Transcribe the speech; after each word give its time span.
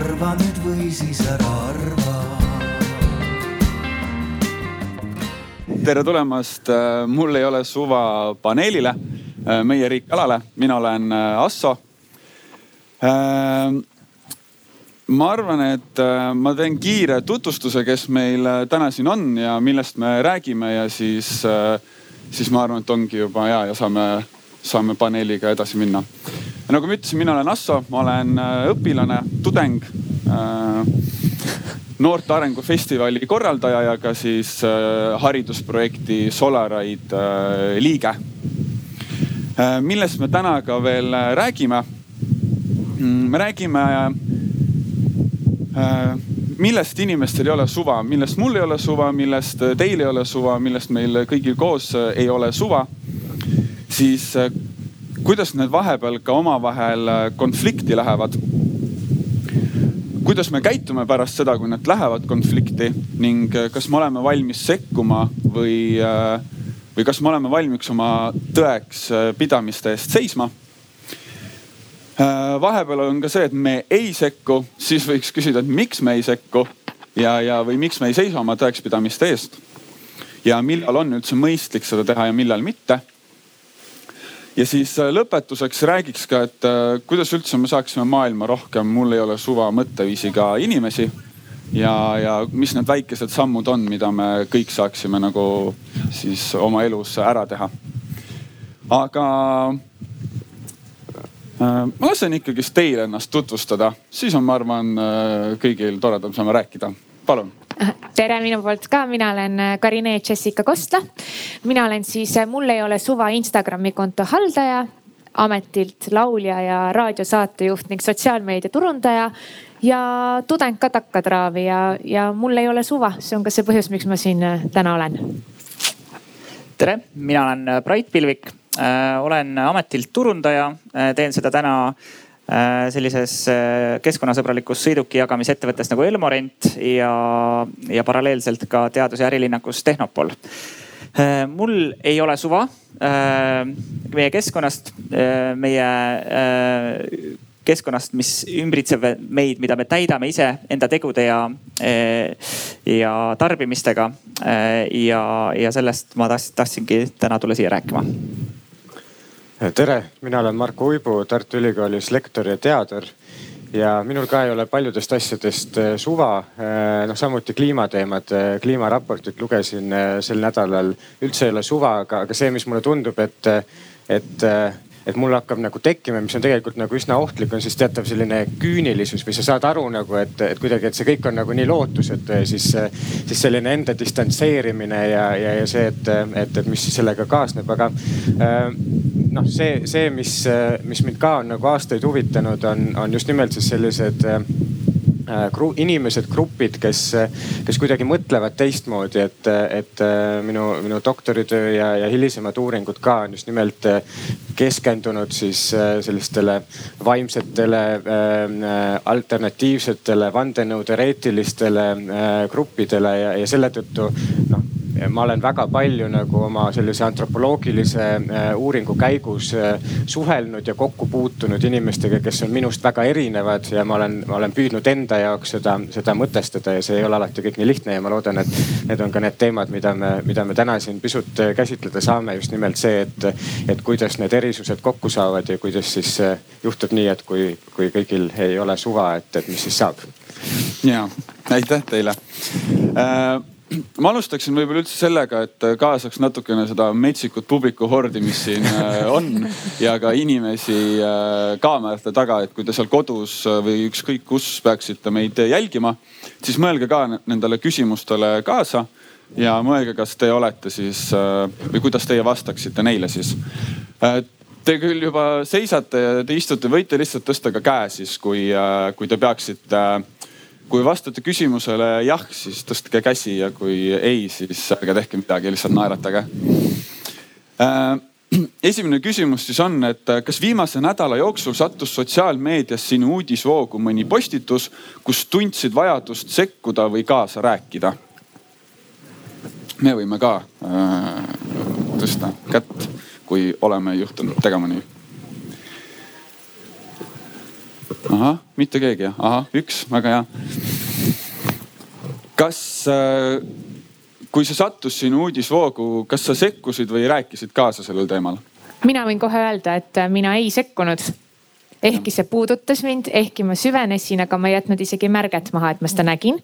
arva 0.00 0.32
nüüd 0.40 0.58
või 0.64 0.88
siis 0.94 1.20
ära 1.28 1.52
arva. 1.68 2.16
tere 5.84 6.02
tulemast 6.04 6.68
Mul 7.08 7.36
ei 7.36 7.44
ole 7.44 7.62
suva 7.64 8.34
paneelile, 8.42 8.92
meie 9.64 9.88
riik 9.88 10.10
alale, 10.12 10.40
mina 10.56 10.76
olen 10.76 11.12
Asso 11.12 11.78
ma 15.10 15.30
arvan, 15.32 15.62
et 15.74 15.98
äh, 15.98 16.32
ma 16.34 16.52
teen 16.54 16.78
kiire 16.80 17.20
tutvustuse, 17.26 17.82
kes 17.86 18.06
meil 18.14 18.46
äh, 18.46 18.60
täna 18.70 18.90
siin 18.94 19.08
on 19.10 19.24
ja 19.38 19.56
millest 19.60 19.98
me 19.98 20.20
räägime 20.22 20.74
ja 20.74 20.88
siis, 20.88 21.40
äh, 21.44 21.80
siis 22.30 22.50
ma 22.50 22.64
arvan, 22.64 22.84
et 22.84 22.90
ongi 22.90 23.18
juba 23.18 23.48
hea 23.48 23.64
ja 23.70 23.74
saame, 23.78 24.06
saame 24.62 24.94
paneeliga 24.98 25.50
edasi 25.50 25.80
minna. 25.80 26.04
Nagu 26.70 26.86
ma 26.86 26.96
ütlesin, 26.96 27.18
mina 27.18 27.34
olen 27.34 27.48
Asso, 27.52 27.80
ma 27.90 28.02
olen 28.04 28.40
õpilane, 28.72 29.20
tudeng 29.42 29.84
noorte 32.00 32.32
arengufestivali 32.32 33.26
korraldaja 33.28 33.80
ja 33.88 33.96
ka 34.00 34.12
siis 34.14 34.60
haridusprojekti 35.20 36.28
Solaride 36.32 37.24
liige. 37.82 38.14
millest 39.82 40.20
me 40.20 40.28
täna 40.28 40.62
ka 40.62 40.78
veel 40.82 41.12
räägime? 41.36 41.82
Mm, 43.00 43.26
me 43.30 43.38
räägime 43.38 43.84
Äh, 45.76 46.16
millest 46.58 46.98
inimestel 46.98 47.46
ei 47.46 47.52
ole 47.52 47.66
suva, 47.68 48.02
millest 48.02 48.36
mul 48.36 48.56
ei 48.56 48.62
ole 48.62 48.78
suva, 48.78 49.12
millest 49.12 49.62
teil 49.78 50.00
ei 50.00 50.06
ole 50.06 50.24
suva, 50.26 50.56
millest 50.58 50.90
meil 50.90 51.22
kõigil 51.30 51.54
koos 51.56 51.92
äh, 51.94 52.10
ei 52.18 52.28
ole 52.28 52.50
suva. 52.52 52.86
siis 53.88 54.36
äh, 54.36 54.50
kuidas 55.24 55.54
need 55.54 55.70
vahepeal 55.72 56.18
ka 56.24 56.32
omavahel 56.32 57.10
konflikti 57.36 57.96
lähevad. 57.96 58.36
kuidas 60.24 60.50
me 60.50 60.60
käitume 60.60 61.06
pärast 61.06 61.40
seda, 61.40 61.58
kui 61.58 61.68
nad 61.68 61.86
lähevad 61.86 62.26
konflikti 62.26 62.92
ning 63.18 63.54
kas 63.72 63.88
me 63.88 63.96
oleme 63.96 64.22
valmis 64.22 64.64
sekkuma 64.66 65.28
või, 65.44 65.98
või 66.96 67.04
kas 67.04 67.20
me 67.20 67.32
oleme 67.32 67.50
valmis 67.50 67.90
oma 67.90 68.32
tõeks 68.54 69.08
pidamiste 69.38 69.90
eest 69.94 70.10
seisma 70.14 70.50
Äh, 72.20 72.60
vahepeal 72.60 73.00
on 73.00 73.20
ka 73.22 73.30
see, 73.32 73.46
et 73.48 73.52
me 73.56 73.86
ei 73.88 74.10
sekku, 74.12 74.58
siis 74.76 75.06
võiks 75.08 75.30
küsida, 75.32 75.62
et 75.62 75.68
miks 75.70 76.02
me 76.04 76.18
ei 76.18 76.24
sekku 76.26 76.66
ja, 77.16 77.38
ja, 77.40 77.60
või 77.64 77.78
miks 77.80 78.00
me 78.02 78.10
ei 78.10 78.16
seisa 78.16 78.42
oma 78.42 78.58
tõekspidamiste 78.60 79.30
eest. 79.30 79.56
ja 80.44 80.58
millal 80.60 81.00
on 81.00 81.16
üldse 81.16 81.38
mõistlik 81.38 81.86
seda 81.88 82.04
teha 82.04 82.26
ja 82.28 82.34
millal 82.36 82.60
mitte. 82.66 82.98
Ja 84.60 84.66
siis 84.68 84.92
äh, 85.00 85.08
lõpetuseks 85.14 85.82
räägiks 85.88 86.26
ka, 86.28 86.44
et 86.44 86.68
äh, 86.68 87.00
kuidas 87.08 87.32
üldse 87.36 87.58
me 87.58 87.68
saaksime 87.70 88.04
maailma 88.08 88.48
rohkem, 88.50 88.86
mul 88.86 89.16
ei 89.16 89.22
ole 89.24 89.38
suva 89.40 89.70
mõtteviisiga 89.72 90.52
inimesi. 90.60 91.08
ja, 91.72 91.94
ja 92.18 92.34
mis 92.52 92.74
need 92.74 92.88
väikesed 92.88 93.30
sammud 93.30 93.68
on, 93.68 93.86
mida 93.88 94.10
me 94.12 94.46
kõik 94.50 94.72
saaksime 94.74 95.20
nagu 95.22 95.74
siis 96.12 96.50
oma 96.54 96.84
elus 96.84 97.16
ära 97.18 97.46
teha. 97.46 97.70
aga 98.90 99.26
Äh, 101.60 101.84
ma 102.00 102.08
lasen 102.08 102.32
ikkagist 102.32 102.72
teil 102.72 103.02
ennast 103.02 103.28
tutvustada, 103.30 103.92
siis 104.10 104.32
on, 104.34 104.44
ma 104.48 104.54
arvan, 104.56 104.94
kõigil 105.60 105.98
toredam 106.00 106.32
saame 106.32 106.54
rääkida. 106.56 106.88
Palun. 107.26 107.52
Tere 108.16 108.40
minu 108.44 108.60
poolt 108.62 108.88
ka, 108.92 109.04
mina 109.08 109.30
olen 109.32 109.60
äh, 109.60 109.78
Karine 109.80 110.18
Jessica 110.18 110.64
Kostla. 110.64 111.00
mina 111.64 111.84
olen 111.86 112.04
siis 112.04 112.34
Mul 112.46 112.68
ei 112.68 112.82
ole 112.82 112.98
suva 112.98 113.28
Instagrami 113.28 113.92
konto 113.92 114.24
haldaja, 114.24 114.86
ametilt 115.34 116.10
laulja 116.12 116.60
ja 116.60 116.92
raadiosaatejuht 116.92 117.88
ning 117.88 118.00
sotsiaalmeedia 118.00 118.70
turundaja 118.70 119.30
ja 119.82 120.00
tudeng 120.46 120.78
ka 120.78 120.90
takkatraavi 120.90 121.64
ja, 121.64 121.96
ja 122.04 122.32
mul 122.32 122.56
ei 122.56 122.68
ole 122.68 122.82
suva, 122.82 123.12
see 123.18 123.36
on 123.38 123.44
ka 123.44 123.50
see 123.50 123.64
põhjus, 123.64 123.90
miks 123.90 124.06
ma 124.06 124.16
siin 124.16 124.42
täna 124.72 124.94
olen. 124.94 125.20
tere, 126.78 126.98
mina 127.14 127.46
olen 127.46 127.84
Brait 127.84 128.12
Pilvik. 128.12 128.50
Äh, 128.78 129.22
olen 129.22 129.58
ametilt 129.58 130.12
turundaja, 130.12 130.70
äh, 130.94 131.14
teen 131.14 131.32
seda 131.32 131.50
täna 131.50 131.88
äh, 131.88 131.94
sellises 132.90 133.34
keskkonnasõbralikus 134.02 134.80
sõiduki 134.82 135.20
jagamisettevõttes 135.20 135.90
nagu 135.92 136.02
Elmorent 136.02 136.72
ja, 136.82 137.12
ja 137.88 138.04
paralleelselt 138.06 138.64
ka 138.70 138.88
teadus- 138.90 139.22
ja 139.22 139.28
ärilinnakus 139.30 139.84
Tehnopol. 139.86 140.32
mul 141.54 141.92
ei 142.04 142.20
ole 142.20 142.36
suva 142.36 142.64
meie 144.14 144.30
keskkonnast, 144.30 144.92
meie 145.54 145.86
keskkonnast, 147.64 148.14
mis 148.18 148.30
ümbritseb 148.48 149.04
meid, 149.28 149.60
mida 149.62 149.76
me 149.78 149.86
täidame 149.88 150.30
ise 150.30 150.48
enda 150.70 150.88
tegude 150.90 151.24
ja, 151.26 151.42
ja 152.86 153.14
tarbimistega. 153.38 154.10
ja, 154.90 155.22
ja 155.56 155.72
sellest 155.72 156.16
ma 156.16 156.28
tahtsingi 156.30 157.04
täna 157.20 157.38
tulla 157.38 157.54
siia 157.54 157.70
rääkima 157.70 158.04
tere, 159.68 160.04
mina 160.20 160.40
olen 160.40 160.56
Marko 160.56 160.86
Uibu 160.88 161.24
Tartu 161.28 161.58
Ülikoolis 161.60 162.10
lektor 162.10 162.48
ja 162.48 162.56
teadur 162.56 163.04
ja 163.72 163.90
minul 164.04 164.24
ka 164.26 164.44
ei 164.46 164.52
ole 164.54 164.64
paljudest 164.66 165.12
asjadest 165.12 165.76
äh, 165.78 165.90
suva. 166.00 166.38
Äh, 166.38 167.04
noh, 167.08 167.16
samuti 167.16 167.52
kliimateemad, 167.54 168.32
äh, 168.32 168.54
kliimaraportit 168.62 169.40
lugesin 169.40 169.92
sel 170.24 170.40
nädalal, 170.40 170.94
üldse 171.20 171.46
ei 171.46 171.52
ole 171.52 171.62
suva, 171.62 171.98
aga, 172.06 172.24
aga 172.24 172.36
see, 172.36 172.48
mis 172.50 172.64
mulle 172.66 172.80
tundub, 172.80 173.20
et, 173.20 173.52
et 174.08 174.48
et 175.10 175.18
mul 175.20 175.34
hakkab 175.34 175.60
nagu 175.62 175.80
tekkima, 175.82 176.20
mis 176.24 176.36
on 176.36 176.44
tegelikult 176.44 176.78
nagu 176.80 176.96
üsna 176.96 177.18
ohtlik, 177.20 177.52
on 177.54 177.62
siis 177.62 177.76
teatav 177.80 178.06
selline 178.08 178.42
küünilisus 178.60 179.24
või 179.26 179.36
sa 179.36 179.44
saad 179.46 179.66
aru 179.68 179.86
nagu, 179.92 180.16
et, 180.20 180.36
et 180.46 180.60
kuidagi, 180.62 180.90
et 180.90 180.98
see 180.98 181.08
kõik 181.08 181.30
on 181.30 181.40
nagu 181.40 181.56
nii 181.56 181.68
lootusetu 181.70 182.38
ja 182.38 182.46
siis, 182.48 182.70
siis 183.26 183.42
selline 183.42 183.74
enda 183.78 183.96
distantseerimine 183.98 185.02
ja, 185.10 185.26
ja, 185.38 185.54
ja 185.60 185.66
see, 185.70 185.86
et, 185.92 186.12
et, 186.44 186.62
et 186.62 186.70
mis 186.70 186.86
siis 186.86 187.00
sellega 187.00 187.26
kaasneb, 187.30 187.70
aga 187.76 187.90
noh, 189.30 189.50
see, 189.50 189.82
see, 189.90 190.08
mis, 190.14 190.34
mis 190.84 191.04
mind 191.06 191.20
ka 191.20 191.36
on 191.42 191.54
nagu 191.54 191.72
aastaid 191.72 192.04
huvitanud, 192.06 192.64
on, 192.70 192.90
on 193.04 193.18
just 193.18 193.30
nimelt 193.30 193.56
siis 193.56 193.70
sellised 193.74 194.26
gru, 195.52 195.70
inimesed, 195.76 196.28
grupid, 196.30 196.78
kes, 196.82 197.02
kes 197.66 197.78
kuidagi 197.80 198.06
mõtlevad 198.08 198.56
teistmoodi, 198.58 199.22
et, 199.24 199.50
et 199.76 200.02
äh, 200.04 200.40
minu, 200.46 200.66
minu 200.84 201.00
doktoritöö 201.04 201.72
ja, 201.74 201.90
ja 202.04 202.10
hilisemad 202.12 202.58
uuringud 202.58 203.00
ka 203.02 203.20
on 203.26 203.36
just 203.36 203.50
nimelt 203.50 203.86
äh, 203.90 204.00
keskendunud 204.56 205.32
siis 205.32 205.70
sellistele 206.04 206.58
vaimsetele, 207.04 207.80
alternatiivsetele, 209.08 210.28
vandenõuteoreetilistele 210.34 211.86
gruppidele 212.52 213.14
ja, 213.20 213.32
ja 213.40 213.48
selle 213.48 213.72
tõttu 213.72 214.10
noh 214.50 214.79
ma 215.08 215.22
olen 215.22 215.42
väga 215.42 215.66
palju 215.72 216.08
nagu 216.08 216.42
oma 216.44 216.66
sellise 216.72 217.04
antropoloogilise 217.04 218.04
äh, 218.16 218.56
uuringu 218.56 218.94
käigus 218.98 219.54
äh, 219.54 219.80
suhelnud 220.06 220.66
ja 220.66 220.74
kokku 220.74 221.06
puutunud 221.06 221.64
inimestega, 221.64 222.20
kes 222.20 222.42
on 222.42 222.50
minust 222.50 222.84
väga 222.84 223.04
erinevad 223.08 223.70
ja 223.70 223.84
ma 223.84 223.94
olen, 223.96 224.18
ma 224.28 224.36
olen 224.36 224.52
püüdnud 224.52 224.86
enda 224.86 225.18
jaoks 225.22 225.54
seda, 225.56 225.78
seda 225.90 226.14
mõtestada 226.14 226.76
ja 226.76 226.82
see 226.84 226.98
ei 227.00 227.06
ole 227.06 227.16
alati 227.16 227.44
kõik 227.46 227.60
nii 227.60 227.68
lihtne 227.70 227.96
ja 227.96 228.02
ma 228.04 228.12
loodan, 228.12 228.42
et 228.42 228.50
need 228.88 229.04
on 229.04 229.14
ka 229.14 229.22
need 229.24 229.38
teemad, 229.40 229.72
mida 229.72 229.94
me, 229.94 230.12
mida 230.26 230.44
me 230.44 230.56
täna 230.58 230.78
siin 230.80 231.00
pisut 231.00 231.40
äh, 231.40 231.54
käsitleda 231.56 232.00
saame. 232.04 232.34
just 232.34 232.52
nimelt 232.52 232.76
see, 232.76 233.00
et, 233.06 233.28
et 233.68 233.82
kuidas 233.82 234.18
need 234.18 234.32
erisused 234.32 234.80
kokku 234.82 235.08
saavad 235.08 235.48
ja 235.48 235.58
kuidas 235.58 235.94
siis 235.94 236.18
juhtub 236.64 236.92
nii, 236.92 237.06
et 237.08 237.22
kui, 237.26 237.54
kui 237.76 237.88
kõigil 237.94 238.28
ei 238.38 238.58
ole 238.58 238.76
suva, 238.76 239.14
et, 239.16 239.36
et 239.36 239.48
mis 239.48 239.62
siis 239.62 239.78
saab. 239.78 240.04
ja 240.84 241.08
aitäh 241.50 241.82
teile 241.88 242.14
äh 242.96 243.40
ma 243.70 244.10
alustaksin 244.10 244.54
võib-olla 244.56 244.82
üldse 244.82 244.96
sellega, 244.98 245.44
et 245.46 245.66
kaasaks 245.78 246.18
natukene 246.22 246.64
seda 246.68 246.88
metsikut 246.96 247.46
publiku 247.48 247.88
hordi, 247.90 248.22
mis 248.24 248.42
siin 248.48 248.66
äh, 248.66 249.04
on 249.10 249.46
ja 249.82 249.94
ka 250.02 250.12
inimesi 250.16 250.78
äh, 250.98 251.54
kaamerate 251.62 252.12
taga, 252.16 252.40
et 252.44 252.54
kui 252.56 252.66
te 252.66 252.74
seal 252.76 252.90
kodus 252.90 253.42
või 253.64 253.86
ükskõik 253.88 254.26
kus 254.26 254.48
peaksite 254.64 255.12
meid 255.14 255.38
jälgima, 255.50 255.94
siis 256.42 256.58
mõelge 256.62 256.90
ka 256.90 257.04
nendele 257.14 257.60
küsimustele 257.62 258.40
kaasa 258.46 258.84
ja 259.38 259.60
mõelge, 259.66 259.94
kas 259.98 260.16
te 260.18 260.32
olete 260.34 260.72
siis 260.74 261.06
äh, 261.14 261.46
või 261.70 261.86
kuidas 261.86 262.08
teie 262.10 262.26
vastaksite 262.26 262.86
neile 262.86 263.10
siis. 263.12 263.36
Te 264.60 264.76
küll 264.76 265.00
juba 265.00 265.44
seisate 265.48 266.00
ja 266.00 266.24
te 266.26 266.34
istute, 266.36 266.68
võite 266.68 266.98
lihtsalt 267.00 267.24
tõsta 267.24 267.52
ka 267.54 267.62
käe 267.64 267.86
siis, 267.94 268.18
kui, 268.20 268.48
kui 268.96 269.08
te 269.08 269.16
peaksite 269.20 269.84
kui 270.70 270.84
vastate 270.86 271.22
küsimusele 271.24 271.88
jah, 272.06 272.22
siis 272.34 272.62
tõstke 272.66 273.02
käsi 273.02 273.38
ja 273.40 273.50
kui 273.54 273.90
ei, 273.96 274.28
siis 274.30 274.62
ärge 274.76 274.94
tehke 275.00 275.18
midagi, 275.18 275.50
lihtsalt 275.50 275.74
naeratage. 275.74 276.22
Äh, 277.60 277.98
esimene 278.70 279.00
küsimus 279.02 279.48
siis 279.48 279.58
on, 279.60 279.80
et 279.88 280.14
kas 280.24 280.38
viimase 280.42 280.80
nädala 280.80 281.18
jooksul 281.18 281.56
sattus 281.58 281.94
sotsiaalmeedias 281.98 282.86
sinu 282.92 283.16
uudisvoogu 283.18 283.80
mõni 283.82 284.06
postitus, 284.08 284.70
kus 285.04 285.24
tundsid 285.26 285.74
vajadust 285.74 286.30
sekkuda 286.30 286.86
või 286.92 287.04
kaasa 287.08 287.42
rääkida? 287.44 287.96
me 289.80 289.94
võime 289.96 290.18
ka 290.20 290.34
äh, 290.36 291.20
tõsta 292.00 292.34
kätt, 292.50 292.88
kui 293.26 293.54
oleme 293.64 293.94
juhtunud 293.96 294.36
tegema 294.44 294.68
nii. 294.68 294.99
Ahah, 298.20 298.38
mitte 298.60 298.80
keegi 298.82 299.08
jah, 299.08 299.16
ahah, 299.18 299.48
üks, 299.56 299.84
väga 299.90 300.14
hea. 300.14 300.24
kas 302.40 302.60
äh, 302.88 303.40
kui 304.32 304.46
see 304.46 304.56
sattus 304.56 305.00
sinu 305.02 305.24
uudisvoogu, 305.26 306.04
kas 306.10 306.28
sa 306.28 306.36
sekkusid 306.38 306.90
või 306.92 307.08
rääkisid 307.10 307.54
kaasa 307.56 307.86
sellel 307.86 308.08
teemal? 308.10 308.38
mina 308.86 309.04
võin 309.08 309.18
kohe 309.20 309.40
öelda, 309.40 309.74
et 309.80 310.04
mina 310.12 310.36
ei 310.40 310.50
sekkunud 310.52 311.02
ehkki 311.82 312.12
see 312.12 312.26
puudutas 312.28 312.82
mind, 312.84 313.08
ehkki 313.12 313.44
ma 313.44 313.56
süvenesin, 313.56 314.20
aga 314.24 314.38
ma 314.38 314.50
ei 314.50 314.56
jätnud 314.58 314.80
isegi 314.84 315.08
märget 315.08 315.50
maha, 315.56 315.72
et 315.74 315.80
ma 315.80 315.88
seda 315.88 316.04
nägin. 316.06 316.40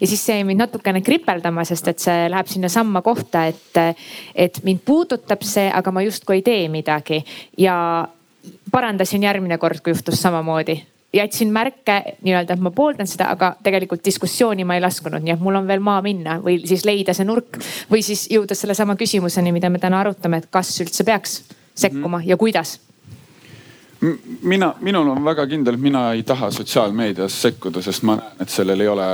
ja 0.00 0.06
siis 0.06 0.22
see 0.26 0.38
jäi 0.38 0.46
mind 0.46 0.64
natukene 0.64 1.02
kripeldama, 1.06 1.64
sest 1.64 1.88
et 1.88 2.02
see 2.02 2.28
läheb 2.30 2.50
sinnasamma 2.50 3.02
kohta, 3.06 3.46
et, 3.50 4.00
et 4.34 4.62
mind 4.66 4.82
puudutab 4.84 5.46
see, 5.46 5.68
aga 5.72 5.94
ma 5.94 6.02
justkui 6.06 6.40
ei 6.40 6.46
tee 6.46 6.68
midagi 6.68 7.22
ja 7.58 7.76
parandasin 8.70 9.22
järgmine 9.22 9.58
kord, 9.58 9.82
kui 9.84 9.94
juhtus 9.94 10.22
samamoodi 10.22 10.80
jätsin 11.12 11.52
märke 11.52 12.16
nii-öelda, 12.22 12.54
et 12.54 12.60
ma 12.62 12.70
pooldan 12.70 13.08
seda, 13.10 13.30
aga 13.34 13.54
tegelikult 13.62 14.04
diskussiooni 14.04 14.64
ma 14.64 14.76
ei 14.78 14.84
laskunud, 14.84 15.22
nii 15.24 15.34
et 15.34 15.40
mul 15.42 15.58
on 15.58 15.66
veel 15.66 15.82
maa 15.82 16.02
minna 16.02 16.38
või 16.44 16.60
siis 16.66 16.84
leida 16.86 17.14
see 17.16 17.26
nurk 17.26 17.58
või 17.90 18.04
siis 18.06 18.28
jõuda 18.30 18.54
sellesama 18.54 18.96
küsimuseni, 19.00 19.52
mida 19.52 19.70
me 19.70 19.82
täna 19.82 20.00
arutame, 20.04 20.38
et 20.38 20.50
kas 20.50 20.70
üldse 20.84 21.04
peaks 21.04 21.42
sekkuma 21.74 22.18
mm 22.18 22.22
-hmm. 22.22 22.28
ja 22.28 22.36
kuidas 22.36 22.78
mina, 24.42 24.74
minul 24.80 25.08
on 25.08 25.24
väga 25.24 25.46
kindel, 25.46 25.74
et 25.74 25.80
mina 25.80 26.12
ei 26.12 26.22
taha 26.22 26.50
sotsiaalmeedias 26.50 27.42
sekkuda, 27.42 27.82
sest 27.82 28.02
ma 28.02 28.16
näen, 28.16 28.40
et 28.40 28.48
sellel 28.48 28.80
ei 28.80 28.88
ole 28.88 29.08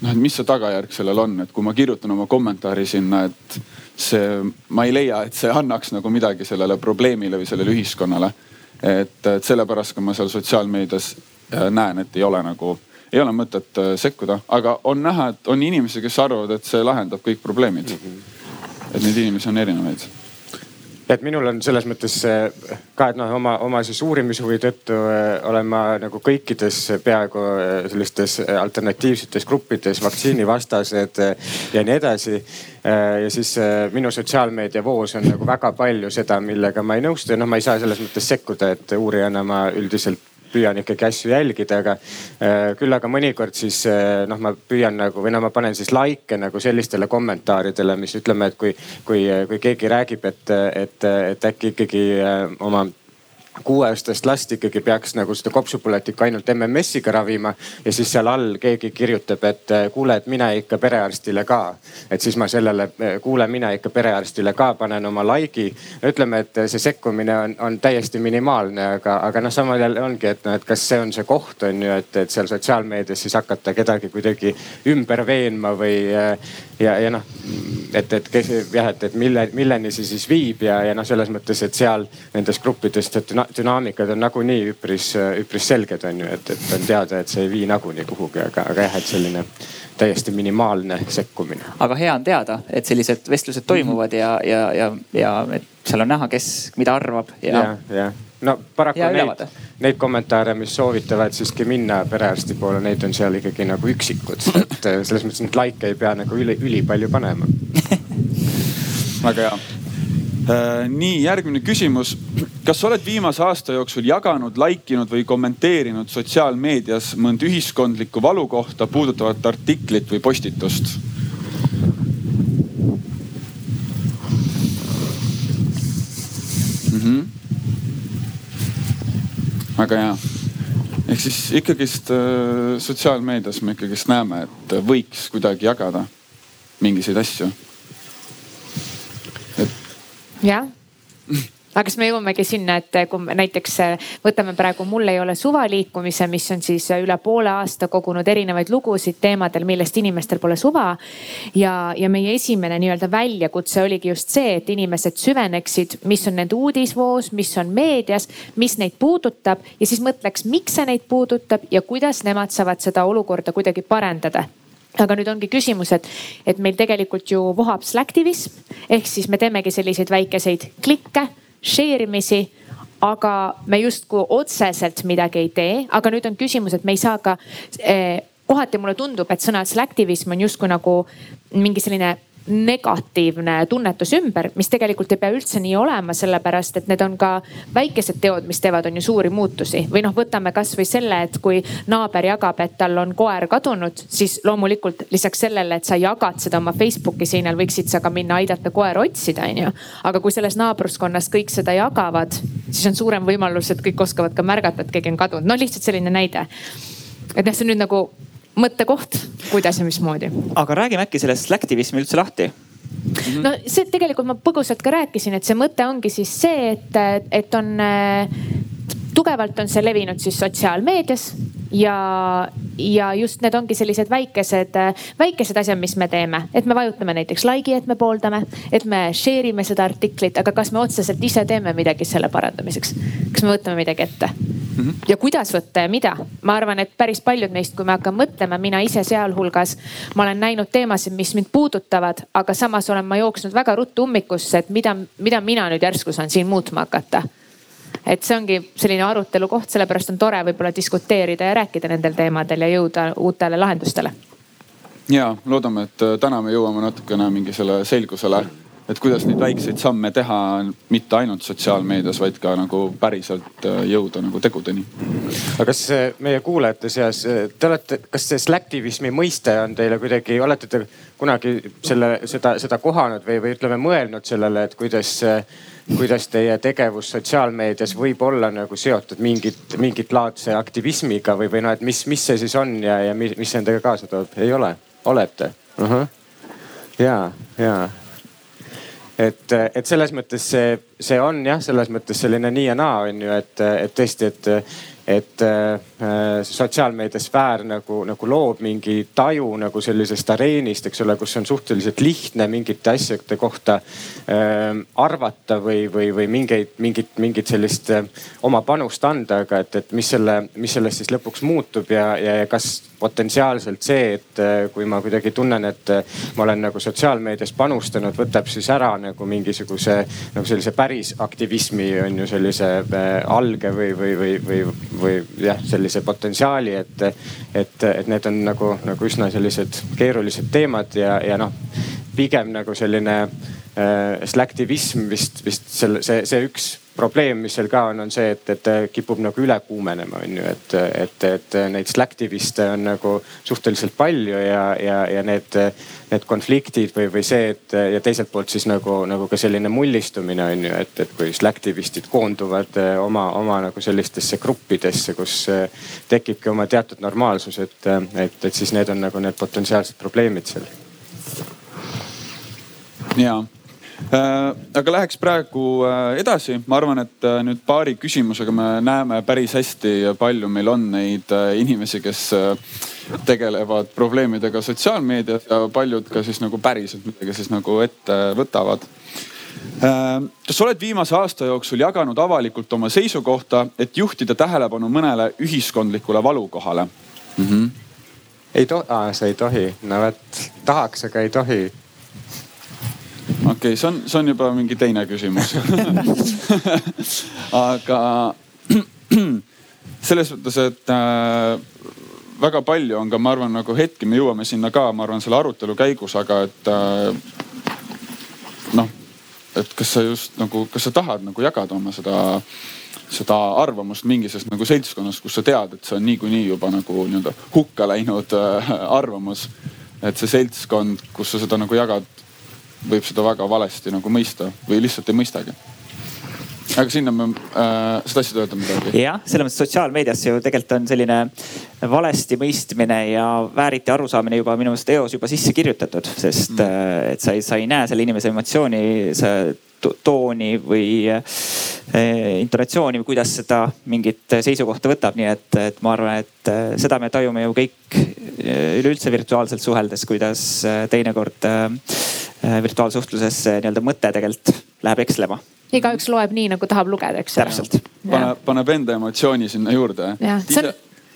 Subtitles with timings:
[0.00, 3.58] noh, et mis see tagajärg sellel on, et kui ma kirjutan oma kommentaari sinna, et
[3.96, 8.32] see, ma ei leia, et see annaks nagu midagi sellele probleemile või sellele ühiskonnale.
[8.84, 12.76] Et, et sellepärast ka ma seal sotsiaalmeedias äh, näen, et ei ole nagu,
[13.12, 16.84] ei ole mõtet äh, sekkuda, aga on näha, et on inimesi, kes arvavad, et see
[16.84, 17.96] lahendab kõik probleemid.
[18.94, 20.04] et neid inimesi on erinevaid
[21.08, 22.14] et minul on selles mõttes
[22.96, 27.72] ka, et noh, oma, oma siis uurimishuvi tõttu äh, olen ma nagu kõikides peaaegu äh,
[27.92, 32.44] sellistes alternatiivsetes gruppides, vaktsiinivastased äh, ja nii edasi.
[32.84, 33.54] ja siis
[33.92, 37.64] minu sotsiaalmeediavoos on nagu väga palju seda, millega ma ei nõustu ja noh, ma ei
[37.64, 42.96] saa selles mõttes sekkuda, et uurijana ma üldiselt püüan ikkagi asju jälgida, aga äh, küll
[42.96, 46.62] aga mõnikord siis äh, noh, ma püüan nagu või no ma panen siis likee nagu
[46.62, 48.74] sellistele kommentaaridele, mis ütleme, et kui,
[49.06, 50.54] kui, kui keegi räägib, et,
[50.84, 52.86] et, et äkki ikkagi äh, oma
[53.62, 57.54] kuueaastast last ikkagi peaks nagu seda kopsupõletikku ainult MMS-iga ravima
[57.84, 61.74] ja siis seal all keegi kirjutab, et eh, kuule, et mine ikka perearstile ka.
[62.10, 65.74] et siis ma sellele, eh, kuule, mine ikka perearstile ka, panen oma like'i.
[66.02, 70.44] ütleme, et see sekkumine on, on täiesti minimaalne, aga, aga noh, samal ajal ongi, et
[70.44, 73.74] noh, et kas see on see koht on ju, et, et seal sotsiaalmeedias siis hakata
[73.74, 74.54] kedagi kuidagi
[74.90, 76.38] ümber veenma või eh,
[76.78, 77.22] ja, ja noh,
[77.94, 81.30] et, et kes jah, et, et mille, milleni see siis viib ja, ja noh, selles
[81.30, 83.10] mõttes, et seal nendes gruppides
[83.56, 87.50] dünaamikad on nagunii üpris, üpris selged on ju, et, et on teada, et see ei
[87.50, 89.44] vii nagunii kuhugi, aga, aga jah, et selline
[89.98, 91.74] täiesti minimaalne sekkumine.
[91.80, 96.08] aga hea on teada, et sellised vestlused toimuvad ja, ja, ja, ja et seal on
[96.08, 97.76] näha, kes mida arvab ja, ja.
[97.94, 99.44] jah, no paraku ja neid,
[99.80, 104.50] neid kommentaare, mis soovitavad siiski minna perearsti poole, neid on seal ikkagi nagu üksikud.
[104.64, 107.48] et selles mõttes neid likee ei pea nagu üli, ülipalju panema
[109.24, 109.83] väga hea.
[110.44, 112.16] Äh, nii järgmine küsimus.
[112.64, 118.86] kas sa oled viimase aasta jooksul jaganud, like inud või kommenteerinud sotsiaalmeedias mõnd ühiskondlikku valukohta
[118.86, 120.98] puudutavat artiklit või postitust?
[126.92, 127.24] Mm -hmm
[129.78, 130.16] väga hea.
[131.08, 136.04] ehk siis ikkagist äh, sotsiaalmeedias me ikkagist näeme, et võiks kuidagi jagada
[136.80, 137.73] mingisuguseid asju.
[140.44, 140.68] Jah
[141.74, 145.64] aga kas me jõuamegi sinna, et kui näiteks äh, võtame praegu Mul ei ole suva
[145.70, 150.56] liikumise, mis on siis äh, üle poole aasta kogunud erinevaid lugusid teemadel, millest inimestel pole
[150.60, 150.96] suva.
[151.54, 156.54] ja, ja meie esimene nii-öelda väljakutse oligi just see, et inimesed süveneksid, mis on nende
[156.54, 161.82] uudisvoos, mis on meedias, mis neid puudutab ja siis mõtleks, miks see neid puudutab ja
[161.82, 164.46] kuidas nemad saavad seda olukorda kuidagi parendada
[164.98, 166.06] aga nüüd ongi küsimus, et,
[166.46, 171.28] et meil tegelikult ju vohab slacktivism ehk siis me teemegi selliseid väikeseid klikke
[171.64, 172.44] share imisi
[173.04, 177.18] aga me justkui otseselt midagi ei tee, aga nüüd on küsimus, et me ei saa
[177.18, 177.36] ka
[177.80, 178.22] eh,.
[178.44, 180.98] kohati mulle tundub, et sõna slacktivism on justkui nagu
[181.56, 182.10] mingi selline
[182.46, 187.30] negatiivne tunnetus ümber, mis tegelikult ei pea üldse nii olema, sellepärast et need on ka
[187.74, 189.86] väikesed teod, mis teevad, on ju suuri muutusi.
[189.90, 194.40] või noh, võtame kasvõi selle, et kui naaber jagab, et tal on koer kadunud, siis
[194.44, 198.70] loomulikult lisaks sellele, et sa jagad seda oma Facebooki seinal, võiksid sa ka minna aidata
[198.70, 199.72] koera otsida, on ju.
[200.04, 202.36] aga kui selles naabruskonnas kõik seda jagavad,
[202.70, 205.48] siis on suurem võimalus, et kõik oskavad ka märgata, et keegi on kadunud.
[205.48, 206.46] noh, lihtsalt selline näide.
[207.34, 208.04] et noh, see on nüüd nagu
[208.60, 209.18] mõttekoht,
[209.50, 210.30] kuidas ja mismoodi.
[210.54, 212.50] aga räägime äkki sellest slacktivismi üldse lahti
[213.42, 216.98] no see tegelikult ma põgusalt ka rääkisin, et see mõte ongi siis see, et,
[217.32, 217.74] et on
[219.14, 221.28] tugevalt on see levinud siis sotsiaalmeedias
[221.74, 224.78] ja, ja just need ongi sellised väikesed,
[225.18, 229.06] väikesed asjad, mis me teeme, et me vajutame näiteks like'i, et me pooldame, et me
[229.12, 232.94] share ime seda artiklit, aga kas me otseselt ise teeme midagi selle parandamiseks?
[233.34, 234.74] kas me võtame midagi ette mm?
[234.76, 234.94] -hmm.
[235.08, 236.16] ja kuidas võtta ja mida?
[236.42, 239.76] ma arvan, et päris paljud meist, kui me hakkame mõtlema, mina ise sealhulgas,
[240.14, 244.58] ma olen näinud teemasid, mis mind puudutavad, aga samas olen ma jooksnud väga ruttu ummikusse,
[244.58, 247.22] et mida, mida mina nüüd järsku saan siin muutma hakata
[248.06, 252.66] et see ongi selline arutelu koht, sellepärast on tore võib-olla diskuteerida ja rääkida nendel teemadel
[252.66, 254.12] ja jõuda uutele lahendustele.
[255.08, 258.44] ja loodame, et äh, täna me jõuame natukene mingi selle selgusele
[258.88, 260.38] et kuidas neid väikseid samme teha,
[260.92, 264.84] mitte ainult sotsiaalmeedias, vaid ka nagu päriselt äh, jõuda nagu tegudeni.
[265.56, 265.84] aga kas
[266.24, 270.84] meie kuulajate seas, äh, te olete, kas see slacktivismi mõiste on teile kuidagi, olete te
[271.18, 275.16] kunagi selle, seda, seda kohanud või, või ütleme mõelnud sellele, et kuidas
[275.84, 281.74] kuidas teie tegevus sotsiaalmeedias võib olla nagu seotud mingit, mingit laadse aktivismiga või, või noh,
[281.76, 284.32] et mis, mis see siis on ja, ja mis, mis see endaga kaasa toob?
[284.40, 284.74] ei ole,
[285.04, 285.90] olete uh?
[285.90, 286.06] -huh.
[286.98, 287.18] ja,
[287.58, 287.76] ja
[289.18, 293.22] et, et selles mõttes see, see on jah, selles mõttes selline nii ja naa on
[293.22, 294.50] ju, et, et tõesti, et
[295.06, 295.80] et äh,
[296.42, 302.46] sotsiaalmeediasfäär nagu, nagu loob mingi taju nagu sellisest areenist, eks ole, kus on suhteliselt lihtne
[302.48, 308.08] mingite asjade kohta äh, arvata või, või, või mingeid, mingit, mingit sellist äh,
[308.42, 312.40] oma panust anda, aga et, et mis selle, mis sellest siis lõpuks muutub ja, ja,
[312.40, 316.80] ja kas potentsiaalselt see, et äh, kui ma kuidagi tunnen, et äh, ma olen nagu
[316.80, 319.96] sotsiaalmeedias panustanud, võtab siis ära nagu mingisuguse
[320.34, 324.62] nagu sellise päris aktivismi on ju sellise äh, alge või, või, või, või
[325.00, 327.02] või jah, sellise potentsiaali, et,
[327.54, 331.52] et, et need on nagu, nagu üsna sellised keerulised teemad ja, ja noh,
[332.16, 337.88] pigem nagu selline äh, slacktivism vist, vist selle, see, see üks probleem, mis seal ka
[337.90, 340.74] on, on see, et, et kipub nagu üle kuumenema, on ju, et,
[341.04, 345.58] et, et neid slacktiviste on nagu suhteliselt palju ja, ja, ja need,
[346.12, 350.46] need konfliktid või, või see, et ja teiselt poolt siis nagu, nagu ka selline mullistumine
[350.54, 355.40] on ju, et, et kui slacktivistid koonduvad oma, oma nagu sellistesse gruppidesse, kus
[356.08, 357.90] tekibki oma teatud normaalsus, et,
[358.26, 360.70] et, et siis need on nagu need potentsiaalsed probleemid seal.
[363.18, 363.53] ja Äh,
[364.12, 369.54] aga läheks praegu äh, edasi, ma arvan, et äh, nüüd paari küsimusega me näeme päris
[369.56, 372.24] hästi, palju meil on neid inimesi, kes
[373.26, 378.84] tegelevad probleemidega sotsiaalmeedias ja paljud ka siis nagu päriselt midagi siis nagu ette võtavad.
[379.80, 386.22] kas sa oled viimase aasta jooksul jaganud avalikult oma seisukohta, et juhtida tähelepanu mõnele ühiskondlikule
[386.22, 387.46] valukohale mm?
[387.46, 387.70] -hmm.
[388.54, 391.72] ei tohi, sa ei tohi, no vot tahaks, aga ei tohi
[393.54, 395.54] okei okay,, see on, see on juba mingi teine küsimus
[397.64, 398.00] aga
[400.08, 401.58] selles mõttes, et äh,
[402.40, 405.38] väga palju on ka, ma arvan, nagu hetki me jõuame sinna ka, ma arvan, selle
[405.38, 407.14] arutelu käigus, aga et äh,
[408.78, 408.90] noh,
[409.56, 412.40] et kas sa just nagu, kas sa tahad nagu jagada oma seda,
[413.12, 417.34] seda arvamust mingisugust nagu seltskonnas, kus sa tead, et see on niikuinii juba nagu nii-öelda
[417.54, 419.48] hukka läinud äh, arvamus.
[420.04, 422.04] et see seltskond, kus sa seda nagu jagad,
[422.88, 425.56] võib seda väga valesti nagu mõista või lihtsalt ei mõistagi
[426.74, 428.92] aga sinna me äh,, sa tahtsid öelda midagi?
[428.98, 431.18] jah, selles mõttes sotsiaalmeedias ju tegelikult on selline
[431.90, 436.64] valesti mõistmine ja vääriti arusaamine juba minu meelest eos juba sisse kirjutatud, sest mm.
[436.64, 438.82] Äh, et sa ei, sa ei näe selle inimese emotsiooni,
[440.02, 441.22] tooni või äh,
[442.40, 446.98] intonatsiooni või kuidas seda mingit seisukohta võtab, nii et, et ma arvan, et äh, seda
[447.02, 447.98] me tajume ju kõik
[448.44, 450.40] üleüldse virtuaalselt suheldes, kuidas
[450.90, 451.46] teinekord
[452.64, 454.50] virtuaalsuhtluses nii-öelda mõte tegelikult
[454.84, 455.38] läheb ekslema
[455.80, 457.38] igaüks loeb nii, nagu tahab lugeda, eks.
[457.40, 457.78] täpselt.
[458.10, 460.14] paneb, paneb enda emotsiooni sinna juurde.
[460.48, 460.74] ise,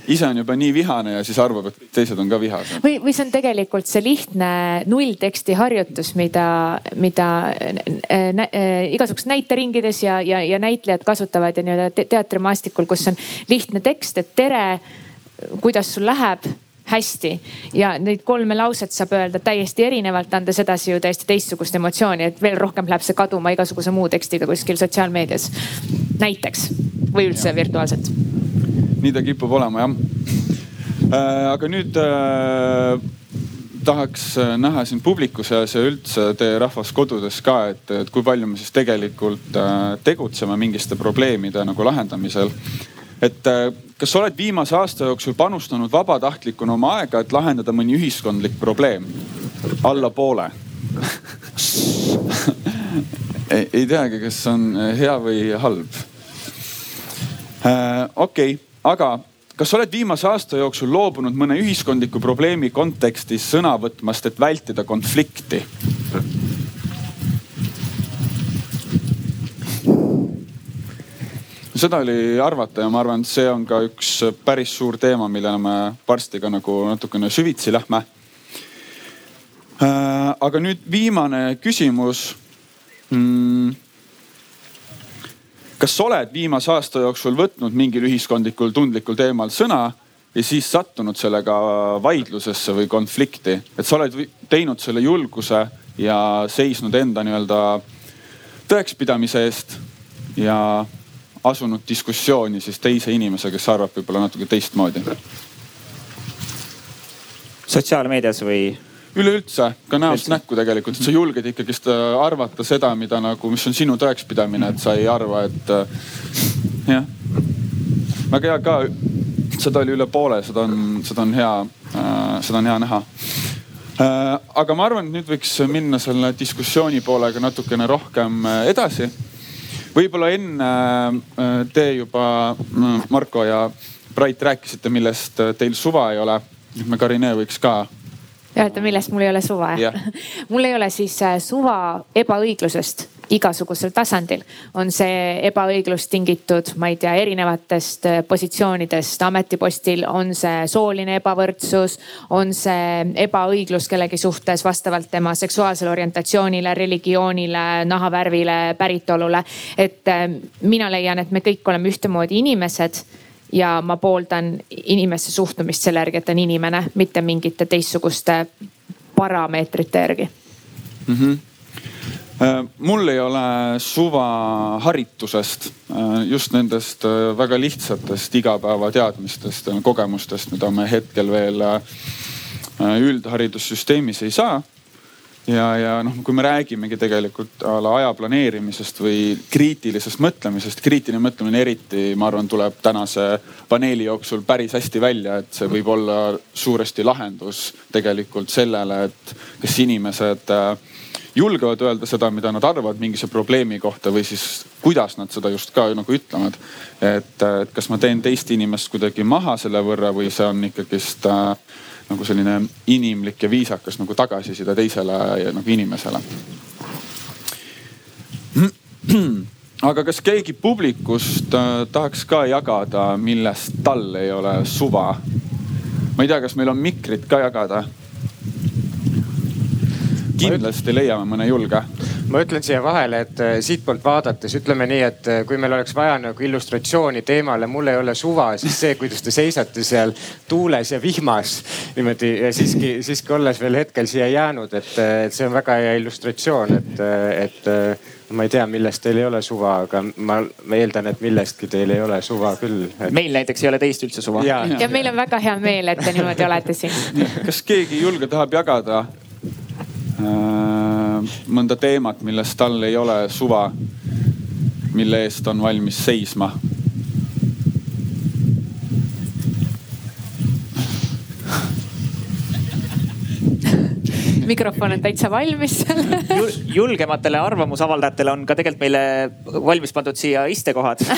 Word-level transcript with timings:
ise 0.08 0.26
on 0.26 0.40
juba 0.40 0.56
nii 0.56 0.72
vihane 0.74 1.16
ja 1.16 1.24
siis 1.26 1.38
arvab, 1.42 1.70
et 1.70 1.90
teised 1.94 2.18
on 2.18 2.30
ka 2.30 2.40
vihased. 2.40 2.82
või, 2.84 2.98
või 3.02 3.14
see 3.16 3.26
on 3.26 3.32
tegelikult 3.34 3.90
see 3.90 4.04
lihtne 4.04 4.50
nullteksti 4.88 5.56
harjutus, 5.58 6.14
mida, 6.18 6.46
mida 6.96 7.28
äh, 7.52 7.82
äh, 8.12 8.86
igasugustes 8.94 9.28
näiteringides 9.30 10.02
ja, 10.02 10.20
ja, 10.24 10.42
ja 10.44 10.62
näitlejad 10.62 11.04
kasutavad 11.06 11.56
ja 11.56 11.66
nii-öelda 11.66 12.06
teatrimaastikul, 12.08 12.88
kus 12.88 13.08
on 13.12 13.20
lihtne 13.50 13.84
tekst, 13.84 14.18
et 14.22 14.32
tere, 14.38 14.80
kuidas 15.60 15.94
sul 15.94 16.08
läheb 16.08 16.48
hästi 16.88 17.32
ja 17.76 17.94
neid 17.98 18.24
kolme 18.24 18.56
lauset 18.56 18.92
saab 18.92 19.12
öelda 19.16 19.40
täiesti 19.44 19.84
erinevalt, 19.84 20.34
andes 20.34 20.60
edasi 20.62 20.92
ju 20.92 21.00
täiesti 21.00 21.28
teistsugust 21.28 21.76
emotsiooni, 21.76 22.30
et 22.30 22.42
veel 22.42 22.56
rohkem 22.60 22.88
läheb 22.88 23.04
see 23.04 23.16
kaduma 23.18 23.52
igasuguse 23.54 23.92
muu 23.94 24.08
tekstiga 24.08 24.48
kuskil 24.48 24.80
sotsiaalmeedias. 24.80 25.50
näiteks 26.18 26.68
või 27.12 27.28
üldse 27.30 27.54
virtuaalselt. 27.54 28.10
nii 29.02 29.12
ta 29.12 29.22
kipub 29.22 29.52
olema 29.52 29.86
jah 29.86 29.94
äh,. 31.12 31.52
aga 31.52 31.68
nüüd 31.68 31.96
äh, 31.96 33.00
tahaks 33.84 34.38
äh, 34.38 34.56
näha 34.58 34.84
siin 34.84 35.00
publiku 35.00 35.44
seas 35.44 35.74
ja 35.74 35.82
üldse 35.84 36.32
teie 36.38 36.58
rahvas 36.58 36.92
kodudes 36.92 37.40
ka, 37.44 37.68
et, 37.72 37.90
et 37.90 38.10
kui 38.10 38.22
palju 38.22 38.46
me 38.46 38.60
siis 38.60 38.72
tegelikult 38.74 39.56
äh, 39.56 39.96
tegutseme 40.04 40.56
mingite 40.56 40.96
probleemide 40.96 41.64
nagu 41.64 41.84
lahendamisel 41.84 42.52
et 43.22 43.46
äh, 43.50 43.72
kas 43.98 44.12
sa 44.12 44.22
oled 44.22 44.36
viimase 44.38 44.76
aasta 44.76 45.10
jooksul 45.10 45.34
panustanud 45.38 45.92
vabatahtlikuna 45.92 46.76
oma 46.78 46.94
aega, 47.00 47.20
et 47.20 47.32
lahendada 47.32 47.72
mõni 47.72 47.96
ühiskondlik 47.98 48.58
probleem? 48.60 49.06
alla 49.84 50.10
poole 50.14 50.50
ei, 53.54 53.68
ei 53.72 53.86
teagi, 53.86 54.20
kas 54.22 54.46
on 54.50 54.70
hea 54.98 55.18
või 55.22 55.50
halb 55.58 55.98
äh,. 57.66 58.06
okei 58.16 58.58
aga 58.86 59.18
kas 59.58 59.70
sa 59.70 59.80
oled 59.80 59.92
viimase 59.92 60.28
aasta 60.30 60.60
jooksul 60.60 60.92
loobunud 60.92 61.34
mõne 61.34 61.58
ühiskondliku 61.58 62.22
probleemi 62.22 62.70
kontekstis 62.70 63.46
sõna 63.56 63.74
võtmast, 63.80 64.30
et 64.30 64.38
vältida 64.40 64.84
konflikti? 64.86 65.64
Seda 71.78 72.00
oli 72.02 72.40
arvata 72.40 72.82
ja 72.82 72.90
ma 72.90 73.00
arvan, 73.02 73.22
et 73.22 73.30
see 73.30 73.46
on 73.50 73.64
ka 73.68 73.80
üks 73.86 74.12
päris 74.44 74.72
suur 74.74 74.98
teema, 74.98 75.28
millele 75.30 75.58
me 75.62 75.74
varsti 76.08 76.40
ka 76.42 76.50
nagu 76.50 76.78
natukene 76.88 77.30
süvitsi 77.30 77.72
lähme. 77.74 78.02
Äh, 79.78 80.32
aga 80.40 80.62
nüüd 80.62 80.82
viimane 80.90 81.58
küsimus. 81.62 82.32
Mm.. 83.10 83.76
kas 85.78 85.94
sa 85.94 86.04
oled 86.04 86.32
viimase 86.34 86.68
aasta 86.74 87.00
jooksul 87.00 87.38
võtnud 87.38 87.72
mingil 87.72 88.04
ühiskondlikul 88.04 88.74
tundlikul 88.76 89.16
teemal 89.16 89.48
sõna 89.54 89.86
ja 90.34 90.42
siis 90.44 90.66
sattunud 90.68 91.16
sellega 91.16 91.54
vaidlusesse 92.02 92.74
või 92.76 92.88
konflikti, 92.90 93.54
et 93.78 93.86
sa 93.86 93.96
oled 93.96 94.18
teinud 94.50 94.82
selle 94.82 95.00
julguse 95.00 95.62
ja 95.98 96.18
seisnud 96.52 96.94
enda 96.98 97.24
nii-öelda 97.24 97.60
tõekspidamise 98.68 99.46
eest 99.46 99.78
ja 100.36 100.58
asunud 101.44 101.80
diskussiooni 101.88 102.60
siis 102.60 102.78
teise 102.78 103.12
inimesega, 103.12 103.56
kes 103.56 103.68
arvab 103.68 103.94
võib-olla 103.96 104.26
natuke 104.26 104.46
teistmoodi. 104.46 105.02
sotsiaalmeedias 107.66 108.42
või? 108.42 108.76
üleüldse 109.18 109.72
ka 109.88 109.98
näost 109.98 110.28
näkku 110.30 110.56
tegelikult, 110.58 110.98
et 110.98 111.06
sa 111.06 111.12
julged 111.14 111.46
ikkagist 111.50 111.88
äh, 111.90 112.16
arvata 112.22 112.64
seda, 112.66 112.90
mida 112.98 113.20
nagu, 113.20 113.50
mis 113.50 113.66
on 113.66 113.76
sinu 113.76 113.96
tõekspidamine, 114.00 114.72
et 114.74 114.82
sa 114.82 114.94
ei 114.98 115.08
arva, 115.08 115.44
et 115.48 115.72
äh, 115.74 115.86
jah. 116.88 117.06
väga 118.30 118.52
hea 118.52 118.58
ka, 118.64 118.76
seda 119.58 119.82
oli 119.82 119.96
üle 119.96 120.06
poole, 120.10 120.42
seda 120.46 120.66
on, 120.66 121.00
seda 121.06 121.24
on 121.24 121.34
hea 121.34 121.52
äh,, 121.94 122.38
seda 122.46 122.60
on 122.60 122.70
hea 122.70 122.76
näha 122.84 123.00
äh,. 123.02 124.34
aga 124.62 124.76
ma 124.78 124.86
arvan, 124.86 125.08
et 125.08 125.18
nüüd 125.18 125.32
võiks 125.32 125.56
minna 125.70 126.00
selle 126.02 126.34
diskussiooni 126.38 127.00
poolega 127.04 127.42
natukene 127.42 127.88
rohkem 127.90 128.44
äh, 128.46 128.68
edasi. 128.74 129.08
Võib-olla 129.98 130.30
enne 130.34 130.70
äh, 131.10 131.60
te 131.74 131.90
juba, 131.98 132.56
Marko 133.10 133.44
ja 133.48 133.66
Brait 134.14 134.42
rääkisite, 134.42 134.90
millest 134.90 135.40
teil 135.58 135.74
suva 135.78 136.08
ei 136.12 136.18
ole. 136.18 136.40
nüüd 136.78 136.90
me 136.90 136.98
Karine 137.00 137.34
võiks 137.38 137.58
ka 137.62 137.86
öelda, 138.58 138.80
millest 138.80 139.12
mul 139.12 139.24
ei 139.26 139.30
ole 139.30 139.42
suva 139.44 139.74
yeah. 139.78 139.94
mul 140.52 140.64
ei 140.64 140.74
ole 140.74 140.90
siis 140.90 141.16
äh, 141.22 141.38
suva 141.42 142.04
ebaõiglusest 142.16 143.06
igasugusel 143.30 143.90
tasandil. 143.94 144.42
on 144.74 144.90
see 144.92 145.40
ebaõiglus 145.48 146.08
tingitud, 146.08 146.72
ma 146.76 146.88
ei 146.88 146.96
tea, 146.96 147.14
erinevatest 147.22 148.06
äh, 148.06 148.18
positsioonidest 148.28 149.22
ametipostil, 149.22 150.04
on 150.08 150.34
see 150.34 150.66
sooline 150.66 151.18
ebavõrdsus, 151.20 151.98
on 152.30 152.54
see 152.54 153.06
ebaõiglus 153.26 153.88
kellegi 153.88 154.16
suhtes 154.16 154.64
vastavalt 154.64 155.10
tema 155.10 155.34
seksuaalsele 155.34 155.90
orientatsioonile, 155.90 156.74
religioonile, 156.74 157.84
nahavärvile, 157.84 158.58
päritolule. 158.78 159.44
et 159.78 160.08
äh, 160.08 160.28
mina 160.60 160.90
leian, 160.90 161.18
et 161.18 161.30
me 161.30 161.40
kõik 161.40 161.68
oleme 161.68 161.88
ühtemoodi 161.88 162.38
inimesed 162.38 163.02
ja 163.52 163.80
ma 163.82 163.96
pooldan 163.96 164.58
inimesse 164.70 165.32
suhtumist 165.32 165.82
selle 165.82 166.00
järgi, 166.00 166.18
et 166.18 166.24
ta 166.24 166.32
on 166.32 166.38
inimene, 166.38 166.84
mitte 166.94 167.20
mingite 167.22 167.66
teistsuguste 167.66 168.46
parameetrite 169.16 169.98
järgi 169.98 170.28
mm. 171.06 171.14
-hmm 171.14 171.38
mul 172.78 173.08
ei 173.08 173.18
ole 173.20 173.78
suva 173.82 174.78
haritusest, 174.84 175.72
äh, 175.90 176.22
just 176.30 176.52
nendest 176.54 177.04
äh, 177.04 177.34
väga 177.38 177.58
lihtsatest 177.60 178.34
igapäevateadmistest 178.34 179.72
kogemustest, 179.82 180.52
mida 180.54 180.70
me 180.70 180.86
hetkel 180.90 181.30
veel 181.30 181.64
üldharidussüsteemis 182.78 184.22
ei 184.22 184.30
saa. 184.30 184.60
Ja, 185.48 185.64
ja 185.80 185.92
noh, 186.04 186.18
kui 186.22 186.36
me 186.36 186.42
räägimegi 186.44 186.98
tegelikult 187.00 187.62
a 187.64 187.78
la 187.80 187.94
aja 187.96 188.10
planeerimisest 188.14 188.98
või 189.00 189.20
kriitilisest 189.48 190.20
mõtlemisest, 190.20 190.82
kriitiline 190.84 191.22
mõtlemine 191.24 191.62
eriti, 191.64 192.02
ma 192.20 192.28
arvan, 192.28 192.50
tuleb 192.52 192.76
tänase 192.84 193.24
paneeli 193.68 194.04
jooksul 194.10 194.44
päris 194.46 194.76
hästi 194.76 195.00
välja, 195.00 195.38
et 195.40 195.48
see 195.56 195.70
võib 195.72 195.88
olla 195.94 196.18
suuresti 196.52 197.06
lahendus 197.08 197.62
tegelikult 197.94 198.52
sellele, 198.52 199.06
et 199.08 199.34
kas 199.64 199.78
inimesed 199.86 200.52
äh, 200.52 200.97
julgevad 201.38 201.80
öelda 201.86 202.06
seda, 202.06 202.30
mida 202.34 202.50
nad 202.52 202.64
arvavad 202.64 202.98
mingise 202.98 203.28
probleemi 203.30 203.78
kohta 203.78 204.10
või 204.10 204.24
siis 204.26 204.64
kuidas 204.82 205.16
nad 205.18 205.30
seda 205.30 205.50
just 205.54 205.70
ka 205.74 205.88
nagu 205.94 206.12
ütlevad. 206.12 206.54
et, 207.00 207.42
äh, 207.42 207.60
et 207.62 207.72
kas 207.72 207.88
ma 207.88 207.98
teen 207.98 208.22
teist 208.22 208.50
inimest 208.50 208.90
kuidagi 208.90 209.24
maha 209.24 209.56
selle 209.56 209.82
võrra 209.84 210.10
või 210.14 210.30
see 210.34 210.46
on 210.46 210.64
ikkagist 210.64 211.26
äh, 211.26 211.56
nagu 212.08 212.24
selline 212.24 212.62
inimlik 212.86 213.42
ja 213.42 213.50
viisakas 213.50 213.98
nagu 213.98 214.14
tagasiside 214.14 214.74
teisele 214.74 215.18
nagu 215.52 215.70
inimesele. 215.70 216.20
aga 219.90 220.04
kas 220.04 220.20
keegi 220.20 220.52
publikust 220.52 221.54
äh, 221.54 221.86
tahaks 221.92 222.24
ka 222.24 222.46
jagada, 222.46 223.16
millest 223.16 223.78
tal 223.84 224.14
ei 224.14 224.32
ole 224.32 224.64
suva? 224.64 225.14
ma 226.16 226.24
ei 226.24 226.28
tea, 226.28 226.40
kas 226.40 226.56
meil 226.56 226.74
on 226.74 226.82
mikrit 226.82 227.28
ka 227.30 227.38
jagada? 227.46 227.84
Kindlasti 230.38 230.94
leiame 230.94 231.28
mõne 231.28 231.48
julge 231.50 231.82
ma 232.28 232.42
ütlen 232.44 232.64
siia 232.64 232.80
vahele, 232.82 233.22
et 233.24 233.40
äh, 233.40 233.56
siitpoolt 233.64 234.04
vaadates 234.04 234.54
ütleme 234.58 234.86
nii, 234.88 235.00
et 235.06 235.30
äh, 235.30 235.40
kui 235.48 235.58
meil 235.60 235.72
oleks 235.78 235.94
vaja 235.96 236.18
nagu 236.20 236.44
illustratsiooni 236.44 237.22
teemale 237.26 237.66
Mul 237.68 237.92
ei 237.92 238.00
ole 238.00 238.14
suva, 238.14 238.50
siis 238.60 238.76
see, 238.80 238.94
kuidas 239.00 239.22
te 239.24 239.32
seisate 239.34 239.84
seal 239.84 240.12
tuules 240.48 240.92
ja 240.92 241.00
vihmas 241.02 241.58
niimoodi 241.96 242.32
ja 242.42 242.52
siiski, 242.52 242.98
siiski 243.04 243.32
olles 243.36 243.60
veel 243.60 243.80
hetkel 243.80 244.08
siia 244.10 244.28
jäänud, 244.28 244.74
et, 244.74 244.92
äh, 244.98 245.14
et 245.28 245.36
see 245.36 245.48
on 245.48 245.56
väga 245.56 245.78
hea 245.82 245.96
illustratsioon, 246.00 246.74
et, 246.78 247.02
et 247.44 248.34
ma 248.36 248.44
ei 248.44 248.52
tea, 248.52 248.66
millest 248.68 249.02
teil 249.02 249.22
ei 249.22 249.24
ole 249.28 249.40
suva, 249.44 249.78
aga 249.86 250.02
ma, 250.16 250.40
ma 250.42 250.80
eeldan, 250.80 251.08
et 251.12 251.22
millestki 251.24 251.68
teil 251.72 251.94
ei 251.94 252.02
ole 252.04 252.20
suva 252.24 252.52
küll 252.60 252.84
et.... 252.90 253.08
meil 253.14 253.32
näiteks 253.32 253.64
ei 253.64 253.70
ole 253.70 253.80
teist 253.80 254.04
üldse 254.04 254.24
suva. 254.24 254.44
ja 254.44 254.90
meil 254.92 255.08
on 255.12 255.16
väga 255.16 255.40
hea 255.44 255.56
meel, 255.62 255.94
et 255.94 256.04
te 256.04 256.12
niimoodi 256.12 256.44
olete 256.44 256.76
siin. 256.76 257.24
kas 257.46 257.62
keegi 257.64 258.00
ei 258.00 258.04
julge, 258.04 258.28
tahab 258.28 258.52
jagada 258.60 259.06
mõnda 260.18 261.76
teemat, 261.78 262.22
millest 262.26 262.58
tal 262.58 262.82
ei 262.82 262.96
ole 262.98 263.20
suva, 263.30 263.68
mille 264.94 265.22
eest 265.26 265.46
on 265.46 265.62
valmis 265.62 266.04
seisma. 266.04 266.52
mikrofon 274.48 274.92
on 274.92 275.00
täitsa 275.04 275.30
valmis. 275.30 275.84
Julgematele 276.74 277.38
arvamusavaldajatele 277.38 278.32
on 278.32 278.46
ka 278.48 278.54
tegelikult 278.56 278.80
meile 278.80 279.30
valmis 279.66 279.92
pandud 279.92 280.16
siia 280.16 280.46
istekohad. 280.48 280.98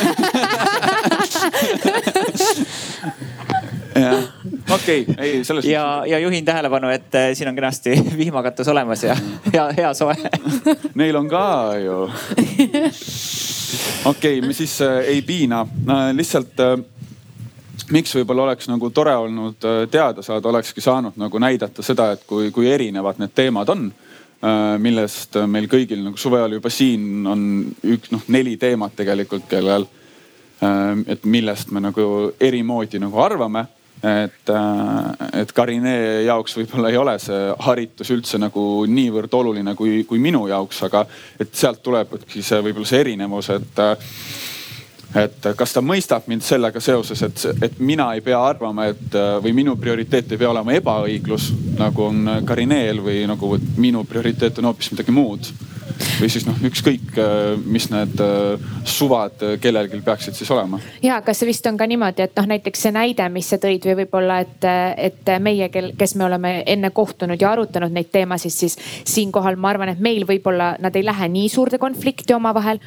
Jah, 4.01 4.25
okei 4.74 5.02
okay., 5.09 5.14
ei 5.18 5.44
selles. 5.44 5.64
ja, 5.64 6.02
ja 6.06 6.18
juhin 6.18 6.44
tähelepanu, 6.44 6.88
et 6.88 7.14
äh, 7.14 7.30
siin 7.35 7.48
on 7.48 7.54
kenasti 7.54 7.90
vihmakatus 8.20 8.68
olemas 8.68 9.02
ja 9.04 9.16
hea, 9.52 9.68
hea 9.76 9.94
soe. 9.94 10.16
Neil 11.00 11.16
on 11.16 11.28
ka 11.28 11.74
ju. 11.78 12.02
okei 14.04 14.38
okay,, 14.38 14.48
me 14.48 14.52
siis 14.52 14.80
äh, 14.83 14.98
ei 14.98 15.22
piina 15.22 15.66
äh,, 15.88 16.11
lihtsalt 16.16 16.61
äh, 16.61 16.76
miks 17.90 18.14
võib-olla 18.14 18.48
oleks 18.48 18.68
nagu 18.70 18.90
tore 18.94 19.16
olnud 19.16 19.64
äh, 19.66 19.83
teada 19.90 20.22
saada, 20.22 20.48
olekski 20.48 20.80
saanud 20.80 21.18
nagu 21.20 21.42
näidata 21.42 21.83
seda, 21.83 22.12
et 22.12 22.24
kui, 22.26 22.50
kui 22.54 22.70
erinevad 22.70 23.20
need 23.22 23.35
teemad 23.35 23.76
on 23.76 23.90
millest 24.80 25.37
meil 25.52 25.66
kõigil 25.68 25.98
nagu 26.00 26.16
suve 26.16 26.38
ajal 26.38 26.54
juba 26.54 26.70
siin 26.72 27.26
on 27.28 27.40
üks 27.85 28.09
noh, 28.09 28.22
neli 28.33 28.54
teemat 28.56 28.94
tegelikult, 28.96 29.42
kellel, 29.50 29.85
et 31.12 31.26
millest 31.28 31.68
me 31.76 31.83
nagu 31.85 32.06
eri 32.40 32.62
moodi 32.64 32.96
nagu 33.02 33.20
arvame 33.20 33.66
et, 34.03 34.49
äh, 34.49 35.41
et 35.43 35.53
Karine 35.53 35.95
jaoks 36.25 36.57
võib-olla 36.57 36.91
ei 36.91 36.97
ole 36.97 37.17
see 37.21 37.41
haritus 37.67 38.11
üldse 38.15 38.41
nagu 38.41 38.85
niivõrd 38.89 39.35
oluline 39.37 39.75
kui, 39.77 40.05
kui 40.09 40.19
minu 40.23 40.47
jaoks, 40.49 40.85
aga 40.89 41.05
et 41.41 41.53
sealt 41.53 41.83
tulebki 41.85 42.43
see 42.43 42.63
võib-olla 42.65 42.89
see 42.89 43.03
erinevus, 43.05 43.51
et 43.57 43.83
äh, 43.85 44.15
et 45.21 45.49
kas 45.59 45.73
ta 45.75 45.83
mõistab 45.83 46.29
mind 46.31 46.45
sellega 46.47 46.81
seoses, 46.81 47.23
et, 47.27 47.47
et 47.67 47.81
mina 47.83 48.13
ei 48.15 48.23
pea 48.23 48.39
arvama, 48.39 48.87
et 48.93 49.17
äh, 49.19 49.33
või 49.43 49.53
minu 49.63 49.75
prioriteet 49.77 50.33
ei 50.33 50.41
pea 50.41 50.53
olema 50.53 50.77
ebaõiglus, 50.79 51.51
nagu 51.81 52.07
on 52.07 52.39
Karineel 52.47 53.03
või 53.05 53.25
nagu 53.29 53.57
minu 53.77 54.05
prioriteet 54.09 54.63
on 54.63 54.71
hoopis 54.71 54.95
midagi 54.95 55.15
muud 55.15 55.53
või 56.20 56.31
siis 56.33 56.46
noh, 56.48 56.57
ükskõik, 56.70 57.12
äh, 57.18 57.59
mis 57.64 57.88
need 57.92 58.22
äh, 58.24 58.70
suvad 58.88 59.44
äh, 59.44 59.57
kellelgi 59.62 60.00
peaksid 60.05 60.37
siis 60.38 60.50
olema. 60.50 60.81
ja, 61.03 61.20
aga 61.20 61.35
see 61.37 61.48
vist 61.50 61.66
on 61.70 61.79
ka 61.81 61.88
niimoodi, 61.90 62.26
et 62.26 62.37
noh, 62.38 62.48
näiteks 62.55 62.87
see 62.87 62.94
näide, 62.94 63.29
mis 63.33 63.50
sa 63.53 63.61
tõid 63.62 63.87
või 63.90 64.00
võib-olla, 64.03 64.40
et, 64.44 64.66
et 65.11 65.33
meie, 65.42 65.70
kel, 65.72 65.92
kes 65.98 66.16
me 66.18 66.26
oleme 66.29 66.57
enne 66.66 66.92
kohtunud 66.94 67.40
ja 67.40 67.55
arutanud 67.55 67.94
neid 67.94 68.11
teemasid, 68.12 68.55
siis 68.55 68.76
siinkohal 69.09 69.59
ma 69.61 69.74
arvan, 69.74 69.94
et 69.94 70.03
meil 70.03 70.26
võib-olla 70.29 70.74
nad 70.81 70.96
ei 70.96 71.07
lähe 71.07 71.31
nii 71.33 71.48
suurde 71.53 71.81
konflikti 71.83 72.37
omavahel 72.37 72.83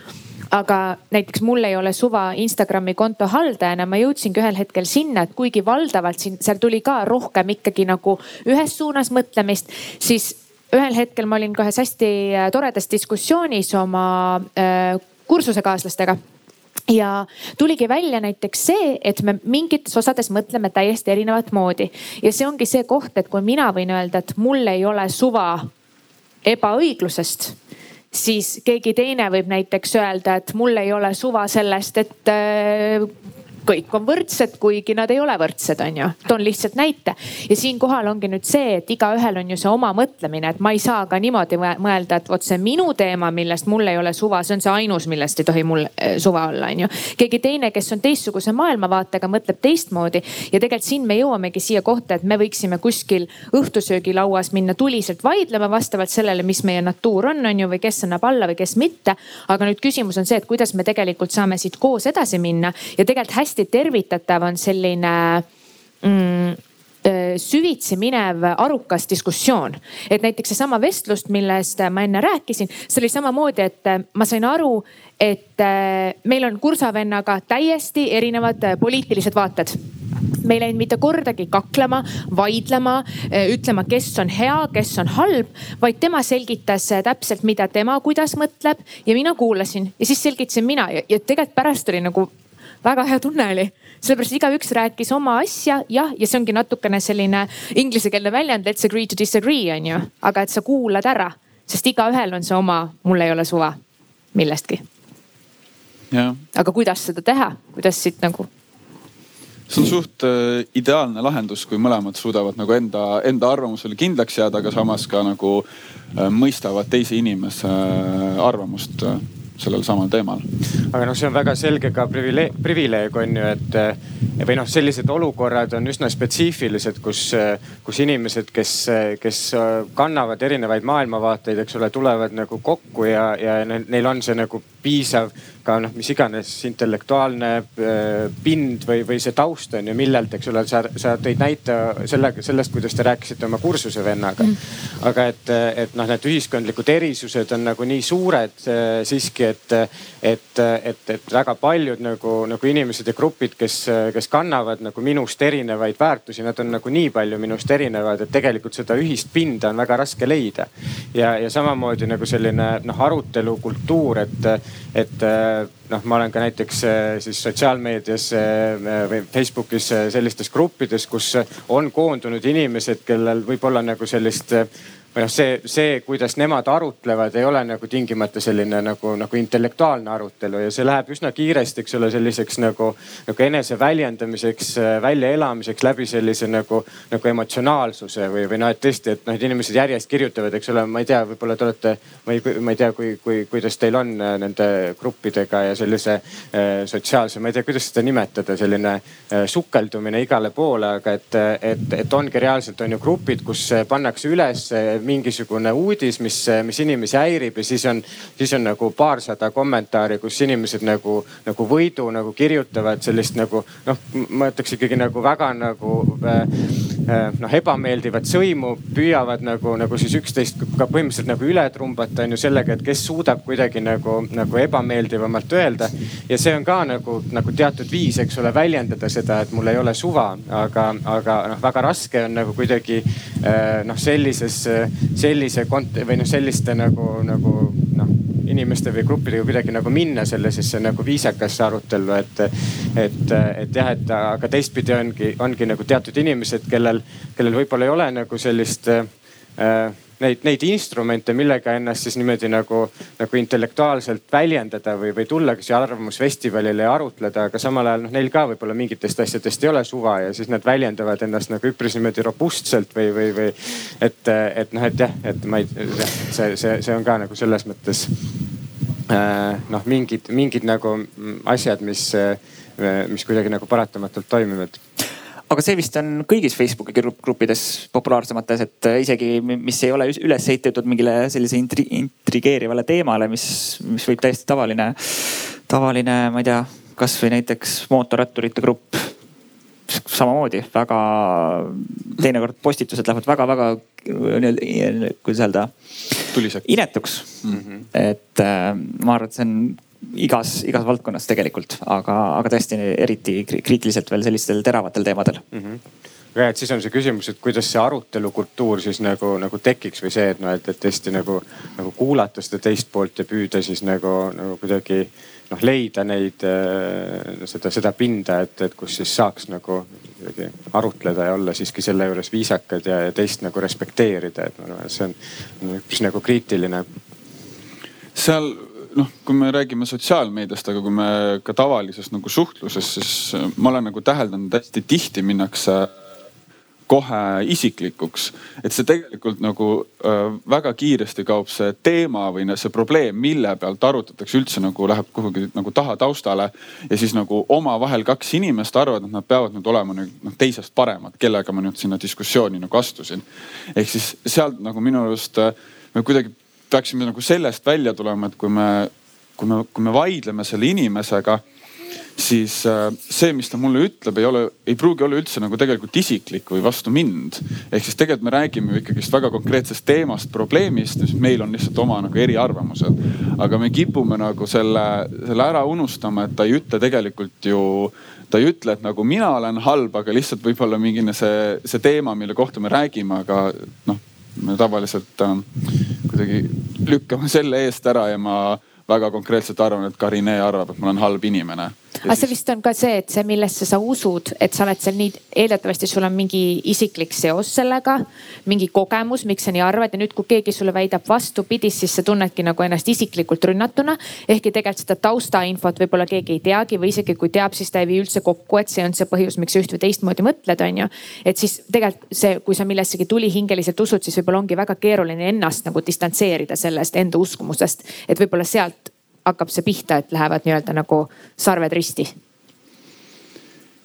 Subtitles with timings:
[0.53, 5.33] aga näiteks mul ei ole suva Instagrami konto haldajana, ma jõudsingi ühel hetkel sinna, et
[5.37, 10.33] kuigi valdavalt siin, seal tuli ka rohkem ikkagi nagu ühes suunas mõtlemist, siis
[10.73, 14.05] ühel hetkel ma olin ka ühes hästi äh, toredas diskussioonis oma
[14.57, 16.17] äh, kursusekaaslastega.
[16.91, 17.25] Ja
[17.57, 21.87] tuligi välja näiteks see, et me mingites osades mõtleme täiesti erinevat moodi.
[22.23, 25.47] Ja see ongi see koht, et kui mina võin öelda, et mul ei ole suva
[26.43, 27.53] ebaõiglusest
[28.13, 33.07] siis keegi teine võib näiteks öelda, et mul ei ole suva sellest, et äh,
[33.65, 36.09] kõik on võrdsed, kuigi nad ei ole võrdsed, on ju.
[36.27, 37.15] toon lihtsalt näite
[37.49, 40.81] ja siinkohal ongi nüüd see, et igaühel on ju see oma mõtlemine, et ma ei
[40.83, 44.57] saa ka niimoodi mõelda, et vot see minu teema, millest mul ei ole suva, see
[44.57, 46.91] on see ainus, millest ei tohi mul eh, suva olla, on ju.
[47.19, 52.17] keegi teine, kes on teistsuguse maailmavaatega, mõtleb teistmoodi ja tegelikult siin me jõuamegi siia kohta,
[52.17, 57.63] et me võiksime kuskil õhtusöögilauas minna tuliselt vaidlema vastavalt sellele, mis meie natuur on, on
[57.63, 59.15] ju, või kes annab alla või kes mitte.
[59.47, 63.05] aga nüüd küsimus on see, et kuidas me tegelikult saame siit koos edasi minna ja
[63.05, 65.43] tegelikult hästi hästi tervitatav on selline
[66.01, 66.53] mm,
[67.37, 69.75] süvitsi minev arukas diskussioon.
[70.09, 74.83] et näiteks seesama vestlust, millest ma enne rääkisin, see oli samamoodi, et ma sain aru,
[75.19, 75.59] et
[76.23, 79.75] meil on kursavennaga täiesti erinevad poliitilised vaated.
[80.43, 82.01] Me ei läinud mitte kordagi kaklema,
[82.35, 83.01] vaidlema,
[83.51, 88.79] ütlema, kes on hea, kes on halb, vaid tema selgitas täpselt, mida tema, kuidas mõtleb
[89.05, 89.91] ja mina kuulasin.
[89.99, 90.89] Ja siis selgitasin mina.
[90.91, 92.27] Ja, ja tegelikult pärast oli nagu
[92.83, 93.67] väga hea tunne oli.
[94.03, 99.07] sellepärast igaüks rääkis oma asja, jah, ja see ongi natukene selline inglisekeelne väljend, let's agree
[99.07, 101.31] to disagree on ju, aga et sa kuulad ära,
[101.65, 103.73] sest igaühel on see oma, mul ei ole suva
[104.33, 104.81] millestki.
[106.55, 108.47] aga kuidas seda teha, kuidas siit nagu?
[109.67, 114.59] See on suht äh, ideaalne lahendus, kui mõlemad suudavad nagu enda, enda arvamusele kindlaks jääda,
[114.59, 119.07] aga samas ka nagu äh, mõistavad teise inimese äh, arvamust
[119.57, 120.41] sellel samal teemal.
[120.91, 124.03] aga noh, see on väga selge ka privileeg, privileeg on ju, et eh,
[124.43, 127.23] või noh, sellised olukorrad on üsna spetsiifilised, kus,
[127.85, 128.73] kus inimesed, kes,
[129.21, 129.41] kes
[129.95, 135.31] kannavad erinevaid maailmavaateid, eks ole, tulevad nagu kokku ja, ja neil on see nagu piisav
[135.63, 140.49] ka noh, mis iganes intellektuaalne äh, pind või, või see taust on ju, millelt, eks
[140.51, 141.77] ole, sa, sa tõid näite
[142.09, 144.73] sellega, sellest, kuidas te rääkisite oma kursuse vennaga mm..
[145.07, 145.53] aga et,
[145.85, 149.77] et noh, need ühiskondlikud erisused on nagu nii suured äh, siiski, et,
[150.33, 153.79] et, et, et väga paljud nagu, nagu inimesed ja grupid, kes,
[154.13, 158.75] kes kannavad nagu minust erinevaid väärtusi, nad on nagu nii palju minust erinevad, et tegelikult
[158.75, 160.67] seda ühist pinda on väga raske leida.
[161.15, 164.51] ja, ja samamoodi nagu selline noh, arutelukultuur, et,
[164.95, 165.23] et
[165.89, 171.33] noh, ma olen ka näiteks äh, siis sotsiaalmeedias äh, või Facebookis sellistes gruppides, kus
[171.69, 174.53] on koondunud inimesed, kellel võib-olla nagu sellist
[175.15, 180.09] või noh, see, see, kuidas nemad arutlevad, ei ole nagu tingimata selline nagu, nagu intellektuaalne
[180.09, 182.89] arutelu ja see läheb üsna kiiresti, eks ole, selliseks nagu,
[183.27, 184.71] nagu enese väljendamiseks,
[185.01, 189.77] väljaelamiseks läbi sellise nagu, nagu emotsionaalsuse või, või noh, et tõesti, et noh, et inimesed
[189.77, 191.93] järjest kirjutavad, eks ole, ma ei tea, võib-olla te olete,
[192.25, 194.67] ma ei, ma ei tea, kui, kui, kuidas teil on äh, nende
[194.99, 200.49] gruppidega ja sellise äh, sotsiaalse, ma ei tea, kuidas seda nimetada, selline äh, sukeldumine igale
[200.55, 204.71] poole, aga et, et, et ongi reaalselt on ju grupid, kus pannakse üles
[205.05, 208.01] mingisugune uudis, mis, mis inimesi häirib ja siis on,
[208.37, 214.03] siis on nagu paarsada kommentaari, kus inimesed nagu, nagu võidu nagu kirjutavad sellist nagu noh,
[214.29, 216.41] ma ütleks ikkagi nagu väga nagu äh,
[217.07, 222.35] äh, noh, ebameeldivat sõimu, püüavad nagu, nagu siis üksteist ka põhimõtteliselt nagu üle trumbata on
[222.35, 225.89] ju sellega, et kes suudab kuidagi nagu, nagu ebameeldivamalt öelda.
[226.29, 229.77] ja see on ka nagu, nagu teatud viis, eks ole, väljendada seda, et mul ei
[229.77, 230.31] ole suva,
[230.63, 234.63] aga, aga noh, väga raske on nagu kuidagi äh, noh, sellises
[235.15, 237.55] sellise kont- või noh, selliste nagu, nagu
[237.97, 238.13] noh
[238.53, 242.41] inimeste või gruppidega kuidagi nagu minna sellisesse nagu viisakasse arutellu, et,
[242.99, 247.01] et, et jah, et aga teistpidi ongi, ongi nagu teatud inimesed, kellel,
[247.37, 249.05] kellel võib-olla ei ole nagu sellist äh,
[250.23, 252.83] neid, neid instrumente, millega ennast siis niimoodi nagu,
[253.19, 258.29] nagu intellektuaalselt väljendada või, või tullagi siia arvamusfestivalile ja arutleda, aga samal ajal noh, neil
[258.33, 262.25] ka võib-olla mingitest asjadest ei ole suva ja siis nad väljendavad ennast nagu üpris niimoodi
[262.25, 263.49] robustselt või, või, või
[264.01, 264.33] et,
[264.63, 265.69] et noh, et jah, et ma ei,
[266.31, 268.05] see, see, see on ka nagu selles mõttes
[269.11, 270.97] äh, noh, mingid, mingid nagu
[271.51, 272.09] asjad, mis,
[273.11, 274.79] mis kuidagi nagu paratamatult toimivad
[275.51, 280.47] aga see vist on kõigis Facebooki gruppides populaarsemates, et äh, isegi mis ei ole üles
[280.49, 283.45] ehitatud mingile sellise intri, intrigeerivale teemale, mis,
[283.87, 284.91] mis võib täiesti tavaline,
[285.71, 286.63] tavaline, ma ei tea,
[286.99, 288.99] kasvõi näiteks mootorratturite grupp
[289.93, 290.99] samamoodi väga,
[292.21, 293.67] teinekord postitused lähevad väga-väga
[295.23, 295.67] kuidas öelda,
[296.67, 297.59] inetuks mm.
[297.59, 297.81] -hmm.
[297.93, 298.71] et äh,
[299.05, 299.53] ma arvan, et see on
[300.15, 305.59] igas, igas valdkonnas tegelikult, aga, aga tõesti eriti kriitiliselt veel sellistel teravatel teemadel mm.
[305.59, 306.01] -hmm
[306.35, 310.11] ja et siis on see küsimus, et kuidas see arutelukultuur siis nagu, nagu tekiks või
[310.13, 311.39] see, et noh, et, et tõesti nagu,
[311.77, 315.03] nagu kuulata seda teist poolt ja püüda siis nagu, nagu kuidagi
[315.51, 319.83] noh, leida neid, äh, seda, seda pinda, et, et kus siis saaks nagu
[320.17, 324.71] kuidagi arutleda ja olla siiski selle juures viisakad ja, ja teist nagu respekteerida, et ma
[324.71, 326.85] arvan, et see on üpris nagu kriitiline
[328.13, 328.53] seal
[328.95, 331.09] noh, kui me räägime sotsiaalmeediast, aga kui me
[331.43, 333.13] ka tavalises nagu suhtluses, siis
[333.57, 335.81] ma olen nagu täheldanud, hästi tihti minnakse
[336.87, 338.33] kohe isiklikuks.
[338.63, 339.67] et see tegelikult nagu
[340.05, 345.09] äh, väga kiiresti kaob see teema või see probleem, mille pealt arutatakse üldse nagu läheb
[345.13, 346.49] kuhugi nagu taha taustale.
[346.89, 350.75] ja siis nagu omavahel kaks inimest arvavad, et nad peavad nüüd olema nüüd noh teisest
[350.75, 353.23] paremad, kellega ma nüüd sinna diskussiooni nagu astusin.
[353.75, 355.53] ehk siis sealt nagu minu arust äh,
[355.95, 356.35] me kuidagi
[356.73, 358.69] peaksime nagu sellest välja tulema, et kui me,
[359.37, 361.39] kui me, kui me vaidleme selle inimesega
[362.17, 365.95] siis äh, see, mis ta mulle ütleb, ei ole, ei pruugi olla üldse nagu tegelikult
[365.97, 367.39] isiklik või vastu mind.
[367.71, 371.79] ehk siis tegelikult me räägime ju ikkagist väga konkreetsest teemast, probleemist, mis meil on lihtsalt
[371.83, 373.01] oma nagu eriarvamused.
[373.37, 374.85] aga me kipume nagu selle,
[375.25, 377.91] selle ära unustama, et ta ei ütle tegelikult ju
[378.29, 382.15] ta ei ütle, et nagu mina olen halb, aga lihtsalt võib-olla mingine see, see teema,
[382.17, 383.51] mille kohta me räägime, aga
[383.89, 383.99] noh,
[384.41, 385.37] me tavaliselt äh,
[386.09, 386.43] kuidagi
[386.87, 388.57] lükkame selle eest ära ja ma
[388.89, 391.69] väga konkreetselt arvan, et Karine arvab, et ma olen halb inimene
[392.01, 394.97] aga see vist on ka see, et see, millesse sa usud, et sa oled seal
[394.97, 395.11] nii,
[395.43, 397.99] eeldatavasti sul on mingi isiklik seos sellega,
[398.49, 402.05] mingi kogemus, miks sa nii arvad ja nüüd, kui keegi sulle väidab vastupidist, siis sa
[402.05, 403.97] tunnedki nagu ennast isiklikult rünnatuna.
[404.27, 407.89] ehkki tegelikult seda taustainfot võib-olla keegi ei teagi või isegi kui teab, siis ta ei
[407.89, 410.81] vii üldse kokku, et see on see põhjus, miks sa üht või teistmoodi mõtled, on
[410.83, 410.89] ju.
[411.25, 415.69] et siis tegelikult see, kui sa millessegi tulihingeliselt usud, siis võib-olla ongi väga keeruline ennast
[415.69, 417.83] nagu distantseerida sellest enda uskumusest.
[418.07, 418.92] et võib-olla sealt
[419.25, 421.07] hakkab see pihta, et lähevad nii-öelda nagu
[421.37, 422.07] sarved risti?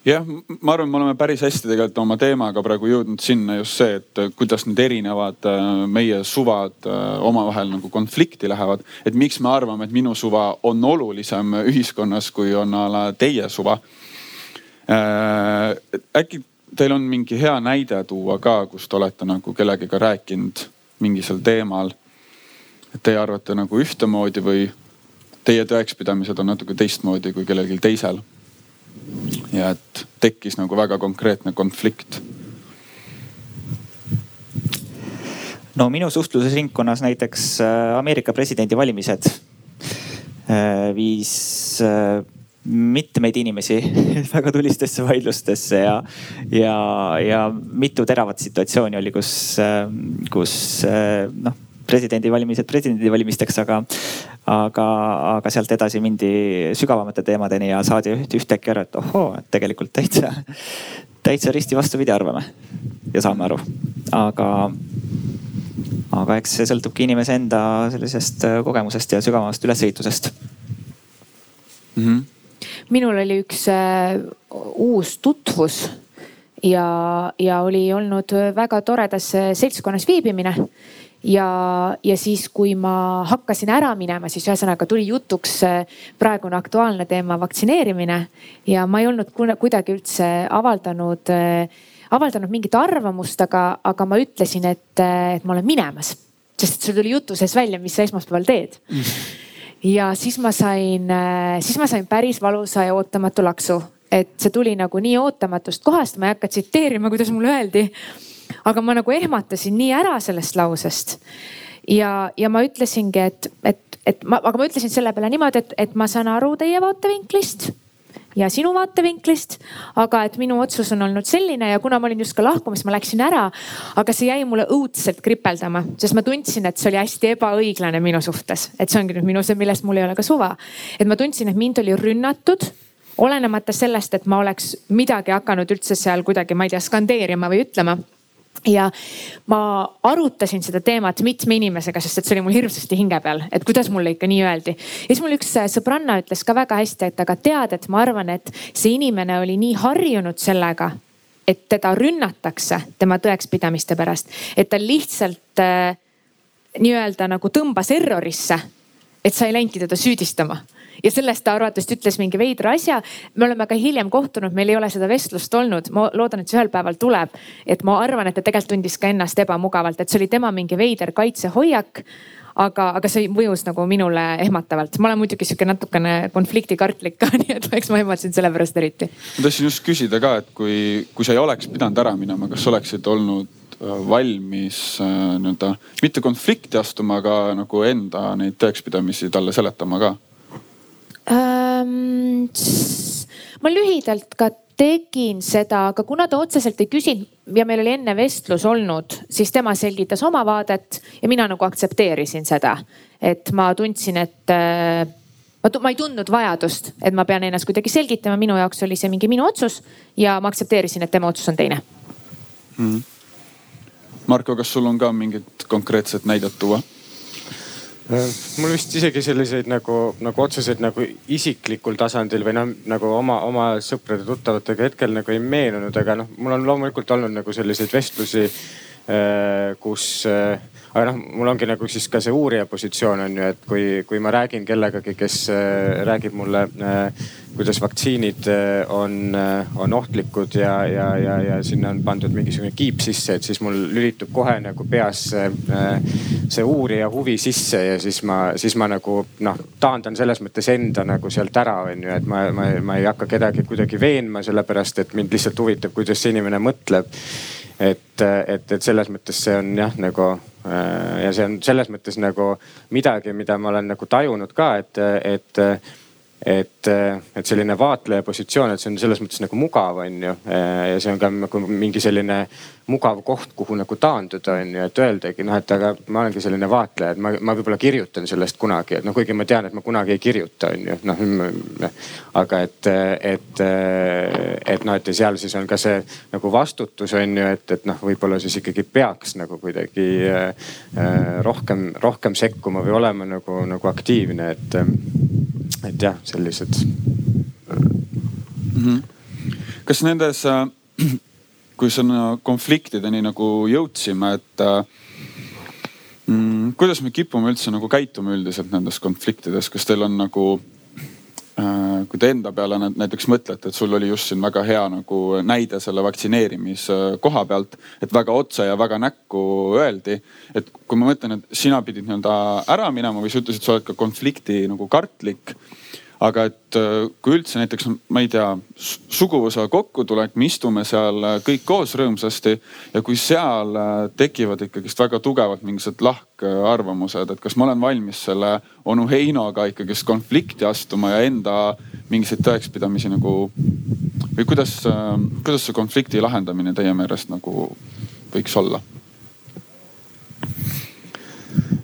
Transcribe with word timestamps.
jah, 0.09 0.24
ma 0.61 0.72
arvan, 0.72 0.88
me 0.88 0.96
oleme 0.96 1.14
päris 1.18 1.42
hästi 1.44 1.68
tegelikult 1.68 1.98
oma 2.01 2.16
teemaga 2.16 2.62
praegu 2.64 2.88
jõudnud 2.88 3.20
sinna 3.20 3.59
just 3.59 3.77
see, 3.81 3.98
et 3.98 4.20
kuidas 4.38 4.64
need 4.66 4.79
erinevad 4.81 5.48
äh, 5.51 5.64
meie 5.90 6.22
suvad 6.24 6.87
äh, 6.87 7.18
omavahel 7.29 7.68
nagu 7.74 7.90
konflikti 7.92 8.48
lähevad. 8.48 8.85
et 9.05 9.14
miks 9.14 9.40
me 9.40 9.51
arvame, 9.53 9.85
et 9.85 9.92
minu 9.92 10.14
suva 10.14 10.51
on 10.62 10.85
olulisem 10.85 11.61
ühiskonnas, 11.64 12.31
kui 12.33 12.55
on 12.55 12.74
a 12.74 12.87
la 12.92 13.05
teie 13.12 13.48
suva. 13.53 13.79
Äh, 14.88 15.77
äkki 16.16 16.42
teil 16.77 16.92
on 16.92 17.03
mingi 17.03 17.40
hea 17.40 17.61
näide 17.61 18.03
tuua 18.05 18.38
ka, 18.38 18.66
kus 18.66 18.88
te 18.88 18.96
olete 18.96 19.27
nagu 19.29 19.55
kellegiga 19.55 19.98
rääkinud 19.98 20.66
mingisel 21.01 21.38
teemal. 21.44 21.92
et 22.94 23.03
teie 23.03 23.18
arvate 23.20 23.55
nagu 23.55 23.79
ühtemoodi 23.79 24.40
või 24.40 24.70
teie 25.48 25.64
tõekspidamised 25.68 26.40
on 26.42 26.52
natuke 26.52 26.76
teistmoodi 26.76 27.32
kui 27.32 27.46
kellelgi 27.48 27.78
teisel. 27.80 28.20
ja 29.52 29.70
et 29.72 30.04
tekkis 30.20 30.58
nagu 30.58 30.76
väga 30.76 30.98
konkreetne 31.00 31.54
konflikt. 31.56 32.20
no 35.78 35.88
minu 35.94 36.11
suhtlusringkonnas 36.11 37.02
näiteks 37.06 37.61
äh, 37.61 37.98
Ameerika 37.98 38.32
presidendivalimised 38.32 39.30
äh, 39.30 40.90
viis 40.94 41.80
äh, 41.80 42.24
mitmeid 42.64 43.37
inimesi 43.37 43.78
väga 44.34 44.52
tulistesse 44.52 45.06
vaidlustesse 45.06 45.78
ja, 45.80 46.02
ja, 46.50 46.74
ja 47.24 47.40
mitu 47.54 48.04
teravat 48.04 48.38
situatsiooni 48.44 49.00
oli, 49.00 49.14
kus, 49.14 49.30
kus 50.34 50.58
noh 51.32 51.56
presidendivalimised 51.88 52.68
presidendivalimisteks, 52.68 53.58
aga, 53.62 53.80
aga, 54.48 54.87
aga 55.37 55.52
sealt 55.52 55.72
edasi 55.74 56.00
mindi 56.02 56.30
sügavamate 56.78 57.24
teemadeni 57.26 57.70
ja 57.70 57.82
saadi 57.87 58.14
üht, 58.16 58.34
ühtäkki 58.38 58.72
aru, 58.72 58.87
et 58.87 58.98
ohoo, 59.00 59.26
et 59.38 59.48
tegelikult 59.52 59.92
täitsa, 59.96 60.32
täitsa 61.26 61.52
risti 61.54 61.76
vastupidi 61.76 62.14
arvame 62.14 62.44
ja 63.14 63.24
saame 63.24 63.44
aru. 63.48 63.58
aga, 64.16 64.48
aga 66.22 66.38
eks 66.40 66.58
see 66.58 66.68
sõltubki 66.70 67.04
inimese 67.04 67.37
enda 67.37 67.61
sellisest 67.92 68.48
kogemusest 68.64 69.16
ja 69.16 69.22
sügavamast 69.24 69.64
ülesehitusest 69.64 70.32
mm. 71.96 72.04
-hmm. 72.04 72.22
minul 72.90 73.18
oli 73.24 73.42
üks 73.44 73.66
äh, 73.68 74.20
uus 74.74 75.18
tutvus 75.18 75.90
ja, 76.62 77.32
ja 77.38 77.61
oli 77.62 77.92
olnud 77.92 78.32
väga 78.54 78.80
toredas 78.82 79.32
seltskonnas 79.52 80.08
viibimine 80.08 80.54
ja, 81.22 81.96
ja 82.04 82.16
siis, 82.16 82.48
kui 82.54 82.74
ma 82.78 83.24
hakkasin 83.28 83.70
ära 83.74 83.90
minema, 83.98 84.31
siis 84.31 84.46
ühesõnaga 84.48 84.87
tuli 84.88 85.07
jutuks 85.09 85.59
praegune 86.18 86.59
aktuaalne 86.59 87.07
teema 87.11 87.38
vaktsineerimine. 87.40 88.20
Ja 88.66 88.87
ma 88.87 89.02
ei 89.02 89.11
olnud 89.11 89.33
kuidagi 89.35 89.96
üldse 89.96 90.31
avaldanud, 90.50 91.33
avaldanud 92.14 92.54
mingit 92.54 92.78
arvamust, 92.78 93.40
aga, 93.44 93.66
aga 93.85 94.09
ma 94.09 94.20
ütlesin, 94.22 94.70
et, 94.70 94.94
et 95.00 95.44
ma 95.44 95.57
olen 95.57 95.66
minemas, 95.66 96.14
sest 96.59 96.87
sul 96.87 96.96
tuli 96.98 97.14
jutu 97.16 97.37
sees 97.38 97.54
välja, 97.57 97.83
mis 97.83 97.98
sa 97.98 98.07
esmaspäeval 98.07 98.48
teed. 98.48 98.81
Ja 99.87 100.11
siis 100.18 100.40
ma 100.42 100.50
sain, 100.54 101.07
siis 101.62 101.78
ma 101.78 101.87
sain 101.87 102.07
päris 102.11 102.42
valusa 102.42 102.88
ja 102.88 102.94
ootamatu 102.98 103.44
laksu, 103.46 103.76
et 104.11 104.33
see 104.40 104.50
tuli 104.50 104.72
nagu 104.78 104.98
nii 105.02 105.18
ootamatust 105.20 105.85
kohast, 105.87 106.16
ma 106.18 106.26
ei 106.26 106.35
hakka 106.35 106.50
tsiteerima, 106.50 107.11
kuidas 107.12 107.31
mulle 107.35 107.52
öeldi 107.52 107.85
aga 108.64 108.82
ma 108.84 108.96
nagu 108.98 109.14
ehmatasin 109.14 109.76
nii 109.78 109.92
ära 109.96 110.18
sellest 110.20 110.56
lausest. 110.56 111.18
ja, 111.88 112.30
ja 112.37 112.48
ma 112.48 112.64
ütlesingi, 112.66 113.18
et, 113.18 113.50
et, 113.64 114.00
et 114.06 114.24
ma, 114.24 114.40
aga 114.42 114.58
ma 114.58 114.68
ütlesin 114.68 114.92
selle 114.92 115.12
peale 115.12 115.30
niimoodi, 115.32 115.64
et, 115.64 115.76
et 115.78 115.94
ma 115.94 116.08
saan 116.11 116.28
aru 116.28 116.56
teie 116.61 116.80
vaatevinklist 116.84 117.70
ja 118.38 118.48
sinu 118.50 118.72
vaatevinklist. 118.74 119.58
aga 119.96 120.22
et 120.24 120.37
minu 120.38 120.61
otsus 120.61 120.92
on 120.92 121.02
olnud 121.02 121.26
selline 121.26 121.70
ja 121.70 121.78
kuna 121.78 121.98
ma 121.98 122.06
olin 122.06 122.20
just 122.22 122.37
ka 122.37 122.44
lahkumas, 122.44 122.84
ma 122.84 122.92
läksin 122.94 123.20
ära. 123.24 123.50
aga 123.96 124.12
see 124.12 124.28
jäi 124.28 124.44
mulle 124.44 124.66
õudselt 124.70 125.22
kripeldama, 125.24 125.84
sest 125.98 126.14
ma 126.14 126.22
tundsin, 126.22 126.66
et 126.66 126.76
see 126.76 126.90
oli 126.92 127.00
hästi 127.00 127.32
ebaõiglane 127.37 128.00
minu 128.04 128.20
suhtes. 128.22 128.70
et 128.78 128.90
see 128.90 129.00
ongi 129.00 129.16
nüüd 129.16 129.26
minu 129.32 129.42
see, 129.42 129.58
millest 129.58 129.84
mul 129.84 129.96
ei 129.96 130.04
ole 130.04 130.14
ka 130.14 130.22
suva. 130.22 130.54
et 130.98 131.06
ma 131.06 131.16
tundsin, 131.16 131.48
et 131.48 131.56
mind 131.56 131.82
oli 131.82 131.96
rünnatud 131.96 132.68
olenemata 133.18 133.72
sellest, 133.72 134.14
et 134.14 134.26
ma 134.26 134.38
oleks 134.38 134.76
midagi 134.94 135.34
hakanud 135.34 135.70
üldse 135.74 135.96
seal 135.98 136.22
kuidagi, 136.22 136.54
ma 136.54 136.68
ei 136.68 136.76
tea, 136.76 136.80
skandeerima 136.80 137.50
või 137.50 137.64
ütlema 137.66 137.98
ja 138.66 138.90
ma 139.47 139.61
arutasin 140.03 140.62
seda 140.62 140.81
teemat 140.85 141.21
mitme 141.23 141.59
inimesega, 141.59 142.01
sest 142.01 142.18
et 142.21 142.29
see 142.29 142.37
oli 142.37 142.44
mul 142.47 142.57
hirmsasti 142.57 142.99
hinge 142.99 143.21
peal, 143.25 143.42
et 143.53 143.64
kuidas 143.64 143.90
mulle 143.94 144.14
ikka 144.16 144.29
nii 144.31 144.40
öeldi. 144.42 144.75
ja 144.77 145.11
siis 145.11 145.23
mul 145.25 145.37
üks 145.37 145.55
äh, 145.61 145.68
sõbranna 145.71 146.18
ütles 146.23 146.44
ka 146.44 146.55
väga 146.57 146.81
hästi, 146.81 147.12
et 147.12 147.21
aga 147.21 147.37
tead, 147.37 147.77
et 147.77 147.88
ma 147.88 148.03
arvan, 148.03 148.33
et 148.35 148.53
see 148.73 148.97
inimene 148.97 149.38
oli 149.42 149.59
nii 149.61 149.77
harjunud 149.79 150.38
sellega, 150.40 150.90
et 151.49 151.68
teda 151.68 151.94
rünnatakse 151.97 152.81
tema 152.99 153.18
tõekspidamiste 153.23 153.97
pärast, 153.97 154.33
et 154.57 154.68
ta 154.71 154.81
lihtsalt 154.81 155.62
äh, 155.64 155.94
nii-öelda 156.79 157.29
nagu 157.29 157.53
tõmbas 157.53 157.92
errorisse. 157.94 158.59
et 159.25 159.35
sa 159.35 159.47
ei 159.47 159.53
läinudki 159.53 159.81
teda 159.81 159.97
süüdistama 159.97 160.57
ja 161.04 161.11
sellest 161.11 161.44
ta 161.44 161.54
arvatavasti 161.58 161.98
ütles 161.98 162.18
mingi 162.18 162.38
veidra 162.38 162.74
asja. 162.76 163.02
me 163.34 163.46
oleme 163.46 163.66
ka 163.66 163.74
hiljem 163.74 164.11
kohtunud, 164.11 164.52
meil 164.52 164.68
ei 164.68 164.76
ole 164.76 164.90
seda 164.90 165.08
vestlust 165.08 165.54
olnud, 165.54 165.90
ma 165.90 166.08
loodan, 166.14 166.40
et 166.40 166.48
see 166.48 166.58
ühel 166.58 166.72
päeval 166.72 166.98
tuleb. 166.98 167.37
et 167.66 167.84
ma 167.84 167.98
arvan, 168.02 168.26
et 168.26 168.34
ta 168.34 168.42
tegelikult 168.42 168.74
tundis 168.74 168.98
ka 168.98 169.08
ennast 169.08 169.38
ebamugavalt, 169.38 170.00
et 170.00 170.08
see 170.08 170.18
oli 170.18 170.28
tema 170.28 170.50
mingi 170.52 170.76
veider 170.76 171.12
kaitsehoiak 171.12 172.02
aga, 172.58 172.88
aga 172.98 173.11
see 173.11 173.28
mõjus 173.32 173.64
nagu 173.66 173.84
minule 173.90 174.24
ehmatavalt. 174.44 174.98
ma 174.98 175.11
olen 175.11 175.22
muidugi 175.22 175.46
sihuke 175.48 175.68
natukene 175.68 176.16
konfliktikartlik 176.34 177.18
ka, 177.20 177.30
nii 177.40 177.56
et 177.58 177.70
eks 177.80 177.92
ma 177.92 178.02
ehmatasin 178.02 178.34
selle 178.37 178.50
pärast 178.54 178.76
eriti. 178.80 179.11
ma 179.38 179.46
tahtsin 179.46 179.68
just 179.68 179.84
küsida 179.87 180.20
ka, 180.22 180.37
et 180.42 180.50
kui, 180.56 181.06
kui 181.14 181.26
sa 181.26 181.37
ei 181.37 181.42
oleks 181.42 181.70
pidanud 181.70 182.02
ära 182.02 182.14
minema, 182.18 182.50
kas 182.50 182.66
oleksid 182.70 183.06
olnud 183.11 183.48
äh, 183.78 183.98
valmis 184.11 184.80
äh, 185.04 185.37
nii-öelda 185.38 185.74
mitte 186.02 186.24
konflikti 186.24 186.80
astuma, 186.80 187.22
aga 187.22 187.38
nagu 187.58 187.84
enda 187.87 188.32
neid 188.38 188.58
tõekspidamisi 188.61 189.30
talle 189.34 189.54
seletama 189.56 190.02
ka 190.02 190.16
ähm,? 191.31 192.49
ma 193.62 193.71
lühidalt 193.73 194.35
ka 194.38 194.51
tegin 194.79 195.43
seda, 195.43 195.88
aga 195.91 196.05
kuna 196.07 196.29
ta 196.31 196.38
otseselt 196.38 196.79
ei 196.81 196.88
küsinud 196.91 197.57
ja 197.59 197.64
meil 197.67 197.83
oli 197.83 197.97
enne 197.97 198.14
vestlus 198.17 198.64
olnud, 198.69 199.17
siis 199.31 199.51
tema 199.53 199.75
selgitas 199.79 200.23
oma 200.27 200.45
vaadet 200.47 201.01
ja 201.23 201.29
mina 201.31 201.49
nagu 201.51 201.64
aktsepteerisin 201.67 202.47
seda. 202.47 202.77
et 203.21 203.51
ma 203.53 203.73
tundsin, 203.75 204.17
et 204.17 204.53
äh, 204.55 205.03
ma, 205.62 205.71
ma 205.83 205.91
ei 205.91 205.99
tundnud 205.99 206.31
vajadust, 206.31 206.93
et 207.03 207.14
ma 207.14 207.25
pean 207.27 207.43
ennast 207.49 207.67
kuidagi 207.67 207.91
selgitama, 207.91 208.37
minu 208.38 208.57
jaoks 208.57 208.85
oli 208.87 208.97
see 208.97 209.11
mingi 209.11 209.29
minu 209.29 209.47
otsus 209.49 209.83
ja 210.17 210.38
ma 210.41 210.53
aktsepteerisin, 210.53 211.03
et 211.03 211.11
tema 211.11 211.33
otsus 211.33 211.49
on 211.51 211.59
teine 211.59 211.83
mm.. 212.77 213.03
Marko, 214.29 214.55
kas 214.57 214.71
sul 214.73 214.87
on 214.87 214.99
ka 215.01 215.11
mingit 215.12 215.64
konkreetset 215.69 216.29
näidet 216.29 216.55
tuua? 216.59 216.83
Mul 218.09 218.71
vist 218.73 218.94
isegi 218.97 219.21
selliseid 219.21 219.66
nagu, 219.68 219.94
nagu 220.25 220.40
otseseid 220.40 220.81
nagu 220.81 221.05
isiklikul 221.29 221.99
tasandil 222.01 222.44
või 222.47 222.55
noh, 222.57 222.71
nagu 222.88 223.11
oma, 223.12 223.42
oma 223.44 223.66
sõprade-tuttavatega 223.85 224.87
hetkel 224.87 225.12
nagu 225.12 225.35
ei 225.35 225.42
meenunud, 225.42 225.92
aga 225.92 226.16
noh, 226.23 226.31
mul 226.40 226.57
on 226.57 226.64
loomulikult 226.64 227.11
olnud 227.18 227.35
nagu 227.37 227.53
selliseid 227.53 227.92
vestlusi, 227.92 228.47
äh, 229.12 229.75
kus 229.83 230.09
äh, 230.31 230.57
aga 230.94 231.11
noh, 231.11 231.18
mul 231.40 231.51
ongi 231.53 231.68
nagu 231.68 231.88
siis 231.90 232.09
ka 232.12 232.20
see 232.24 232.35
uurija 232.35 232.66
positsioon 232.70 233.24
on 233.27 233.37
ju, 233.37 233.51
et 233.53 233.66
kui, 233.68 233.85
kui 234.09 234.20
ma 234.22 234.33
räägin 234.35 234.64
kellegagi, 234.68 235.14
kes 235.18 235.37
äh, 235.53 236.01
räägib 236.09 236.37
mulle 236.38 236.64
äh,, 236.68 237.27
kuidas 237.59 237.81
vaktsiinid 237.83 238.48
äh, 238.53 238.92
on, 238.94 239.37
on 239.77 239.92
ohtlikud 239.98 240.55
ja, 240.61 240.74
ja, 240.87 241.09
ja, 241.18 241.38
ja 241.42 241.59
sinna 241.66 241.90
on 241.90 242.03
pandud 242.07 242.33
mingisugune 242.35 242.72
kiip 242.77 243.03
sisse, 243.05 243.38
et 243.38 243.46
siis 243.46 243.61
mul 243.64 243.77
lülitub 243.92 244.33
kohe 244.33 244.59
nagu 244.62 244.87
peas 244.88 245.24
see 246.48 246.64
uurija 246.64 247.09
huvi 247.12 247.37
sisse 247.40 247.81
ja 247.85 247.98
siis 248.01 248.22
ma, 248.27 248.38
siis 248.57 248.77
ma 248.79 248.88
nagu 248.90 249.18
noh, 249.44 249.61
taandan 249.81 250.16
selles 250.16 250.42
mõttes 250.44 250.70
enda 250.72 251.05
nagu 251.09 251.31
sealt 251.33 251.57
ära, 251.61 251.81
on 251.90 252.07
ju, 252.07 252.14
et 252.14 252.27
ma, 252.29 252.46
ma, 252.55 252.70
ma 252.85 252.98
ei 253.01 253.09
hakka 253.09 253.29
kedagi 253.31 253.66
kuidagi 253.68 254.01
veenma, 254.01 254.42
sellepärast 254.46 255.05
et 255.05 255.14
mind 255.18 255.35
lihtsalt 255.35 255.59
huvitab, 255.64 255.94
kuidas 255.96 256.22
see 256.22 256.35
inimene 256.35 256.61
mõtleb 256.62 257.11
et, 257.81 258.23
et, 258.23 258.73
et 258.73 258.83
selles 258.83 259.11
mõttes 259.12 259.45
see 259.45 259.57
on 259.59 259.75
jah, 259.79 259.97
nagu 260.01 260.33
Äh, 260.69 261.25
ja 261.25 261.33
see 261.33 261.47
on 261.47 261.57
selles 261.64 261.88
mõttes 261.93 262.19
nagu 262.21 262.51
midagi, 262.95 263.33
mida 263.37 263.57
ma 263.59 263.71
olen 263.73 263.93
nagu 263.93 264.09
tajunud 264.11 264.53
ka, 264.57 264.69
et, 264.83 265.01
et 265.25 265.61
et, 266.48 266.88
et 267.37 267.46
selline 267.46 267.76
vaatleja 267.78 268.24
positsioon, 268.24 268.72
et 268.72 268.80
see 268.80 268.92
on 268.92 268.98
selles 269.00 269.20
mõttes 269.20 269.42
nagu 269.44 269.58
mugav, 269.58 270.00
on 270.04 270.22
ju. 270.22 270.34
ja 270.48 270.98
see 271.02 271.12
on 271.12 271.20
ka 271.20 271.30
nagu 271.34 271.61
mingi 271.68 272.00
selline 272.00 272.44
mugav 272.88 273.20
koht, 273.24 273.52
kuhu 273.56 273.76
nagu 273.76 273.96
taanduda, 274.00 274.54
on 274.62 274.70
ju, 274.72 274.84
et 274.88 274.98
öeldagi 275.04 275.44
noh, 275.44 275.56
et 275.61 275.72
aga 275.76 275.90
ma 276.08 276.22
olengi 276.22 276.40
selline 276.40 276.68
vaatleja, 276.70 277.12
et 277.12 277.20
ma, 277.20 277.34
ma 277.40 277.54
võib-olla 277.58 277.76
kirjutan 277.80 278.26
sellest 278.30 278.56
kunagi, 278.61 278.96
et 278.98 279.04
noh, 279.04 279.16
kuigi 279.16 279.37
ma 279.37 279.44
tean, 279.48 279.68
et 279.68 279.76
ma 279.76 279.82
kunagi 279.84 280.14
ei 280.14 280.22
kirjuta, 280.22 280.70
on 280.72 280.87
ju, 280.88 280.96
noh. 281.11 282.00
aga 282.40 282.62
et, 282.64 282.90
et, 283.32 283.62
et 283.64 284.88
noh, 284.88 284.96
et 284.96 285.12
ja 285.12 285.18
seal 285.20 285.37
siis 285.40 285.56
on 285.61 285.68
ka 285.68 285.76
see 285.80 286.00
nagu 286.32 286.52
vastutus 286.52 287.12
on 287.18 287.37
ju, 287.37 287.50
et, 287.58 287.76
et 287.76 287.84
noh, 287.88 288.00
võib-olla 288.08 288.40
siis 288.40 288.56
ikkagi 288.62 288.87
peaks 288.88 289.37
nagu 289.37 289.61
kuidagi 289.61 290.08
äh, 290.32 290.72
rohkem, 291.44 291.90
rohkem 292.00 292.38
sekkuma 292.38 292.80
või 292.87 292.96
olema 293.02 293.28
nagu, 293.37 293.61
nagu 293.68 293.92
aktiivne, 293.92 294.50
et 294.56 294.80
et 295.85 296.02
jah, 296.02 296.16
sellised 296.24 296.74
mm. 297.68 298.85
-hmm. 298.85 299.02
kas 299.85 300.02
nendes, 300.02 300.44
äh, 300.46 300.66
kui 301.78 301.90
sinna 301.90 302.38
konfliktideni 302.42 303.22
nagu 303.22 303.68
jõudsime, 303.70 304.35
et 304.35 304.61
äh, 304.61 304.85
mm, 306.26 306.72
kuidas 306.74 307.02
me 307.02 307.11
kipume 307.11 307.50
üldse 307.52 307.70
nagu 307.70 307.88
käituma 307.88 308.35
üldiselt 308.35 308.72
nendes 308.72 308.98
konfliktides, 308.98 309.68
kas 309.70 309.85
teil 309.85 310.02
on 310.02 310.18
nagu 310.18 310.61
kui 311.59 312.21
te 312.21 312.31
enda 312.31 312.53
peale 312.55 312.79
näiteks 312.79 313.27
mõtlete, 313.31 313.71
et 313.71 313.77
sul 313.77 313.94
oli 313.97 314.11
just 314.11 314.31
siin 314.31 314.42
väga 314.42 314.62
hea 314.66 314.85
nagu 314.92 315.18
näide 315.42 315.81
selle 315.83 316.05
vaktsineerimise 316.07 317.18
koha 317.25 317.44
pealt, 317.49 317.75
et 318.05 318.14
väga 318.14 318.35
otse 318.35 318.68
ja 318.68 318.77
väga 318.79 319.01
näkku 319.03 319.42
öeldi. 319.79 320.21
et 320.55 320.71
kui 320.87 320.99
ma 320.99 321.11
mõtlen, 321.11 321.38
et 321.38 321.59
sina 321.59 321.81
pidid 321.83 322.07
nii-öelda 322.07 322.37
ära 322.71 322.90
minema 322.94 323.23
või 323.23 323.33
sa 323.33 323.42
ütlesid, 323.42 323.64
sa 323.64 323.75
oled 323.75 323.88
ka 323.88 323.97
konflikti 323.99 324.66
nagu 324.71 324.87
kartlik 324.88 325.57
aga 326.18 326.48
et 326.48 326.76
äh, 326.78 327.07
kui 327.22 327.37
üldse 327.38 327.61
näiteks, 327.61 327.87
ma 328.11 328.22
ei 328.24 328.31
tea, 328.31 328.48
suguvõsa 328.74 329.68
kokkutulek, 329.70 330.35
me 330.38 330.48
istume 330.48 330.83
seal 330.88 331.22
äh, 331.22 331.37
kõik 331.46 331.64
koos 331.68 331.94
rõõmsasti 331.98 332.57
ja 332.94 333.02
kui 333.07 333.18
seal 333.18 333.78
äh, 333.78 333.92
tekivad 334.18 334.64
ikkagist 334.66 334.98
väga 334.98 335.22
tugevalt 335.22 335.62
mingisugused 335.66 336.02
lahkarvamused, 336.04 337.31
et 337.35 337.42
kas 337.42 337.57
ma 337.57 337.68
olen 337.68 337.81
valmis 337.83 338.24
selle 338.28 338.57
onu 338.88 339.07
Heinoga 339.11 339.68
ikkagist 339.70 340.07
konflikti 340.09 340.66
astuma 340.66 341.14
ja 341.14 341.24
enda 341.28 341.57
mingisuguseid 342.11 342.46
tõekspidamisi 342.50 343.12
nagu 343.14 343.35
või 343.54 344.46
kuidas, 344.46 344.81
kuidas 345.44 345.66
see 345.68 345.76
konflikti 345.76 346.22
lahendamine 346.24 346.74
teie 346.74 346.94
meelest 346.96 347.31
nagu 347.31 347.70
võiks 348.35 348.59
olla? 348.59 348.83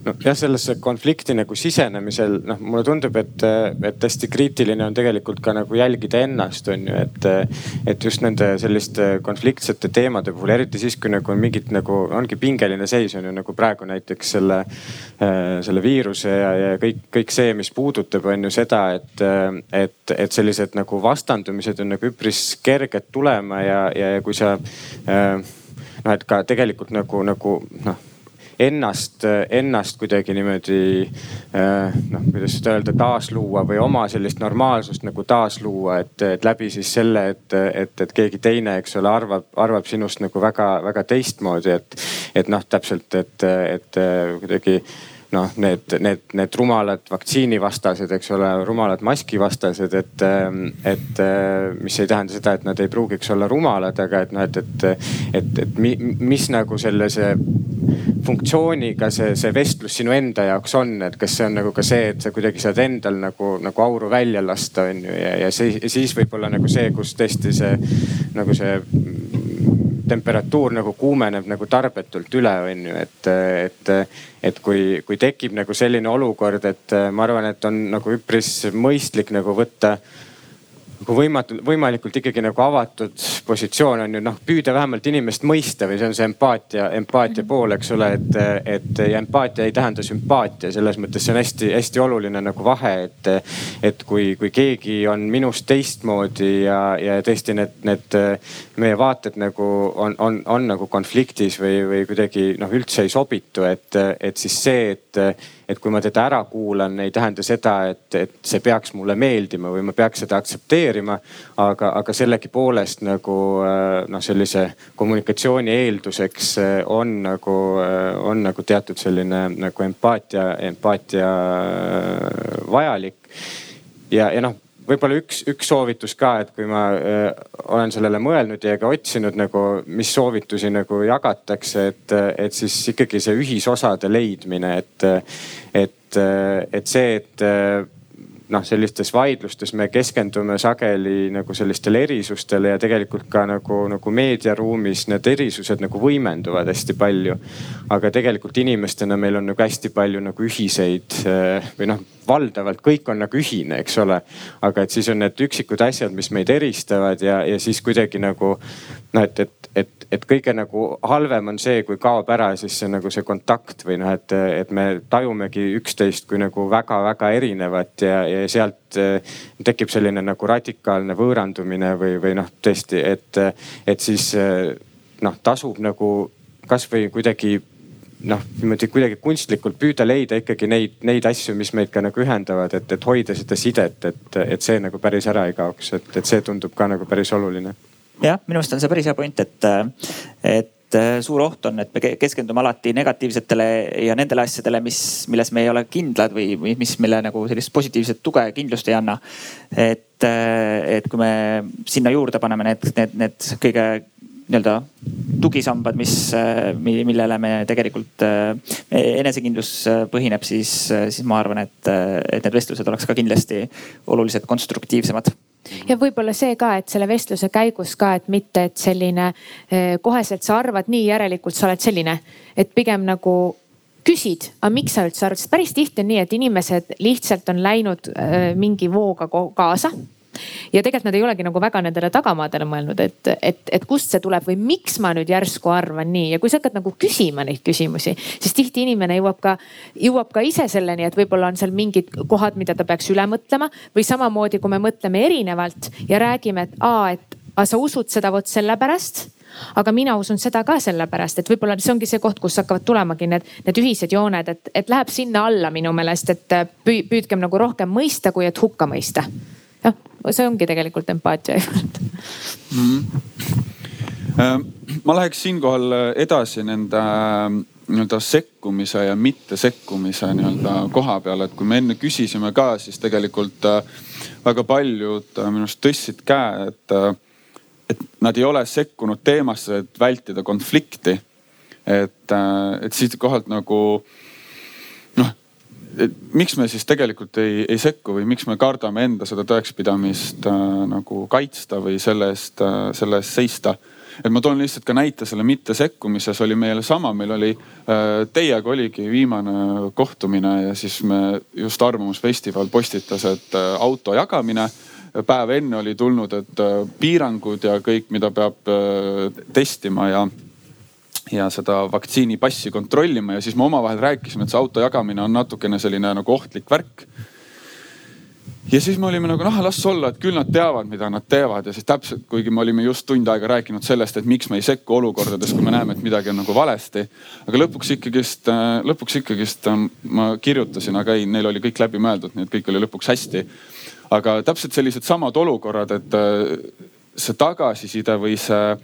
Nojah, 0.05 0.37
sellesse 0.37 0.77
konflikti 0.83 1.35
nagu 1.37 1.57
sisenemisel 1.59 2.39
noh, 2.49 2.61
mulle 2.61 2.85
tundub, 2.87 3.17
et, 3.21 3.45
et 3.89 4.07
hästi 4.09 4.29
kriitiline 4.33 4.85
on 4.87 4.97
tegelikult 4.97 5.41
ka 5.45 5.55
nagu 5.57 5.79
jälgida 5.79 6.25
ennast, 6.27 6.69
on 6.73 6.89
ju, 6.89 6.95
et. 7.05 7.31
et 7.87 8.05
just 8.05 8.23
nende 8.25 8.55
selliste 8.61 9.19
konfliktsete 9.25 9.89
teemade 9.95 10.33
puhul, 10.35 10.53
eriti 10.55 10.79
siis, 10.81 10.97
kui 11.01 11.11
nagu 11.13 11.33
on 11.33 11.41
mingid 11.41 11.71
nagu 11.73 11.97
ongi 12.17 12.37
pingeline 12.41 12.87
seis 12.91 13.15
on 13.17 13.25
ju 13.29 13.33
nagu 13.35 13.55
praegu 13.57 13.87
näiteks 13.89 14.33
selle, 14.37 14.61
selle 15.65 15.83
viiruse 15.85 16.33
ja, 16.33 16.53
ja 16.59 16.71
kõik, 16.81 17.05
kõik 17.15 17.35
see, 17.35 17.55
mis 17.57 17.71
puudutab, 17.75 18.27
on 18.31 18.49
ju 18.49 18.53
seda, 18.55 18.83
et, 18.99 19.25
et, 19.73 20.15
et 20.17 20.37
sellised 20.37 20.77
nagu 20.79 21.01
vastandumised 21.03 21.81
on 21.85 21.95
nagu 21.95 22.11
üpris 22.11 22.43
kerged 22.65 23.11
tulema 23.13 23.63
ja, 23.65 23.83
ja, 23.97 24.15
ja 24.17 24.25
kui 24.25 24.37
sa 24.37 24.57
noh, 24.57 26.13
et 26.15 26.27
ka 26.29 26.43
tegelikult 26.49 26.93
nagu, 26.95 27.23
nagu 27.27 27.61
noh 27.85 28.11
ennast, 28.59 29.25
ennast 29.51 29.99
kuidagi 30.01 30.35
niimoodi 30.37 30.81
äh, 31.05 31.97
noh, 32.11 32.27
kuidas 32.31 32.59
seda 32.59 32.77
öelda, 32.79 32.95
taasluua 32.99 33.65
või 33.69 33.81
oma 33.83 34.05
sellist 34.13 34.43
normaalsust 34.43 35.07
nagu 35.07 35.25
taasluua, 35.29 35.99
et, 36.05 36.27
et 36.37 36.45
läbi 36.45 36.71
siis 36.75 36.93
selle, 36.99 37.29
et, 37.35 37.49
et, 37.55 38.05
et 38.07 38.15
keegi 38.17 38.39
teine, 38.43 38.79
eks 38.83 38.99
ole, 39.01 39.11
arvab, 39.11 39.49
arvab 39.57 39.89
sinust 39.91 40.23
nagu 40.25 40.43
väga-väga 40.43 41.07
teistmoodi, 41.15 41.75
et, 41.75 41.99
et 42.35 42.53
noh, 42.53 42.63
täpselt, 42.69 43.09
et, 43.19 43.45
et 43.45 44.01
kuidagi 44.41 44.81
noh, 45.33 45.51
need, 45.57 45.97
need, 46.05 46.25
need 46.37 46.59
rumalad 46.59 47.07
vaktsiinivastased, 47.11 48.13
eks 48.17 48.31
ole, 48.37 48.51
rumalad 48.67 49.05
maskivastased, 49.07 49.95
et, 49.95 50.25
et 50.91 51.23
mis 51.81 51.99
ei 52.01 52.11
tähenda 52.11 52.37
seda, 52.37 52.55
et 52.59 52.67
nad 52.69 52.81
ei 52.81 52.91
pruugiks 52.93 53.31
olla 53.35 53.49
rumalad, 53.51 53.99
aga 54.05 54.25
et 54.27 54.35
noh, 54.37 54.45
et, 54.45 54.61
et, 54.61 54.87
et, 55.41 55.63
et 55.65 55.79
mis 55.79 56.49
nagu 56.53 56.79
selle, 56.81 57.09
see 57.13 57.33
funktsiooniga 58.25 59.11
see, 59.13 59.35
see 59.37 59.53
vestlus 59.55 59.99
sinu 59.99 60.15
enda 60.15 60.47
jaoks 60.49 60.75
on, 60.79 60.95
et 61.07 61.17
kas 61.21 61.37
see 61.39 61.49
on 61.49 61.59
nagu 61.59 61.73
ka 61.77 61.85
see, 61.87 62.13
et 62.15 62.25
sa 62.25 62.33
kuidagi 62.35 62.63
saad 62.63 62.81
endal 62.85 63.19
nagu, 63.21 63.57
nagu 63.63 63.85
auru 63.85 64.11
välja 64.13 64.43
lasta, 64.45 64.89
on 64.91 65.05
ju, 65.05 65.13
ja, 65.13 65.35
ja 65.45 65.51
see, 65.55 65.79
siis 65.93 66.15
võib-olla 66.17 66.51
nagu 66.53 66.71
see, 66.71 66.91
kus 66.97 67.15
tõesti 67.19 67.53
see 67.55 67.75
nagu 68.35 68.57
see 68.57 68.79
temperatuur 70.09 70.75
nagu 70.77 70.93
kuumeneb 70.99 71.47
nagu 71.49 71.67
tarbetult 71.71 72.35
üle, 72.37 72.53
on 72.71 72.85
ju, 72.89 72.95
et, 73.01 73.31
et, 73.65 73.93
et 74.51 74.61
kui, 74.65 75.01
kui 75.07 75.19
tekib 75.21 75.57
nagu 75.57 75.77
selline 75.77 76.09
olukord, 76.11 76.65
et 76.69 76.97
ma 77.13 77.27
arvan, 77.27 77.51
et 77.53 77.69
on 77.69 77.81
nagu 77.97 78.15
üpris 78.19 78.53
mõistlik 78.75 79.33
nagu 79.35 79.57
võtta 79.57 79.97
nagu 81.05 81.17
võimatu, 81.19 81.59
võimalikult 81.65 82.17
ikkagi 82.19 82.43
nagu 82.45 82.63
avatud 82.65 83.13
positsioon 83.47 84.07
on 84.07 84.17
ju 84.17 84.23
noh, 84.25 84.39
püüda 84.47 84.73
vähemalt 84.75 85.07
inimest 85.11 85.45
mõista 85.45 85.89
või 85.89 85.99
see 86.01 86.09
on 86.09 86.17
see 86.17 86.29
empaatia, 86.31 86.89
empaatia 86.97 87.43
mhm. 87.43 87.49
pool, 87.51 87.77
eks 87.77 87.93
ole, 87.95 88.11
et, 88.17 88.39
et 88.77 89.03
ja 89.05 89.21
empaatia 89.21 89.69
ei 89.69 89.75
tähenda 89.77 90.03
sümpaatia, 90.07 90.73
selles 90.73 90.99
mõttes 91.01 91.25
see 91.25 91.35
on 91.35 91.41
hästi-hästi 91.43 92.03
oluline 92.05 92.41
nagu 92.45 92.65
vahe, 92.65 92.95
et. 93.09 93.33
et 93.85 94.03
kui, 94.09 94.35
kui 94.39 94.51
keegi 94.55 95.03
on 95.09 95.27
minust 95.31 95.67
teistmoodi 95.69 96.65
ja, 96.65 96.79
ja 97.01 97.19
tõesti 97.25 97.55
need, 97.57 97.77
need 97.85 98.17
meie 98.81 98.97
vaated 98.99 99.37
nagu 99.41 99.67
on, 100.01 100.17
on, 100.19 100.41
on 100.51 100.69
nagu 100.69 100.89
konfliktis 100.91 101.59
või, 101.61 101.83
või 101.89 102.07
kuidagi 102.09 102.55
noh, 102.61 102.73
üldse 102.73 103.05
ei 103.05 103.13
sobitu, 103.13 103.67
et, 103.69 103.99
et 104.21 104.41
siis 104.41 104.57
see, 104.67 104.95
et 104.97 105.21
et 105.69 105.79
kui 105.81 105.93
ma 105.93 106.01
teda 106.05 106.27
ära 106.29 106.41
kuulan, 106.51 106.99
ei 107.01 107.11
tähenda 107.11 107.43
seda, 107.43 107.75
et, 107.93 108.15
et 108.19 108.35
see 108.45 108.61
peaks 108.65 108.95
mulle 108.95 109.17
meeldima 109.19 109.71
või 109.73 109.85
ma 109.87 109.95
peaks 109.97 110.25
seda 110.25 110.39
aktsepteerima. 110.41 111.19
aga, 111.57 111.93
aga 112.01 112.13
sellegipoolest 112.13 113.05
nagu 113.07 113.37
äh, 113.65 114.09
noh, 114.09 114.23
sellise 114.23 114.67
kommunikatsiooni 114.97 115.71
eelduseks 115.71 116.51
äh, 116.59 116.75
on 116.87 117.23
nagu, 117.23 117.57
äh, 117.83 118.11
on 118.19 118.43
nagu 118.43 118.63
teatud 118.63 118.99
selline 119.01 119.47
nagu 119.57 119.83
empaatia, 119.83 120.55
empaatia 120.59 121.31
vajalik. 122.71 123.17
ja, 124.11 124.31
ja 124.33 124.41
noh 124.41 124.64
võib-olla 124.89 125.19
üks, 125.21 125.43
üks 125.51 125.71
soovitus 125.71 126.15
ka, 126.19 126.35
et 126.45 126.53
kui 126.57 126.67
ma 126.69 126.85
öö, 126.97 127.33
olen 127.75 127.93
sellele 127.95 128.21
mõelnud 128.23 128.65
ja 128.65 128.77
ka 128.81 128.91
otsinud 128.93 129.37
nagu, 129.39 129.65
mis 129.87 130.13
soovitusi 130.15 130.71
nagu 130.73 131.01
jagatakse, 131.07 131.87
et, 131.93 132.17
et 132.47 132.57
siis 132.57 132.77
ikkagi 132.93 133.21
see 133.23 133.37
ühisosade 133.41 134.11
leidmine, 134.13 134.77
et, 134.83 135.09
et, 135.75 136.21
et 136.21 136.91
see, 136.91 137.19
et 137.21 137.47
noh, 138.49 138.65
sellistes 138.65 139.13
vaidlustes 139.15 139.73
me 139.73 139.89
keskendume 139.89 140.59
sageli 140.59 141.31
nagu 141.33 141.55
sellistele 141.55 142.03
erisustele 142.05 142.75
ja 142.75 142.79
tegelikult 142.79 143.29
ka 143.33 143.47
nagu, 143.49 143.79
nagu 143.89 144.13
meediaruumis 144.13 145.07
need 145.13 145.29
erisused 145.33 145.81
nagu 145.81 146.01
võimenduvad 146.01 146.69
hästi 146.69 146.97
palju. 147.01 147.37
aga 147.91 148.11
tegelikult 148.11 148.59
inimestena 148.61 149.17
meil 149.17 149.37
on 149.41 149.47
nagu 149.53 149.63
hästi 149.63 149.91
palju 149.95 150.21
nagu 150.21 150.45
ühiseid 150.45 151.21
eh, 151.25 151.73
või 151.79 151.89
noh, 151.89 152.05
valdavalt 152.29 152.81
kõik 152.85 153.09
on 153.13 153.23
nagu 153.25 153.41
ühine, 153.41 153.81
eks 153.81 153.99
ole. 154.05 154.21
aga 154.61 154.83
et 154.83 154.91
siis 154.91 155.09
on 155.09 155.23
need 155.25 155.41
üksikud 155.49 155.81
asjad, 155.81 156.13
mis 156.13 156.31
meid 156.31 156.51
eristavad 156.51 157.23
ja, 157.23 157.43
ja 157.49 157.59
siis 157.59 157.81
kuidagi 157.85 158.21
nagu 158.21 158.57
noh, 158.59 159.23
et, 159.23 159.41
et, 159.41 159.64
et, 159.77 160.07
et 160.13 160.25
kõige 160.29 160.55
nagu 160.55 160.87
halvem 161.03 161.53
on 161.53 161.59
see, 161.59 161.83
kui 161.87 161.99
kaob 162.01 162.31
ära 162.35 162.53
siis 162.61 162.77
see 162.79 162.91
nagu 162.93 163.11
see 163.13 163.27
kontakt 163.27 163.85
või 163.87 163.99
noh, 164.03 164.13
et, 164.15 164.33
et 164.33 164.71
me 164.75 164.87
tajumegi 165.11 165.67
üksteist 165.81 166.29
kui 166.31 166.39
nagu 166.43 166.69
väga-väga 166.71 167.31
erinevat 167.39 168.07
ja, 168.07 168.23
ja 168.31 168.47
sealt 168.51 168.99
eh, 169.01 169.37
tekib 169.65 169.93
selline 169.93 170.23
nagu 170.25 170.51
radikaalne 170.51 171.17
võõrandumine 171.19 171.95
või, 172.01 172.17
või 172.23 172.35
noh, 172.39 172.51
tõesti, 172.63 173.03
et, 173.03 173.43
et 173.87 174.01
siis 174.01 174.31
eh, 174.39 174.75
noh, 175.25 175.39
tasub 175.43 175.81
nagu 175.83 176.11
kasvõi 176.69 177.11
kuidagi 177.13 177.59
noh, 178.25 178.45
niimoodi 178.61 178.89
kuidagi 178.89 179.19
kunstlikult 179.21 179.77
püüda 179.81 180.07
leida 180.07 180.39
ikkagi 180.41 180.69
neid, 180.71 181.01
neid 181.05 181.27
asju, 181.29 181.55
mis 181.59 181.75
meid 181.77 181.91
ka 181.93 182.03
nagu 182.05 182.23
ühendavad, 182.25 182.73
et, 182.77 182.95
et 182.97 183.09
hoida 183.11 183.37
seda 183.37 183.59
sidet, 183.59 184.07
et, 184.09 184.39
et 184.45 184.65
see 184.65 184.79
nagu 184.81 185.01
päris 185.03 185.29
ära 185.31 185.49
ei 185.51 185.57
kaoks, 185.57 185.93
et, 185.99 186.09
et 186.17 186.31
see 186.31 186.45
tundub 186.47 186.73
ka 186.77 186.89
nagu 186.91 187.09
päris 187.11 187.35
oluline. 187.37 187.75
Jah, 188.23 188.39
minu 188.47 188.59
meelest 188.59 188.77
on 188.77 188.83
see 188.83 188.91
päris 188.91 189.09
hea 189.09 189.17
point, 189.19 189.43
et, 189.43 189.67
et 190.47 190.99
äh, 190.99 191.19
suur 191.25 191.43
oht 191.45 191.67
on, 191.71 191.83
et 191.83 191.91
me 191.95 192.03
keskendume 192.21 192.63
alati 192.63 192.95
negatiivsetele 192.97 193.69
ja 194.07 194.17
nendele 194.19 194.45
asjadele, 194.47 194.81
mis, 194.85 194.99
milles 195.33 195.53
me 195.55 195.65
ei 195.65 195.71
ole 195.73 195.85
kindlad 195.91 196.35
või, 196.37 196.55
või 196.61 196.77
mis 196.81 196.97
meile 197.03 197.23
nagu 197.25 197.45
sellist 197.51 197.73
positiivset 197.75 198.23
tuge 198.25 198.47
ja 198.47 198.57
kindlust 198.57 198.89
ei 198.91 198.99
anna. 198.99 199.19
et, 199.71 200.23
äh, 200.23 200.99
et 200.99 201.09
kui 201.11 201.21
me 201.21 201.31
sinna 201.91 202.15
juurde 202.15 202.43
paneme 202.43 202.71
need, 202.71 202.91
need, 202.97 203.17
need 203.25 203.55
kõige 203.63 203.87
nii-öelda 204.45 204.75
tugisambad, 205.41 205.97
mis, 205.97 206.13
äh, 206.37 206.75
millele 206.77 207.39
me 207.41 207.55
tegelikult 207.69 208.23
enesekindlus 208.93 209.73
põhineb, 210.13 210.45
siis, 210.45 210.75
siis 210.93 211.25
ma 211.25 211.41
arvan, 211.41 211.65
et, 211.65 211.89
et 211.89 212.45
need 212.45 212.61
vestlused 212.61 212.93
oleks 212.93 213.09
ka 213.09 213.17
kindlasti 213.17 213.65
oluliselt 214.13 214.45
konstruktiivsemad 214.47 215.33
ja 215.89 215.97
võib-olla 216.01 216.35
see 216.37 216.57
ka, 216.61 216.75
et 216.79 216.89
selle 216.93 217.09
vestluse 217.11 217.49
käigus 217.53 217.97
ka, 218.01 218.15
et 218.19 218.31
mitte, 218.33 218.69
et 218.71 218.77
selline 218.81 219.31
eh, 219.33 219.97
koheselt 220.03 220.47
sa 220.47 220.59
arvad 220.59 220.91
nii, 220.93 221.07
järelikult 221.09 221.57
sa 221.57 221.69
oled 221.69 221.85
selline, 221.85 222.19
et 222.57 222.75
pigem 222.75 223.07
nagu 223.09 223.35
küsid, 224.05 224.51
aga 224.61 224.73
miks 224.75 224.97
sa 224.97 225.07
üldse 225.09 225.25
arvad, 225.27 225.41
sest 225.41 225.53
päris 225.53 225.73
tihti 225.77 226.03
on 226.05 226.11
nii, 226.13 226.21
et 226.25 226.35
inimesed 226.37 226.97
lihtsalt 227.05 227.49
on 227.55 227.63
läinud 227.65 228.11
äh, 228.13 228.51
mingi 228.59 228.91
vooga 228.93 229.29
kaasa 229.29 229.93
ja 230.73 230.83
tegelikult 230.83 231.09
nad 231.09 231.19
ei 231.19 231.25
olegi 231.27 231.47
nagu 231.47 231.61
väga 231.63 231.83
nendele 231.85 232.11
tagamaadele 232.15 232.67
mõelnud, 232.69 233.01
et, 233.05 233.33
et, 233.41 233.61
et 233.73 233.85
kust 233.89 234.15
see 234.15 234.23
tuleb 234.25 234.47
või 234.49 234.57
miks 234.61 234.99
ma 235.03 235.15
nüüd 235.17 235.31
järsku 235.31 235.73
arvan 235.75 236.13
nii. 236.15 236.33
Ja 236.35 236.41
kui 236.43 236.53
sa 236.53 236.61
hakkad 236.61 236.79
nagu 236.79 236.95
küsima 236.99 237.47
neid 237.47 237.63
küsimusi, 237.67 238.17
siis 238.17 238.57
tihti 238.57 238.85
inimene 238.87 239.19
jõuab 239.21 239.41
ka, 239.45 239.57
jõuab 240.01 240.33
ka 240.35 240.45
ise 240.47 240.69
selleni, 240.71 241.07
et 241.09 241.19
võib-olla 241.19 241.53
on 241.53 241.61
seal 241.61 241.75
mingid 241.75 242.13
kohad, 242.31 242.59
mida 242.61 242.77
ta 242.77 242.87
peaks 242.89 243.11
üle 243.15 243.27
mõtlema. 243.31 243.71
Või 243.95 244.07
samamoodi, 244.07 244.61
kui 244.63 244.73
me 244.73 244.83
mõtleme 244.83 245.25
erinevalt 245.27 245.91
ja 246.09 246.21
räägime, 246.23 246.69
et 246.69 246.77
aa, 246.85 247.15
et 247.15 247.39
aga 247.55 247.67
sa 247.71 247.79
usud 247.79 248.11
seda 248.11 248.33
vot 248.35 248.49
sellepärast 248.51 249.29
aga 249.75 249.93
mina 249.93 250.17
usun 250.19 250.39
seda 250.39 250.65
ka 250.67 250.79
sellepärast, 250.83 251.39
et 251.39 251.51
võib-olla 251.51 251.77
see 251.79 251.93
ongi 251.95 252.09
see 252.11 252.23
koht, 252.23 252.41
kus 252.43 252.59
hakkavad 252.61 252.85
tulemagi 252.87 253.29
need, 253.31 253.47
need 253.67 253.83
ühised 253.83 254.15
jooned, 254.15 254.51
et, 254.51 254.73
et 254.75 254.91
läheb 254.91 255.13
sinna 255.15 255.47
alla 255.49 255.71
minu 255.75 255.93
meelest, 255.97 256.35
et 256.35 256.57
püüdkem 256.85 257.43
nagu 257.43 257.61
rohkem 257.61 257.91
mõista, 257.91 258.35
kui 258.35 258.49
et 258.49 258.63
hukka 258.63 258.89
mõista 258.91 259.27
jah, 259.85 259.95
see 260.31 260.47
ongi 260.49 260.67
tegelikult 260.67 261.11
empaatia 261.11 261.61
mm. 261.61 263.05
-hmm. 264.37 264.65
ma 265.05 265.17
läheks 265.21 265.43
siinkohal 265.43 265.93
edasi 266.17 266.65
nende 266.65 266.99
äh, 266.99 267.63
nii-öelda 267.89 268.21
sekkumise 268.21 269.05
ja 269.05 269.17
mitte 269.17 269.57
sekkumise 269.57 270.35
nii-öelda 270.35 270.89
koha 270.93 271.21
peal, 271.21 271.45
et 271.45 271.53
kui 271.57 271.67
me 271.67 271.79
enne 271.79 271.95
küsisime 272.01 272.53
ka, 272.53 272.79
siis 272.79 272.99
tegelikult 272.99 273.65
äh, 273.69 273.83
väga 274.45 274.65
paljud 274.65 275.41
minu 275.45 275.67
arust 275.67 275.83
tõstsid 275.85 276.25
käe, 276.27 276.69
et, 276.69 277.21
et 277.91 278.05
nad 278.25 278.37
ei 278.37 278.45
ole 278.45 278.65
sekkunud 278.67 279.21
teemasse, 279.25 279.83
et 279.85 280.01
vältida 280.01 280.43
konflikti. 280.43 281.19
et, 281.87 282.33
et 282.83 282.93
siit 282.93 283.17
kohalt 283.21 283.49
nagu 283.53 284.05
miks 286.33 286.57
me 286.59 286.69
siis 286.69 286.87
tegelikult 286.89 287.39
ei, 287.43 287.65
ei 287.69 287.79
sekku 287.79 288.17
või 288.17 288.27
miks 288.29 288.47
me 288.49 288.57
kardame 288.61 289.05
enda 289.09 289.29
seda 289.29 289.45
tõekspidamist 289.49 290.47
äh, 290.51 290.63
nagu 290.91 291.27
kaitsta 291.31 291.81
või 291.85 291.99
selle 292.03 292.33
eest 292.35 292.63
äh,, 292.65 292.89
selle 292.97 293.23
eest 293.23 293.39
seista 293.41 293.77
et 294.23 294.31
ma 294.33 294.43
toon 294.43 294.61
lihtsalt 294.61 294.85
ka 294.87 294.95
näite 294.97 295.27
selle 295.27 295.45
mittesekkumises 295.47 296.41
oli 296.45 296.57
meil 296.59 296.83
sama, 296.87 297.13
meil 297.17 297.35
oli 297.35 297.51
äh, 297.55 298.25
teiega 298.33 298.71
oligi 298.71 299.07
viimane 299.11 299.91
kohtumine 299.95 300.55
ja 300.69 300.75
siis 300.79 301.01
me 301.03 301.41
just 301.57 301.83
Arvamusfestival 301.83 302.71
postitas, 302.73 303.25
et 303.25 303.55
äh, 303.59 303.75
auto 303.81 304.15
jagamine. 304.15 304.69
päev 305.27 305.51
enne 305.51 305.77
oli 305.77 305.95
tulnud, 305.95 306.33
et 306.33 306.61
äh, 306.61 306.89
piirangud 307.01 307.65
ja 307.65 307.79
kõik, 307.79 308.11
mida 308.11 308.31
peab 308.35 308.69
äh, 308.69 309.45
testima 309.53 310.09
ja 310.09 310.27
ja 311.33 311.51
seda 311.51 311.85
vaktsiinipassi 311.93 312.71
kontrollima 312.71 313.39
ja 313.39 313.41
siis 313.41 313.57
me 313.57 313.65
omavahel 313.65 313.99
rääkisime, 313.99 314.45
et 314.45 314.53
see 314.53 314.59
auto 314.59 314.81
jagamine 314.81 315.23
on 315.23 315.33
natukene 315.33 315.79
selline 315.79 316.13
nagu 316.21 316.33
ohtlik 316.33 316.69
värk. 316.71 317.07
ja 318.73 318.81
siis 318.81 318.99
me 318.99 319.07
olime 319.07 319.29
nagu 319.29 319.45
noh, 319.45 319.61
las 319.65 319.81
olla, 319.87 320.09
et 320.09 320.19
küll 320.21 320.37
nad 320.37 320.51
teavad, 320.53 320.89
mida 320.89 321.09
nad 321.11 321.25
teevad 321.29 321.67
ja 321.67 321.73
siis 321.73 321.85
täpselt, 321.85 322.27
kuigi 322.29 322.51
me 322.51 322.61
olime 322.61 322.83
just 322.83 323.07
tund 323.07 323.29
aega 323.29 323.49
rääkinud 323.57 323.85
sellest, 323.85 324.17
et 324.17 324.29
miks 324.29 324.51
me 324.51 324.61
ei 324.61 324.65
sekku 324.67 324.97
olukordades, 324.97 325.53
kui 325.53 325.65
me 325.65 325.73
näeme, 325.73 325.97
et 325.97 326.03
midagi 326.03 326.33
on 326.33 326.43
nagu 326.43 326.55
valesti. 326.55 327.07
aga 327.47 327.63
lõpuks 327.65 327.95
ikkagist, 327.97 328.51
lõpuks 328.85 329.21
ikkagist 329.21 329.69
ma 330.03 330.35
kirjutasin, 330.41 330.97
aga 330.97 331.15
ei, 331.15 331.27
neil 331.27 331.53
oli 331.53 331.63
kõik 331.65 331.81
läbimõeldud, 331.87 332.35
nii 332.35 332.49
et 332.49 332.57
kõik 332.59 332.73
oli 332.73 332.85
lõpuks 332.85 333.13
hästi. 333.15 333.47
aga 334.11 334.43
täpselt 334.43 334.73
sellised 334.73 335.05
samad 335.05 335.37
olukorrad, 335.37 335.91
et 335.91 336.21
see 337.17 337.35
tagasiside 337.39 338.17
või 338.21 338.37
see 338.41 338.77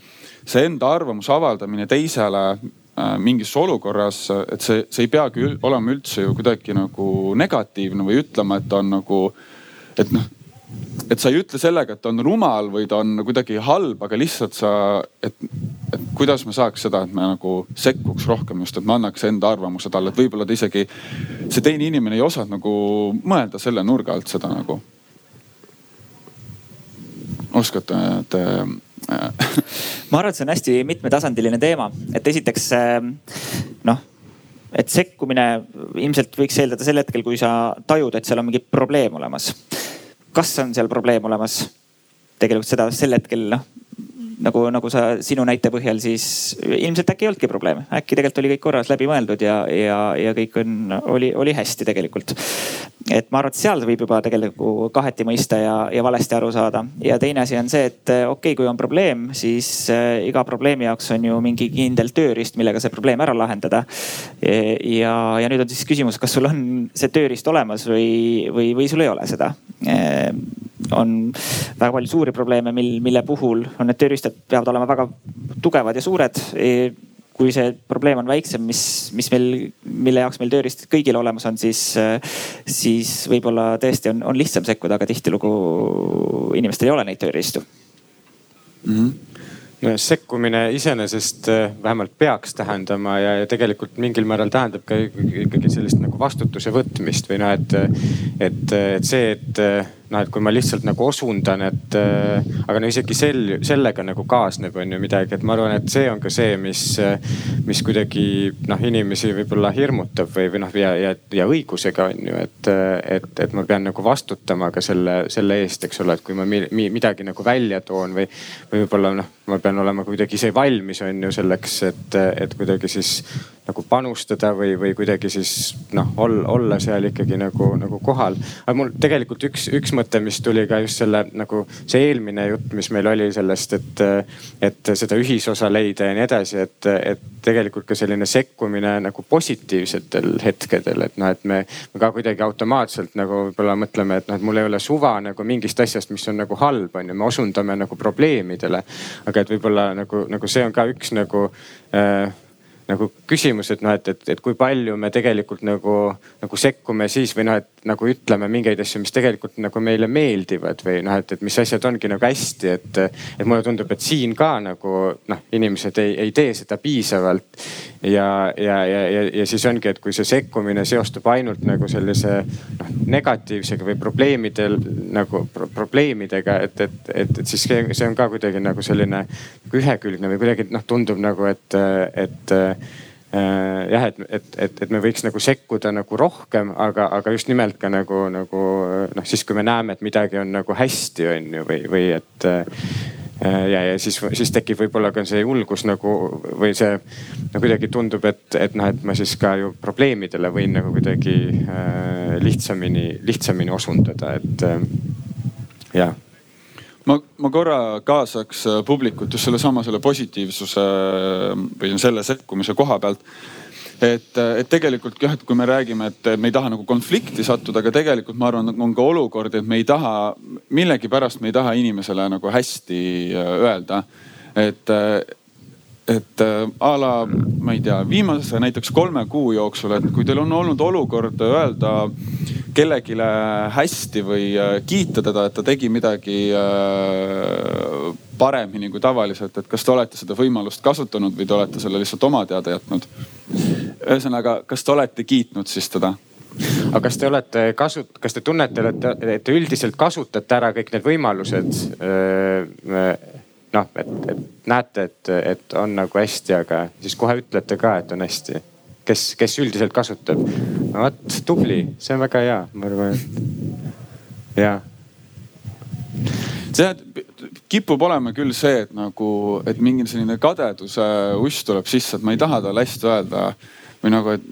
see 0.45 0.67
enda 0.69 0.91
arvamuse 0.97 1.33
avaldamine 1.33 1.87
teisele 1.91 2.45
äh, 2.55 3.15
mingis 3.19 3.53
olukorras, 3.57 4.27
et 4.53 4.61
see, 4.65 4.85
see 4.91 5.07
ei 5.07 5.13
peagi 5.13 5.55
olema 5.63 5.95
üldse 5.95 6.27
ju 6.27 6.35
kuidagi 6.39 6.77
nagu 6.77 7.37
negatiivne 7.39 8.07
või 8.07 8.21
ütlema, 8.25 8.61
et 8.61 8.69
ta 8.71 8.83
on 8.83 8.95
nagu, 8.99 9.25
et 9.99 10.13
noh 10.15 10.29
et 11.11 11.19
sa 11.19 11.31
ei 11.31 11.41
ütle 11.41 11.59
sellega, 11.59 11.97
et 11.97 12.03
ta 12.03 12.11
on 12.13 12.23
rumal 12.23 12.71
või 12.71 12.87
ta 12.91 13.01
on 13.03 13.23
kuidagi 13.27 13.59
halb, 13.67 14.03
aga 14.07 14.19
lihtsalt 14.19 14.55
sa, 14.55 14.71
et, 15.23 15.35
et 15.91 16.05
kuidas 16.19 16.45
me 16.47 16.55
saaks 16.55 16.87
seda, 16.87 17.03
et 17.05 17.15
me 17.15 17.25
nagu 17.33 17.55
sekkuks 17.75 18.29
rohkem 18.31 18.63
just, 18.65 18.79
et 18.79 18.87
me 18.87 18.95
annaks 18.95 19.27
enda 19.27 19.51
arvamuse 19.51 19.91
talle, 19.91 20.13
et 20.13 20.21
võib-olla 20.21 20.47
ta 20.47 20.55
isegi, 20.55 20.87
see 21.49 21.65
teine 21.67 21.89
inimene 21.89 22.19
ei 22.19 22.25
osanud 22.25 22.55
nagu 22.55 22.75
mõelda 23.19 23.59
selle 23.63 23.85
nurga 23.87 24.15
alt 24.15 24.31
seda 24.31 24.53
nagu. 24.53 24.81
oskate 27.59 27.97
te 28.31 28.41
ma 29.09 30.19
arvan, 30.19 30.31
et 30.31 30.37
see 30.37 30.45
on 30.45 30.53
hästi 30.53 30.77
mitmetasandiline 30.89 31.59
teema, 31.63 31.89
et 32.15 32.27
esiteks 32.31 32.71
ähm, 32.77 33.15
noh 33.89 34.07
et 34.71 34.91
sekkumine 34.91 35.45
ilmselt 35.99 36.37
võiks 36.39 36.59
eeldada 36.63 36.87
sel 36.87 37.01
hetkel, 37.01 37.25
kui 37.27 37.39
sa 37.41 37.75
tajud, 37.91 38.15
et 38.15 38.27
seal 38.27 38.39
on 38.43 38.47
mingi 38.47 38.63
probleem 38.63 39.17
olemas. 39.19 39.51
kas 40.33 40.53
on 40.63 40.75
seal 40.75 40.89
probleem 40.89 41.25
olemas? 41.27 41.65
tegelikult 42.41 42.71
seda 42.71 42.87
sel 42.95 43.13
hetkel 43.19 43.49
noh, 43.53 43.65
nagu, 44.45 44.65
nagu 44.73 44.91
sa 44.93 45.03
sinu 45.25 45.45
näite 45.49 45.71
põhjal, 45.73 46.01
siis 46.03 46.25
ilmselt 46.65 47.13
äkki 47.13 47.27
ei 47.27 47.31
olnudki 47.31 47.51
probleeme, 47.51 47.87
äkki 47.93 48.17
tegelikult 48.19 48.41
oli 48.43 48.53
kõik 48.55 48.63
korras, 48.65 48.91
läbimõeldud 48.93 49.45
ja, 49.45 49.57
ja, 49.73 49.99
ja 50.19 50.35
kõik 50.37 50.57
on, 50.63 50.95
oli, 51.15 51.31
oli 51.37 51.55
hästi 51.57 51.87
tegelikult. 51.89 52.35
et 53.11 53.31
ma 53.33 53.41
arvan, 53.41 53.53
et 53.53 53.59
seal 53.59 53.85
võib 53.89 54.05
juba 54.05 54.21
tegelikult 54.25 54.93
kaheti 54.95 55.27
mõista 55.29 55.59
ja, 55.61 55.75
ja 55.93 56.05
valesti 56.05 56.37
aru 56.37 56.51
saada. 56.55 56.85
ja 57.05 57.19
teine 57.19 57.45
asi 57.45 57.59
on 57.61 57.69
see, 57.73 57.91
et 57.91 58.03
okei 58.11 58.31
okay,, 58.33 58.57
kui 58.59 58.69
on 58.71 58.81
probleem, 58.81 59.29
siis 59.37 59.69
äh, 59.93 60.21
iga 60.29 60.45
probleemi 60.49 60.89
jaoks 60.89 61.11
on 61.17 61.29
ju 61.31 61.41
mingi 61.45 61.71
kindel 61.75 62.13
tööriist, 62.17 62.57
millega 62.61 62.81
see 62.81 62.93
probleem 62.93 63.21
ära 63.21 63.37
lahendada. 63.37 63.85
ja, 64.41 65.15
ja 65.41 65.53
nüüd 65.53 65.67
on 65.67 65.71
siis 65.71 65.85
küsimus, 65.89 66.21
kas 66.21 66.37
sul 66.37 66.49
on 66.49 66.65
see 66.95 67.13
tööriist 67.13 67.49
olemas 67.49 67.87
või, 67.89 68.49
või, 68.53 68.73
või 68.79 68.89
sul 68.91 69.05
ei 69.05 69.13
ole 69.13 69.29
seda 69.29 69.55
on 70.93 71.33
väga 71.81 71.93
palju 71.93 72.09
suuri 72.09 72.33
probleeme, 72.33 72.73
mil, 72.73 73.01
mille 73.03 73.23
puhul 73.27 73.65
on 73.79 73.91
need 73.91 73.99
tööriistad 74.01 74.30
peavad 74.49 74.73
olema 74.73 74.89
väga 74.91 75.07
tugevad 75.63 75.97
ja 75.97 76.05
suured 76.05 76.43
e, 76.55 76.73
kui 77.41 77.55
see 77.57 77.71
probleem 77.89 78.21
on 78.21 78.29
väiksem, 78.29 78.63
mis, 78.69 78.83
mis 79.17 79.31
meil, 79.33 79.47
mille 79.85 80.27
jaoks 80.27 80.41
meil 80.43 80.53
tööriistad 80.53 80.91
kõigil 80.93 81.17
olemas 81.17 81.47
on, 81.49 81.57
siis, 81.61 81.81
siis 82.69 83.15
võib-olla 83.33 83.73
tõesti 83.81 84.13
on, 84.13 84.21
on 84.29 84.37
lihtsam 84.37 84.67
sekkuda, 84.69 84.99
aga 84.99 85.09
tihtilugu 85.09 85.53
inimestel 86.61 86.91
ei 86.91 86.95
ole 86.99 87.07
neid 87.09 87.23
tööriistu 87.23 87.65
mm. 87.65 88.93
-hmm 88.93 89.31
no 89.81 89.97
sekkumine 89.97 90.73
iseenesest 90.77 91.49
äh, 91.49 91.71
vähemalt 91.83 92.13
peaks 92.19 92.55
tähendama 92.55 93.19
ja, 93.19 93.37
ja 93.41 93.47
tegelikult 93.49 93.97
mingil 93.97 94.27
määral 94.29 94.53
tähendab 94.53 94.85
ka 94.85 94.99
ikkagi 95.45 95.73
sellist 95.73 96.01
nagu 96.03 96.19
vastutuse 96.21 96.73
võtmist 96.75 97.31
või 97.31 97.41
noh, 97.41 97.55
et, 97.57 97.77
et, 98.41 98.75
et 98.77 99.09
see, 99.09 99.33
et 99.37 99.63
noh, 100.11 100.23
et 100.25 100.31
kui 100.33 100.43
ma 100.43 100.53
lihtsalt 100.53 100.85
nagu 100.87 101.07
osundan, 101.07 101.63
et 101.69 101.97
äh, 101.99 102.47
aga 102.67 102.83
no 102.83 102.91
isegi 102.91 103.17
sel, 103.17 103.43
sellega 103.67 104.05
nagu 104.07 104.25
kaasneb, 104.29 104.77
on 104.77 104.95
ju 104.95 105.01
midagi, 105.03 105.37
et 105.37 105.45
ma 105.47 105.55
arvan, 105.57 105.77
et 105.79 105.91
see 105.93 106.09
on 106.11 106.21
ka 106.23 106.33
see, 106.33 106.57
mis, 106.61 106.83
mis 107.67 107.83
kuidagi 107.87 108.25
noh, 108.71 108.83
inimesi 108.91 109.33
võib-olla 109.37 109.73
hirmutab 109.77 110.33
või, 110.35 110.49
või 110.53 110.65
noh, 110.65 110.75
ja, 110.77 110.93
ja, 110.99 111.15
ja 111.37 111.47
õigusega 111.51 112.11
on 112.11 112.31
ju, 112.31 112.41
et, 112.43 112.73
et, 113.19 113.31
et 113.47 113.57
ma 113.57 113.65
pean 113.69 113.87
nagu 113.91 114.05
vastutama 114.05 114.73
ka 114.75 114.83
selle, 114.85 115.23
selle 115.33 115.61
eest, 115.63 115.87
eks 115.87 116.03
ole, 116.05 116.19
et 116.19 116.27
kui 116.27 116.37
ma 116.39 116.47
mi, 116.49 116.65
mi, 116.75 116.89
midagi 116.93 117.27
nagu 117.27 117.47
välja 117.47 117.83
toon 117.87 118.17
või, 118.19 118.27
või 118.73 118.85
võib-olla 118.85 119.15
noh, 119.21 119.31
ma 119.51 119.59
pean 119.63 119.79
olema 119.83 120.05
kuidagi 120.07 120.39
ise 120.39 120.53
valmis, 120.55 121.03
on 121.07 121.27
ju 121.27 121.33
selleks, 121.35 121.81
et, 121.91 122.21
et 122.47 122.59
kuidagi 122.59 122.91
siis 122.91 123.21
nagu 123.71 123.85
panustada 123.89 124.53
või, 124.57 124.75
või 124.81 124.93
kuidagi 124.99 125.31
siis 125.33 125.55
noh, 125.97 126.13
olla, 126.21 126.79
seal 126.83 127.09
ikkagi 127.11 127.39
nagu, 127.41 127.73
nagu 127.81 128.01
kohal. 128.05 128.37
aga 128.67 128.77
mul 128.77 128.93
tegelikult 129.01 129.49
üks, 129.51 129.69
üks 129.77 129.95
mõte, 129.97 130.21
mis 130.23 130.41
tuli 130.45 130.67
ka 130.71 130.83
just 130.85 131.01
selle 131.03 131.25
nagu 131.33 131.65
see 131.81 132.09
eelmine 132.09 132.47
jutt, 132.53 132.73
mis 132.77 132.91
meil 132.95 133.11
oli 133.11 133.31
sellest, 133.35 133.79
et, 133.79 134.05
et 134.61 134.93
seda 134.95 135.19
ühisosa 135.21 135.71
leida 135.73 136.11
ja 136.11 136.17
nii 136.17 136.27
edasi, 136.27 136.59
et, 136.67 136.91
et 137.15 137.25
tegelikult 137.45 137.87
ka 137.89 137.97
selline 137.99 138.27
sekkumine 138.29 138.97
nagu 139.07 139.25
positiivsetel 139.29 140.37
hetkedel, 140.45 141.07
et 141.07 141.17
noh, 141.21 141.33
et 141.33 141.47
me, 141.49 141.63
me 141.95 142.03
ka 142.03 142.13
kuidagi 142.15 142.45
automaatselt 142.45 143.17
nagu 143.19 143.47
võib-olla 143.49 143.77
mõtleme, 143.81 144.21
et 144.21 144.29
noh, 144.31 144.41
et 144.41 144.47
mul 144.47 144.61
ei 144.61 144.69
ole 144.69 144.83
suva 144.83 145.15
nagu 145.25 145.47
mingist 145.47 145.81
asjast, 145.81 146.13
mis 146.15 146.27
on 146.33 146.41
nagu 146.43 146.59
halb, 146.61 146.95
on 146.97 147.13
ju, 147.13 147.17
me 147.17 147.27
osundame 147.29 147.79
nagu 147.79 147.97
probleemidele. 147.97 148.83
aga 149.31 149.41
et 149.41 149.57
võib-olla 149.57 149.91
nagu, 149.95 150.27
nagu 150.31 150.51
see 150.51 150.65
on 150.67 150.75
ka 150.77 150.87
üks 150.91 151.15
nagu 151.17 151.49
äh, 151.95 152.31
nagu 152.91 153.11
küsimus, 153.31 153.71
et 153.75 153.85
noh, 153.85 153.95
et, 153.97 154.09
et, 154.13 154.29
et 154.35 154.41
kui 154.43 154.57
palju 154.59 154.97
me 155.01 155.11
tegelikult 155.15 155.63
nagu, 155.67 155.97
nagu 156.43 156.61
sekkume 156.61 157.09
siis 157.13 157.35
või 157.37 157.47
noh, 157.49 157.61
et 157.61 157.89
nagu 157.89 158.11
ütleme 158.11 158.49
mingeid 158.53 158.81
asju, 158.83 159.01
mis 159.03 159.15
tegelikult 159.15 159.61
nagu 159.63 159.83
meile 159.85 160.09
meeldivad 160.11 160.85
või 160.87 161.01
noh, 161.07 161.21
et, 161.23 161.37
et 161.37 161.45
mis 161.47 161.59
asjad 161.63 161.87
ongi 161.89 162.11
nagu 162.11 162.27
hästi, 162.27 162.75
et, 162.75 163.01
et 163.39 163.47
mulle 163.47 163.65
tundub, 163.67 163.91
et 163.95 164.05
siin 164.05 164.35
ka 164.39 164.53
nagu 164.65 164.97
noh, 165.31 165.45
inimesed 165.57 166.03
ei, 166.03 166.17
ei 166.27 166.35
tee 166.37 166.55
seda 166.59 166.81
piisavalt. 166.83 167.49
Ja, 168.03 168.53
ja, 168.57 168.79
ja, 168.87 169.01
ja, 169.11 169.23
ja 169.41 169.47
siis 169.47 169.67
ongi, 169.67 169.89
et 169.89 170.01
kui 170.01 170.15
see 170.17 170.25
sekkumine 170.29 170.85
seostub 170.89 171.27
ainult 171.33 171.65
nagu 171.69 171.89
sellise 171.91 172.41
noh, 172.45 172.95
negatiivsega 173.17 173.87
või 173.87 173.99
probleemidel 174.01 174.79
nagu 175.13 175.45
pro, 175.53 175.69
probleemidega, 175.75 176.61
et, 176.67 176.81
et, 176.87 177.13
et, 177.15 177.39
et 177.43 177.47
siis 177.47 177.69
see, 177.69 177.85
see 177.93 178.09
on 178.09 178.17
ka 178.19 178.31
kuidagi 178.33 178.63
nagu 178.63 178.83
selline 178.85 179.27
ühekülgne 179.73 180.33
või 180.33 180.43
kuidagi 180.43 180.71
noh, 180.71 180.87
tundub 180.89 181.21
nagu, 181.21 181.49
et, 181.51 181.81
et 182.25 182.59
Äh, 183.35 183.91
jah, 183.93 184.05
et, 184.07 184.17
et, 184.29 184.47
et, 184.59 184.81
et 184.83 184.91
me 184.91 184.99
võiks 184.99 185.23
nagu 185.23 185.39
sekkuda 185.39 185.93
nagu 185.95 186.17
rohkem, 186.19 186.73
aga, 186.75 187.05
aga 187.15 187.31
just 187.31 187.47
nimelt 187.47 187.77
ka 187.79 187.87
nagu, 187.87 188.25
nagu 188.27 188.63
noh, 189.15 189.27
siis 189.29 189.45
kui 189.47 189.55
me 189.55 189.63
näeme, 189.63 189.95
et 189.95 190.03
midagi 190.03 190.41
on 190.41 190.51
nagu 190.51 190.75
hästi, 190.75 191.29
on 191.37 191.47
ju, 191.61 191.67
või, 191.69 191.85
või 191.93 192.09
et 192.17 192.47
ja, 193.41 193.83
ja 193.93 193.99
siis, 193.99 194.21
siis 194.37 194.53
tekib 194.53 194.83
võib-olla 194.83 195.13
ka 195.17 195.25
see 195.29 195.41
julgus 195.41 195.87
nagu 195.89 196.15
või 196.61 196.75
see 196.77 196.97
no 196.97 197.61
kuidagi 197.61 197.89
tundub, 197.93 198.25
et, 198.29 198.43
et 198.59 198.75
noh, 198.79 198.91
et 198.93 199.05
ma 199.07 199.17
siis 199.19 199.37
ka 199.41 199.55
ju 199.61 199.75
probleemidele 199.81 200.51
võin 200.55 200.75
nagu 200.77 200.93
kuidagi 200.95 201.37
äh, 201.51 202.35
lihtsamini, 202.43 203.07
lihtsamini 203.27 203.73
osundada, 203.75 204.35
et 204.41 204.67
äh, 204.67 204.85
jah 205.97 206.17
ma, 207.09 207.17
ma 207.41 207.51
korra 207.53 207.79
kaasaks 208.07 208.67
äh, 208.67 208.83
publikut 208.87 209.33
just 209.33 209.49
sellesama 209.49 209.85
selle 209.87 210.01
positiivsuse 210.05 210.85
äh, 210.85 211.65
või 211.81 211.97
selle 212.01 212.25
sekkumise 212.27 212.77
koha 212.79 213.01
pealt. 213.03 213.25
Et, 214.01 214.31
äh, 214.39 214.61
et 214.61 214.71
tegelikult 214.71 215.21
jah, 215.23 215.35
et 215.37 215.45
kui 215.47 215.57
me 215.57 215.67
räägime, 215.69 216.11
et 216.11 216.31
me 216.39 216.49
ei 216.49 216.55
taha 216.55 216.73
nagu 216.73 216.87
konflikti 216.89 217.45
sattuda, 217.47 217.83
aga 217.83 217.93
tegelikult 217.95 218.39
ma 218.41 218.49
arvan, 218.51 218.75
on 218.81 218.95
ka 218.97 219.03
olukordi, 219.03 219.61
et 219.61 219.67
me 219.69 219.81
ei 219.81 219.85
taha, 219.89 220.35
millegipärast 220.71 221.41
me 221.41 221.51
ei 221.51 221.57
taha 221.57 221.75
inimesele 221.79 222.29
nagu 222.37 222.55
hästi 222.55 223.03
öelda. 223.37 224.03
et, 224.57 224.91
et 226.11 226.43
a 226.43 226.93
la, 226.99 227.13
ma 227.27 227.75
ei 227.77 227.83
tea, 227.85 228.01
viimase 228.09 228.61
näiteks 228.63 228.91
kolme 228.95 229.25
kuu 229.31 229.53
jooksul, 229.55 229.95
et 229.99 230.09
kui 230.15 230.25
teil 230.27 230.43
on 230.43 230.53
olnud 230.53 230.81
olukord 230.83 231.41
öelda 231.47 231.93
kellelegi 232.75 233.17
hästi 233.75 234.23
või 234.25 234.47
äh, 234.59 234.79
kiita 234.87 235.23
teda, 235.23 235.47
et 235.49 235.55
ta 235.55 235.65
tegi 235.67 235.89
midagi 235.93 236.39
äh, 236.55 238.11
paremini 238.39 238.91
kui 238.91 239.03
tavaliselt, 239.03 239.59
et 239.59 239.69
kas 239.69 239.85
te 239.85 239.93
olete 239.93 240.21
seda 240.21 240.37
võimalust 240.39 240.83
kasutanud 240.85 241.37
või 241.37 241.47
te 241.47 241.57
olete 241.57 241.83
selle 241.83 242.01
lihtsalt 242.01 242.25
oma 242.31 242.45
teada 242.47 242.77
jätnud? 242.77 243.07
ühesõnaga, 244.01 244.61
kas 244.67 244.85
te 244.85 244.93
olete 244.95 245.25
kiitnud 245.25 245.69
siis 245.71 245.91
teda? 245.93 246.15
aga 246.91 247.03
kas 247.05 247.19
te 247.19 247.29
olete 247.29 247.67
kasut-, 247.79 248.17
kas 248.23 248.35
te 248.35 248.43
tunnete, 248.47 248.87
et, 248.93 249.05
et 249.35 249.45
te 249.45 249.55
üldiselt 249.55 249.99
kasutate 249.99 250.57
ära 250.57 250.73
kõik 250.77 250.95
need 250.95 251.07
võimalused? 251.07 251.85
Noh, 253.75 253.87
et, 253.97 254.11
et 254.33 254.69
näete, 254.71 255.07
et, 255.11 255.33
et 255.55 255.79
on 255.79 255.95
nagu 255.99 256.19
hästi, 256.19 256.57
aga 256.63 256.85
siis 257.01 257.17
kohe 257.19 257.39
ütlete 257.43 257.79
ka, 257.81 257.97
et 258.03 258.13
on 258.13 258.27
hästi 258.27 258.63
kes, 259.11 259.35
kes 259.39 259.59
üldiselt 259.63 259.95
kasutab. 259.95 260.41
no 260.93 261.07
vot, 261.07 261.19
tubli, 261.47 261.83
see 262.03 262.15
on 262.17 262.23
väga 262.25 262.45
hea, 262.45 262.61
ma 262.75 262.89
arvan, 262.91 263.19
et 264.55 264.61
ja. 264.61 264.73
see 266.77 266.91
kipub 267.71 268.03
olema 268.07 268.35
küll 268.37 268.55
see, 268.57 268.85
et 268.85 268.95
nagu, 268.97 269.31
et 269.69 269.81
mingi 269.83 270.07
selline 270.11 270.39
kadeduse 270.43 271.07
uss 271.41 271.67
tuleb 271.67 271.91
sisse, 271.91 272.19
et 272.19 272.27
ma 272.27 272.35
ei 272.35 272.41
taha 272.41 272.61
talle 272.67 272.87
hästi 272.87 273.11
öelda 273.11 273.45
või 274.01 274.15
nagu, 274.15 274.37
et 274.37 274.45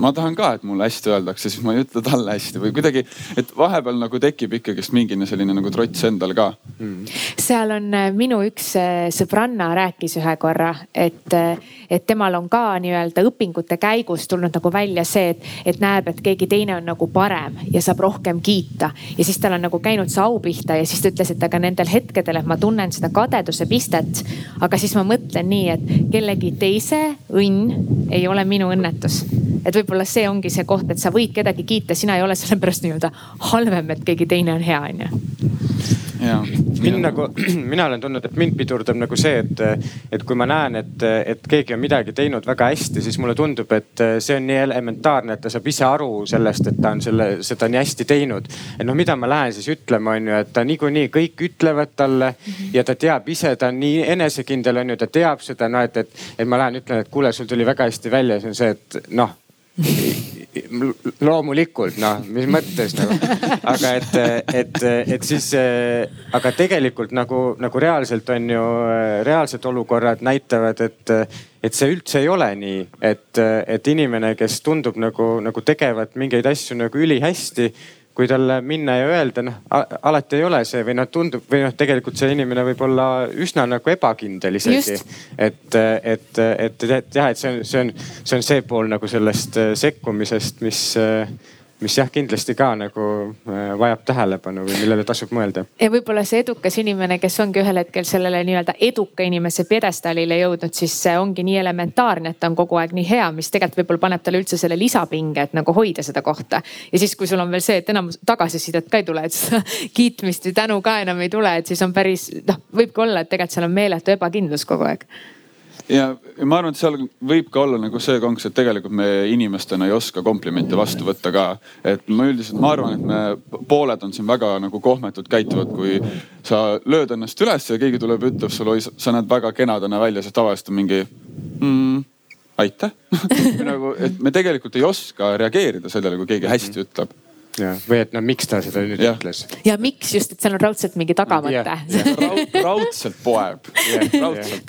ma 0.00 0.12
tahan 0.16 0.36
ka, 0.38 0.54
et 0.56 0.64
mulle 0.66 0.86
hästi 0.88 1.12
öeldakse, 1.12 1.50
siis 1.50 1.62
ma 1.64 1.74
ei 1.74 1.84
ütle 1.84 2.02
talle 2.04 2.34
hästi 2.36 2.62
või 2.62 2.72
kuidagi, 2.76 3.04
et 3.40 3.52
vahepeal 3.56 3.98
nagu 4.00 4.20
tekib 4.22 4.56
ikkagist 4.60 4.94
mingine 4.96 5.28
selline 5.28 5.54
nagu 5.56 5.70
trots 5.72 6.04
endal 6.08 6.34
ka 6.36 6.50
mm.. 6.78 7.08
seal 7.40 7.74
on 7.76 7.88
äh, 7.96 8.08
minu 8.16 8.40
üks 8.46 8.72
äh, 8.80 9.08
sõbranna 9.14 9.70
rääkis 9.76 10.16
ühe 10.20 10.36
korra, 10.40 10.72
et, 10.94 11.28
äh, 11.36 11.60
et 11.90 12.06
temal 12.08 12.38
on 12.38 12.48
ka 12.52 12.78
nii-öelda 12.82 13.24
õpingute 13.28 13.76
käigus 13.80 14.26
tulnud 14.30 14.54
nagu 14.56 14.72
välja 14.72 15.04
see, 15.08 15.34
et, 15.34 15.48
et 15.74 15.80
näeb, 15.82 16.08
et 16.10 16.22
keegi 16.24 16.48
teine 16.50 16.78
on 16.78 16.88
nagu 16.92 17.10
parem 17.12 17.58
ja 17.70 17.82
saab 17.84 18.00
rohkem 18.06 18.40
kiita. 18.44 18.92
ja 19.18 19.24
siis 19.26 19.38
tal 19.42 19.58
on 19.58 19.66
nagu 19.68 19.82
käinud 19.82 20.12
see 20.12 20.24
au 20.24 20.38
pihta 20.42 20.78
ja 20.78 20.86
siis 20.88 21.02
ta 21.02 21.12
ütles, 21.12 21.34
et 21.34 21.48
aga 21.50 21.60
nendel 21.62 21.90
hetkedel, 21.90 22.40
et 22.40 22.48
ma 22.48 22.56
tunnen 22.60 22.92
seda 22.92 23.12
kadeduse 23.14 23.66
pistet. 23.70 24.24
aga 24.60 24.80
siis 24.80 24.94
ma 24.96 25.04
mõtlen 25.06 25.50
nii, 25.50 25.68
et 25.76 25.86
kellegi 26.12 26.54
teise 26.60 27.02
õnn 27.28 28.08
ei 28.10 28.26
ole 28.28 28.44
minu 28.48 28.70
õnnetus. 28.72 29.22
et 29.64 29.74
võib-olla 29.74 29.89
see 30.08 30.28
ongi 30.28 30.50
see 30.50 30.64
koht, 30.68 30.90
et 30.90 30.98
sa 30.98 31.12
võid 31.14 31.34
kedagi 31.34 31.64
kiita, 31.64 31.94
sina 31.94 32.16
ei 32.16 32.22
ole 32.22 32.36
sellepärast 32.38 32.86
nii-öelda 32.86 33.12
halvem, 33.52 33.90
et 33.96 34.04
keegi 34.04 34.26
teine 34.30 34.54
on 34.54 34.64
hea, 34.64 34.80
onju. 34.90 35.10
Mind 36.80 37.00
nagu, 37.00 37.28
mina 37.72 37.86
olen 37.86 38.00
tundnud, 38.00 38.24
et 38.24 38.36
mind 38.36 38.56
pidurdab 38.56 38.98
nagu 39.00 39.16
see, 39.16 39.40
et, 39.40 39.62
et 40.12 40.24
kui 40.26 40.36
ma 40.36 40.46
näen, 40.48 40.76
et, 40.80 41.04
et 41.32 41.48
keegi 41.48 41.74
on 41.74 41.80
midagi 41.80 42.12
teinud 42.16 42.46
väga 42.46 42.70
hästi, 42.72 43.02
siis 43.04 43.18
mulle 43.20 43.34
tundub, 43.36 43.72
et 43.72 44.04
see 44.20 44.36
on 44.36 44.46
nii 44.48 44.58
elementaarne, 44.66 45.36
et 45.36 45.44
ta 45.44 45.52
saab 45.52 45.68
ise 45.72 45.86
aru 45.88 46.10
sellest, 46.28 46.70
et 46.72 46.80
ta 46.80 46.92
on 46.96 47.02
selle, 47.04 47.28
seda 47.46 47.68
nii 47.72 47.80
hästi 47.80 48.08
teinud. 48.08 48.48
et 48.78 48.86
noh, 48.86 48.96
mida 48.96 49.16
ma 49.16 49.30
lähen 49.32 49.56
siis 49.56 49.70
ütlema, 49.72 50.16
on 50.20 50.28
ju, 50.28 50.40
et 50.44 50.52
ta 50.52 50.64
niikuinii 50.64 51.12
kõik 51.16 51.44
ütlevad 51.48 51.96
talle 51.96 52.34
ja 52.74 52.84
ta 52.84 52.94
teab 52.94 53.28
ise, 53.28 53.54
ta 53.56 53.72
on 53.72 53.80
nii 53.80 54.04
enesekindel, 54.16 54.84
on 54.84 54.94
ju, 54.94 55.00
ta 55.00 55.08
teab 55.08 55.44
seda, 55.44 55.68
noh 55.72 55.88
et, 55.88 56.02
et, 56.04 56.24
et 56.38 56.48
ma 56.48 56.60
lähen 56.60 56.82
ütlen, 56.82 57.04
et 57.04 57.12
kuule, 57.12 57.32
sul 57.32 57.48
tuli 57.48 57.66
väga 57.66 57.88
hästi 57.88 58.12
välja, 58.12 58.40
siis 58.40 58.52
on 58.52 58.60
see, 58.60 58.74
et 58.76 59.14
noh 59.16 59.38
loomulikult 61.20 61.98
noh, 62.02 62.24
mis 62.26 62.48
mõttes 62.50 62.94
nagu, 62.98 63.14
aga 63.70 63.92
et, 64.00 64.16
et, 64.54 64.80
et 65.14 65.26
siis, 65.26 65.46
aga 66.36 66.52
tegelikult 66.56 67.14
nagu, 67.16 67.42
nagu 67.60 67.82
reaalselt 67.82 68.28
on 68.34 68.50
ju, 68.50 68.64
reaalsed 69.26 69.64
olukorrad 69.70 70.24
näitavad, 70.26 70.82
et, 70.86 71.14
et 71.62 71.76
see 71.76 71.94
üldse 71.94 72.22
ei 72.22 72.28
ole 72.32 72.50
nii, 72.58 72.82
et, 73.12 73.40
et 73.40 73.92
inimene, 73.94 74.34
kes 74.38 74.60
tundub 74.66 74.98
nagu, 75.00 75.32
nagu 75.44 75.64
tegevat 75.66 76.18
mingeid 76.20 76.50
asju 76.50 76.78
nagu 76.80 76.98
ülihästi 76.98 77.70
kui 78.20 78.28
talle 78.28 78.58
minna 78.60 78.98
ja 78.98 79.06
öelda, 79.08 79.44
noh 79.46 79.60
alati 79.72 80.36
ei 80.36 80.44
ole 80.44 80.60
see 80.68 80.82
või 80.84 80.96
noh, 80.98 81.08
tundub 81.08 81.46
või 81.48 81.62
noh, 81.64 81.72
tegelikult 81.76 82.20
see 82.20 82.34
inimene 82.34 82.66
võib 82.68 82.82
olla 82.84 83.06
üsna 83.32 83.64
nagu 83.70 83.92
ebakindel 83.92 84.58
isegi. 84.60 84.98
et, 85.38 85.78
et, 85.78 86.42
et, 86.42 86.84
et 86.84 87.16
jah, 87.16 87.30
et 87.30 87.40
see 87.40 87.54
on, 87.54 87.62
see 87.64 87.86
on, 87.86 87.94
see 87.96 88.36
on 88.36 88.44
see 88.44 88.66
pool 88.68 88.92
nagu 88.92 89.08
sellest 89.08 89.56
sekkumisest, 89.80 90.60
mis 90.66 90.82
mis 91.80 91.96
jah, 91.98 92.10
kindlasti 92.12 92.54
ka 92.54 92.70
nagu 92.76 93.04
äh, 93.48 93.72
vajab 93.78 94.02
tähelepanu 94.04 94.64
või 94.66 94.76
millele 94.82 95.04
tasub 95.08 95.32
mõelda. 95.34 95.64
ja 95.80 95.88
võib-olla 95.92 96.24
see 96.28 96.42
edukas 96.44 96.76
inimene, 96.82 97.18
kes 97.22 97.40
ongi 97.40 97.62
ühel 97.62 97.80
hetkel 97.80 98.04
sellele 98.08 98.42
nii-öelda 98.44 98.74
eduka 98.90 99.24
inimese 99.26 99.64
pjedestaalile 99.68 100.40
jõudnud, 100.42 100.74
siis 100.76 100.94
see 101.02 101.16
ongi 101.18 101.44
nii 101.46 101.56
elementaarne, 101.62 102.34
et 102.34 102.40
ta 102.40 102.50
on 102.50 102.58
kogu 102.58 102.80
aeg 102.80 102.94
nii 102.96 103.06
hea, 103.08 103.30
mis 103.36 103.50
tegelikult 103.50 103.82
võib-olla 103.82 104.04
paneb 104.06 104.24
talle 104.26 104.42
üldse 104.42 104.60
selle 104.60 104.78
lisapinge, 104.78 105.48
et 105.48 105.56
nagu 105.56 105.74
hoida 105.76 106.04
seda 106.06 106.22
kohta. 106.22 106.62
ja 106.92 107.02
siis, 107.02 107.16
kui 107.16 107.30
sul 107.30 107.40
on 107.40 107.50
veel 107.50 107.64
see, 107.64 107.80
et 107.80 107.90
enam 107.90 108.12
tagasisidet 108.26 108.88
ka 108.92 109.00
ei 109.00 109.08
tule, 109.08 109.24
et 109.24 109.36
seda 109.36 109.62
kiitmist 109.96 110.50
või 110.50 110.56
tänu 110.62 110.80
ka 110.84 111.00
enam 111.04 111.20
ei 111.20 111.32
tule, 111.32 111.56
et 111.56 111.66
siis 111.66 111.82
on 111.86 111.96
päris 111.96 112.30
noh, 112.46 112.60
võibki 112.76 113.06
olla, 113.06 113.24
et 113.24 113.32
tegelikult 113.32 113.56
seal 113.56 113.66
on 113.66 113.76
meeletu 113.76 114.12
ebakindlus 114.14 114.68
kogu 114.68 114.86
aeg 114.86 115.06
ja 115.88 116.10
ma 116.44 116.58
arvan, 116.58 116.74
et 116.74 116.80
seal 116.80 116.96
võib 117.26 117.50
ka 117.52 117.62
olla 117.64 117.78
nagu 117.80 118.00
see 118.02 118.20
konks, 118.22 118.46
et 118.46 118.56
tegelikult 118.56 118.94
me 118.96 119.08
inimestena 119.32 119.88
ei 119.88 119.94
oska 119.94 120.22
komplimente 120.26 120.78
vastu 120.78 121.06
võtta 121.06 121.32
ka. 121.34 121.46
et 121.84 122.08
ma 122.08 122.28
üldiselt, 122.30 122.60
ma 122.60 122.74
arvan, 122.74 122.96
et 122.98 123.06
me 123.06 123.62
pooled 123.68 124.04
on 124.06 124.14
siin 124.16 124.28
väga 124.28 124.56
nagu 124.66 124.80
kohmetult 124.80 125.30
käituvad, 125.30 125.72
kui 125.74 125.98
sa 126.46 126.80
lööd 126.84 127.14
ennast 127.16 127.40
üles 127.40 127.70
ja 127.70 127.78
keegi 127.80 128.02
tuleb 128.02 128.26
ja 128.26 128.32
ütleb 128.34 128.54
sulle, 128.54 128.76
oi 128.76 128.84
sa 128.84 129.14
näed 129.14 129.28
väga 129.30 129.52
kena 129.56 129.80
täna 129.80 130.00
välja, 130.02 130.22
siis 130.22 130.36
tavaliselt 130.36 130.72
on 130.72 130.80
mingi 130.82 131.00
mm, 131.04 132.04
aitäh 132.60 132.94
nagu, 133.70 133.94
et 133.98 134.20
me 134.20 134.34
tegelikult 134.34 134.76
ei 134.76 134.86
oska 134.86 135.34
reageerida 135.40 135.92
sellele, 135.92 136.20
kui 136.20 136.34
keegi 136.34 136.50
hästi 136.50 136.84
ütleb 136.84 137.18
ja, 137.58 137.72
või 137.88 138.00
et 138.04 138.14
no 138.14 138.22
miks 138.24 138.48
ta 138.50 138.60
seda 138.64 138.82
nüüd 138.84 139.02
ja. 139.02 139.14
ütles. 139.16 139.42
ja 139.66 139.76
miks 139.80 140.14
just, 140.14 140.34
et 140.34 140.42
seal 140.42 140.56
on 140.56 140.62
raudselt 140.62 140.96
mingi 141.00 141.16
tagamõte 141.18 141.62
Raud, 142.20 142.56
raudselt 142.62 143.18
poeb. 143.24 143.70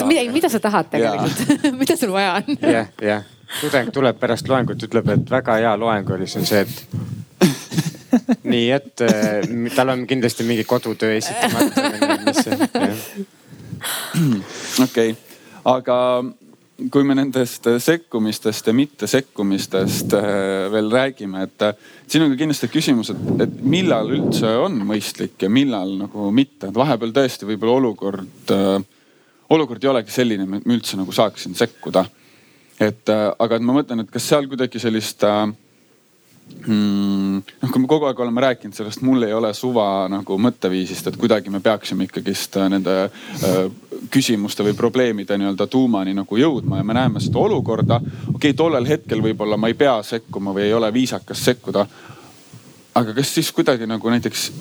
mida, 0.08 0.24
mida 0.34 0.52
sa 0.52 0.62
tahad 0.64 0.90
tegelikult 0.94 1.70
mida 1.82 1.98
sul 2.00 2.14
vaja 2.16 2.40
on? 2.42 2.58
jah, 2.62 2.92
jah. 3.06 3.26
tudeng 3.60 3.92
tuleb 3.94 4.20
pärast 4.22 4.50
loengut, 4.50 4.84
ütleb, 4.88 5.14
et 5.16 5.34
väga 5.38 5.60
hea 5.62 5.74
loeng 5.80 6.16
oli, 6.16 6.30
siis 6.30 6.42
on 6.42 6.50
see, 6.50 6.66
et 6.66 8.42
nii 8.44 8.68
et 8.76 9.04
äh, 9.08 9.72
tal 9.76 9.94
on 9.94 10.06
kindlasti 10.08 10.44
mingi 10.48 10.66
kodutöö 10.68 11.16
esitamata. 11.16 11.82
okei, 14.84 15.16
aga 15.66 15.98
kui 16.92 17.04
me 17.06 17.16
nendest 17.18 17.68
sekkumistest 17.84 18.70
ja 18.70 18.74
mittesekkumistest 18.74 20.16
äh, 20.18 20.26
veel 20.74 20.90
räägime, 20.92 21.44
et 21.46 21.66
siin 22.08 22.26
on 22.26 22.32
ka 22.34 22.40
kindlasti 22.40 22.70
küsimus, 22.72 23.12
et, 23.14 23.28
et 23.46 23.60
millal 23.62 24.10
üldse 24.16 24.56
on 24.64 24.80
mõistlik 24.88 25.46
ja 25.46 25.50
millal 25.52 25.94
nagu 26.00 26.30
mitte, 26.36 26.70
et 26.70 26.78
vahepeal 26.78 27.14
tõesti 27.16 27.50
võib-olla 27.50 27.78
olukord, 27.82 28.54
äh, 28.56 28.78
olukord 29.52 29.84
ei 29.84 29.92
olegi 29.92 30.16
selline, 30.16 30.48
et 30.48 30.66
ma 30.66 30.78
üldse 30.78 31.00
nagu 31.00 31.14
saaksin 31.16 31.58
sekkuda. 31.58 32.06
et 32.80 33.10
äh, 33.10 33.28
aga 33.40 33.56
et 33.56 33.68
ma 33.68 33.76
mõtlen, 33.78 34.02
et 34.02 34.12
kas 34.12 34.30
seal 34.32 34.48
kuidagi 34.50 34.80
sellist 34.82 35.24
äh, 35.28 35.46
Hmm, 36.66 37.42
noh, 37.42 37.72
kui 37.72 37.82
me 37.82 37.90
kogu 37.90 38.06
aeg 38.06 38.20
oleme 38.22 38.44
rääkinud 38.44 38.76
sellest, 38.78 39.02
mul 39.06 39.26
ei 39.26 39.34
ole 39.34 39.50
suva 39.58 40.06
nagu 40.12 40.38
mõtteviisist, 40.42 41.10
et 41.10 41.18
kuidagi 41.20 41.54
me 41.54 41.62
peaksime 41.64 42.06
ikkagist 42.06 42.58
äh, 42.62 42.70
nende 42.72 42.96
äh, 43.08 43.60
küsimuste 44.14 44.66
või 44.68 44.76
probleemide 44.78 45.38
nii-öelda 45.40 45.68
tuumani 45.72 46.16
nagu 46.18 46.38
jõudma 46.38 46.82
ja 46.82 46.88
me 46.88 46.98
näeme 46.98 47.22
seda 47.24 47.42
olukorda. 47.42 48.00
okei 48.02 48.34
okay,, 48.36 48.58
tollel 48.58 48.88
hetkel 48.88 49.24
võib-olla 49.24 49.58
ma 49.58 49.72
ei 49.72 49.78
pea 49.78 49.98
sekkuma 50.06 50.54
või 50.56 50.68
ei 50.70 50.74
ole 50.74 50.94
viisakas 50.94 51.46
sekkuda. 51.46 51.86
aga 52.96 53.14
kas 53.14 53.34
siis 53.34 53.52
kuidagi 53.52 53.88
nagu 53.88 54.10
näiteks 54.10 54.52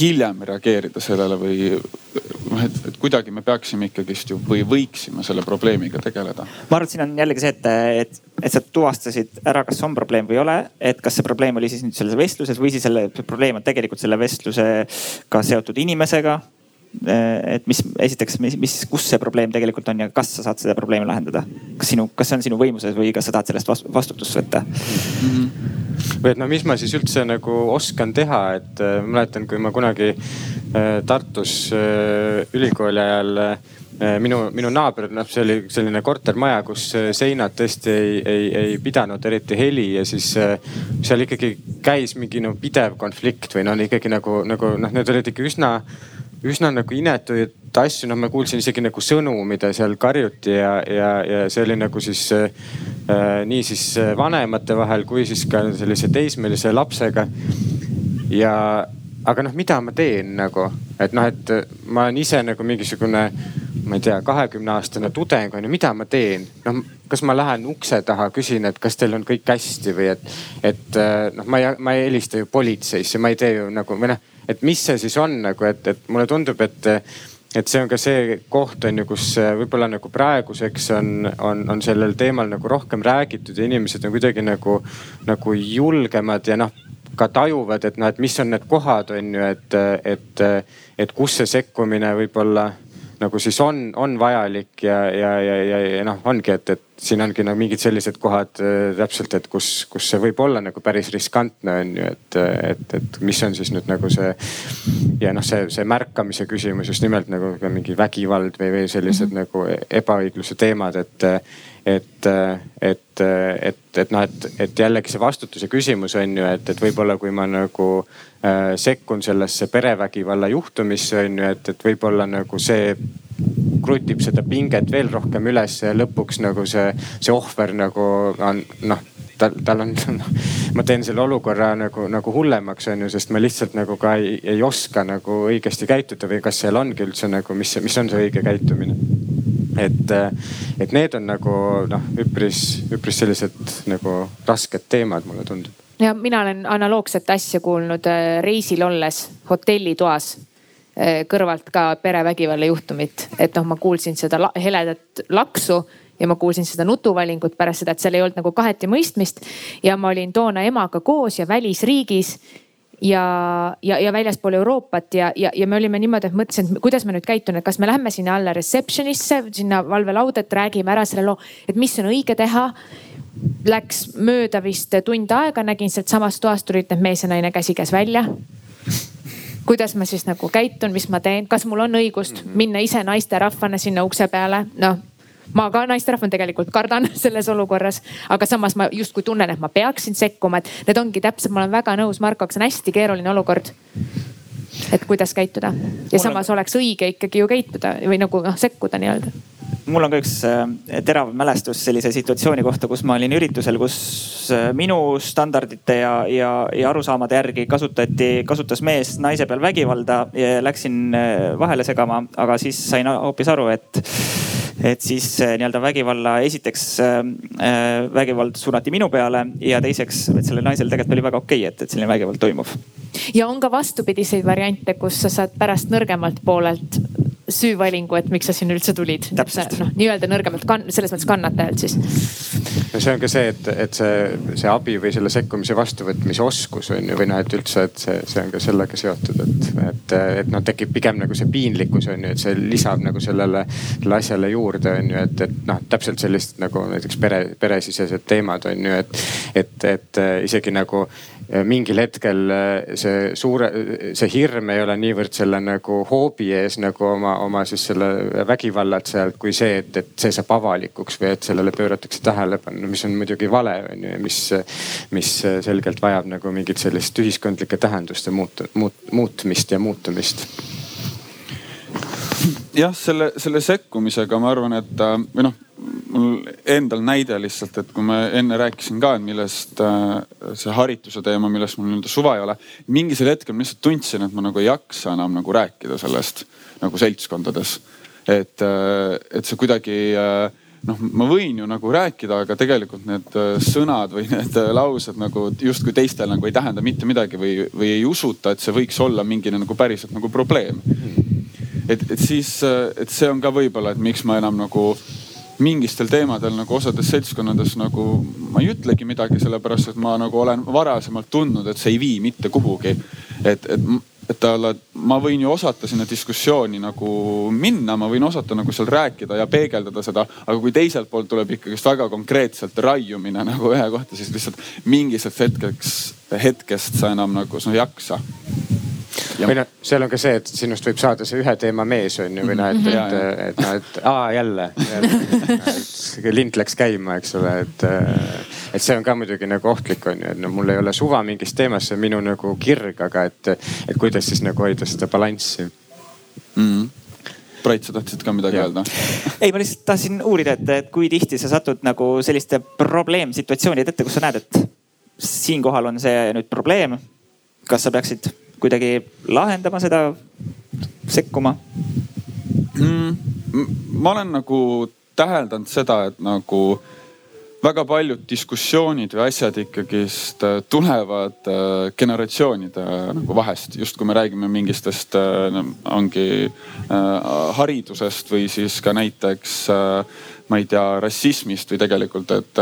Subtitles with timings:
[0.00, 5.44] hiljem reageerida sellele või noh, et, et kuidagi me peaksime ikkagist ju või võiksime selle
[5.46, 6.44] probleemiga tegeleda.
[6.44, 7.70] ma arvan, et siin on jällegi see, et,
[8.02, 10.58] et, et sa tuvastasid ära, kas on probleem või ei ole.
[10.92, 14.02] et kas see probleem oli siis nüüd selles vestluses või siis selle probleem on tegelikult
[14.02, 16.38] selle vestlusega seotud inimesega
[17.04, 20.76] et mis, esiteks, mis, mis, kus see probleem tegelikult on ja kas sa saad seda
[20.78, 21.44] probleemi lahendada?
[21.80, 25.28] kas sinu, kas see on sinu võimuses või kas sa tahad sellest vastutust võtta mm?
[25.28, 25.87] -hmm
[26.22, 29.72] või et no mis ma siis üldse nagu oskan teha, et äh, mäletan, kui ma
[29.74, 36.62] kunagi äh, Tartus äh, ülikooli ajal äh, minu, minu naaber, noh, see oli selline kortermaja,
[36.66, 40.56] kus äh, seinad tõesti ei, ei, ei pidanud eriti heli ja siis äh,
[41.02, 45.32] seal ikkagi käis mingi no pidev konflikt või noh, ikkagi nagu, nagu noh, need olid
[45.32, 45.72] ikka üsna
[46.46, 51.10] üsna nagu inetuid asju, noh ma kuulsin isegi nagu sõnu, mida seal karjuti ja, ja,
[51.26, 52.48] ja see oli nagu siis äh,
[53.46, 53.84] nii siis
[54.18, 57.26] vanemate vahel kui siis ka sellise teismelise lapsega.
[58.34, 58.52] ja,
[59.24, 60.68] aga noh, mida ma teen nagu,
[60.98, 61.52] et noh, et
[61.86, 63.24] ma olen ise nagu mingisugune,
[63.88, 66.48] ma ei tea, kahekümne aastane tudeng on ju, mida ma teen?
[66.64, 70.34] noh, kas ma lähen ukse taha, küsin, et kas teil on kõik hästi või et,
[70.66, 70.98] et
[71.36, 74.26] noh, ma ei, ma ei helista ju politseisse, ma ei tee ju nagu või noh
[74.48, 76.90] et mis see siis on nagu, et, et mulle tundub, et,
[77.56, 79.30] et see on ka see koht on ju, kus
[79.60, 84.44] võib-olla nagu praeguseks on, on, on sellel teemal nagu rohkem räägitud ja inimesed on kuidagi
[84.44, 84.80] nagu,
[85.28, 86.84] nagu julgemad ja noh
[87.18, 89.76] ka tajuvad, et noh, et mis on need kohad, on ju, et,
[90.06, 90.42] et,
[91.02, 92.68] et kus see sekkumine võib-olla
[93.20, 97.22] nagu siis on, on vajalik ja, ja, ja, ja, ja noh, ongi, et, et siin
[97.22, 101.10] ongi nagu mingid sellised kohad äh, täpselt, et kus, kus see võib olla nagu päris
[101.14, 102.38] riskantne on ju, et,
[102.72, 104.34] et, et mis on siis nüüd nagu see.
[105.22, 109.32] ja noh, see, see märkamise küsimus just nimelt nagu ka mingi vägivald või, või sellised
[109.32, 109.74] mm -hmm.
[109.74, 111.28] nagu ebaõigluse teemad, et
[111.88, 112.26] et,
[112.80, 117.16] et, et, et noh, et, et jällegi see vastutuse küsimus on ju, et, et võib-olla
[117.16, 117.88] kui ma nagu
[118.78, 122.92] sekkun sellesse perevägivalla juhtumisse on ju, et, et võib-olla nagu see
[123.82, 128.04] krutib seda pinget veel rohkem üles ja lõpuks nagu see, see ohver nagu
[128.38, 129.02] on noh
[129.38, 129.94] tal, tal on
[130.76, 134.38] ma teen selle olukorra nagu, nagu hullemaks on ju, sest ma lihtsalt nagu ka ei,
[134.54, 138.28] ei oska nagu õigesti käituda või kas seal ongi üldse nagu, mis, mis on see
[138.28, 138.98] õige käitumine
[139.78, 140.14] et,
[140.82, 141.54] et need on nagu
[141.90, 142.64] noh, üpris,
[142.94, 143.58] üpris sellised
[143.90, 145.87] nagu rasked teemad, mulle tundub.
[146.00, 153.28] Ja mina olen analoogset asja kuulnud äh, reisil olles hotellitoas äh, kõrvalt ka perevägivalla juhtumit,
[153.38, 155.82] et noh, ma kuulsin seda heledat laksu
[156.20, 159.44] ja ma kuulsin seda nutuvalingut pärast seda, et seal ei olnud nagu kahetimõistmist.
[159.82, 162.38] ja ma olin toona emaga koos ja välisriigis
[163.00, 167.06] ja, ja, ja väljaspool Euroopat ja, ja, ja me olime niimoodi, et mõtlesin, et kuidas
[167.06, 171.04] ma nüüd käitun, et kas me läheme sinna alla reception'isse, sinna valvelauda, et räägime ära
[171.08, 171.38] selle loo,
[171.68, 172.68] et mis on õige teha.
[173.68, 178.24] Läks mööda vist tund aega, nägin sealtsamast toast tulid need mees ja naine käsikäes välja.
[179.66, 182.56] Kuidas ma siis nagu käitun, mis ma teen, kas mul on õigust mhm.
[182.56, 184.98] minna ise naisterahvana sinna ukse peale, noh
[185.54, 190.16] ma ka naisterahvana tegelikult kardan selles olukorras, aga samas ma justkui tunnen, et ma peaksin
[190.16, 193.72] sekkuma, et need ongi täpselt, ma olen väga nõus Markoga, see on hästi keeruline olukord.
[194.92, 195.72] et kuidas käituda.
[196.12, 199.32] Ja samas oleks õige ikkagi ju käituda või nagu noh sekkuda nii-öelda
[199.88, 200.64] mul on ka üks äh,
[201.06, 203.96] terav mälestus sellise situatsiooni kohta, kus ma olin üritusel, kus
[204.54, 210.58] äh, minu standardite ja, ja, ja arusaamade järgi kasutati, kasutas mees naise peal vägivalda ja
[210.64, 214.02] läksin äh, vahele segama, aga siis sain hoopis aru, et
[214.78, 216.82] et siis nii-öelda vägivalla, esiteks
[218.14, 221.82] vägivald suunati minu peale ja teiseks, et sellel naisel tegelikult oli väga okei okay,, et,
[221.82, 222.70] et selline vägivald toimub.
[223.34, 227.00] ja on ka vastupidiseid variante, kus sa saad pärast nõrgemalt poolelt
[227.48, 229.30] süüvalingu, et miks sa sinna üldse tulid.
[229.80, 231.96] noh, nii-öelda nõrgemalt kann-, selles mõttes kannatajalt siis.
[232.92, 234.18] no see on ka see, et, et see,
[234.60, 238.18] see abi või selle sekkumise vastuvõtmise oskus on ju, või noh, et üldse, et see,
[238.28, 242.26] see on ka sellega seotud, et, et, et noh, tekib pigem nagu see piinlikkus on
[242.26, 246.20] ju, et see lisab nagu sellele, sellele asjale juurde on ju, et, et noh, täpselt
[246.22, 249.26] sellist nagu näiteks pere, peresisesed teemad on ju, et,
[249.64, 251.06] et, et isegi nagu
[251.64, 253.70] mingil hetkel äh, see suure,
[254.18, 258.08] see hirm ei ole niivõrd selle nagu hoobi ees nagu oma, oma siis selle
[258.48, 263.04] vägivallat sealt, kui see, et, et see saab avalikuks või et sellele pööratakse tähelepanu, mis
[263.08, 264.40] on muidugi vale on ju ja mis,
[265.16, 265.30] mis
[265.64, 270.44] selgelt vajab nagu mingit sellist ühiskondlike tähenduste muut-, muut-, muutmist ja muutumist.
[272.76, 275.56] Jah, selle, selle sekkumisega ma arvan, et äh, või noh
[276.12, 281.22] mul endal näide lihtsalt, et kui ma enne rääkisin ka, et millest äh, see harituse
[281.24, 282.56] teema, millest mul nii-öelda suva ei ole.
[282.94, 286.44] mingisel hetkel ma lihtsalt tundsin, et ma nagu ei jaksa enam nagu rääkida sellest
[286.82, 287.78] nagu seltskondades.
[288.26, 290.48] et, äh, et see kuidagi äh,
[290.88, 295.94] noh, ma võin ju nagu rääkida, aga tegelikult need sõnad või need laused nagu justkui
[295.94, 299.54] teistel nagu ei tähenda mitte midagi või, või ei usuta, et see võiks olla mingi
[299.54, 300.82] nagu päriselt nagu probleem.
[301.88, 304.90] et, et siis, et see on ka võib-olla, et miks ma enam nagu
[305.58, 308.04] mingistel teemadel nagu osades seltskonnades nagu
[308.52, 312.20] ma ei ütlegi midagi, sellepärast et ma nagu olen varasemalt tundnud, et see ei vii
[312.28, 312.94] mitte kuhugi.
[313.44, 313.90] et, et,
[314.28, 314.74] et talle,
[315.08, 317.10] ma võin ju osata sinna diskussiooni nagu
[317.54, 321.56] minna, ma võin osata nagu seal rääkida ja peegeldada seda, aga kui teiselt poolt tuleb
[321.56, 325.94] ikkagist väga konkreetselt raiumine nagu ühe kohta, siis lihtsalt mingisest hetkeks,
[326.44, 328.20] hetkest sa enam nagu sa ei jaksa
[329.46, 332.36] või noh, seal on ka see, et sinust võib saada see ühe teema mees on
[332.38, 336.32] ju, või noh, et, et, et, et noh, et aa jälle, jälle.
[336.38, 337.84] lint läks käima, eks ole, et,
[338.74, 341.22] et see on ka muidugi nagu ohtlik on ju, et no mul ei ole suva
[341.26, 343.52] mingist teemast, see on minu nagu kirg, aga et,
[343.88, 345.70] et kuidas siis nagu hoida seda balanssi mm.
[346.56, 346.88] -hmm.
[347.62, 348.84] Brait, sa tahtsid ka midagi öelda?
[349.40, 354.04] ei, ma lihtsalt tahtsin uurida, et, et kui tihti sa satud nagu selliste probleemsituatsioonide ette,
[354.06, 354.68] kus sa näed, et
[355.18, 356.98] siinkohal on see nüüd probleem.
[357.68, 358.30] kas sa peaksid
[358.60, 360.14] kuidagi lahendama seda,
[361.08, 361.56] sekkuma
[362.78, 363.16] mm,?
[363.98, 364.60] ma olen nagu
[365.18, 366.62] täheldanud seda, et nagu
[367.62, 374.06] väga paljud diskussioonid või asjad ikkagist äh, tulevad äh, generatsioonide äh, nagu vahest, just kui
[374.06, 376.48] me räägime mingistest ongi
[377.58, 379.54] haridusest või siis ka näiteks
[380.48, 382.60] ma ei tea, rassismist või tegelikult, et,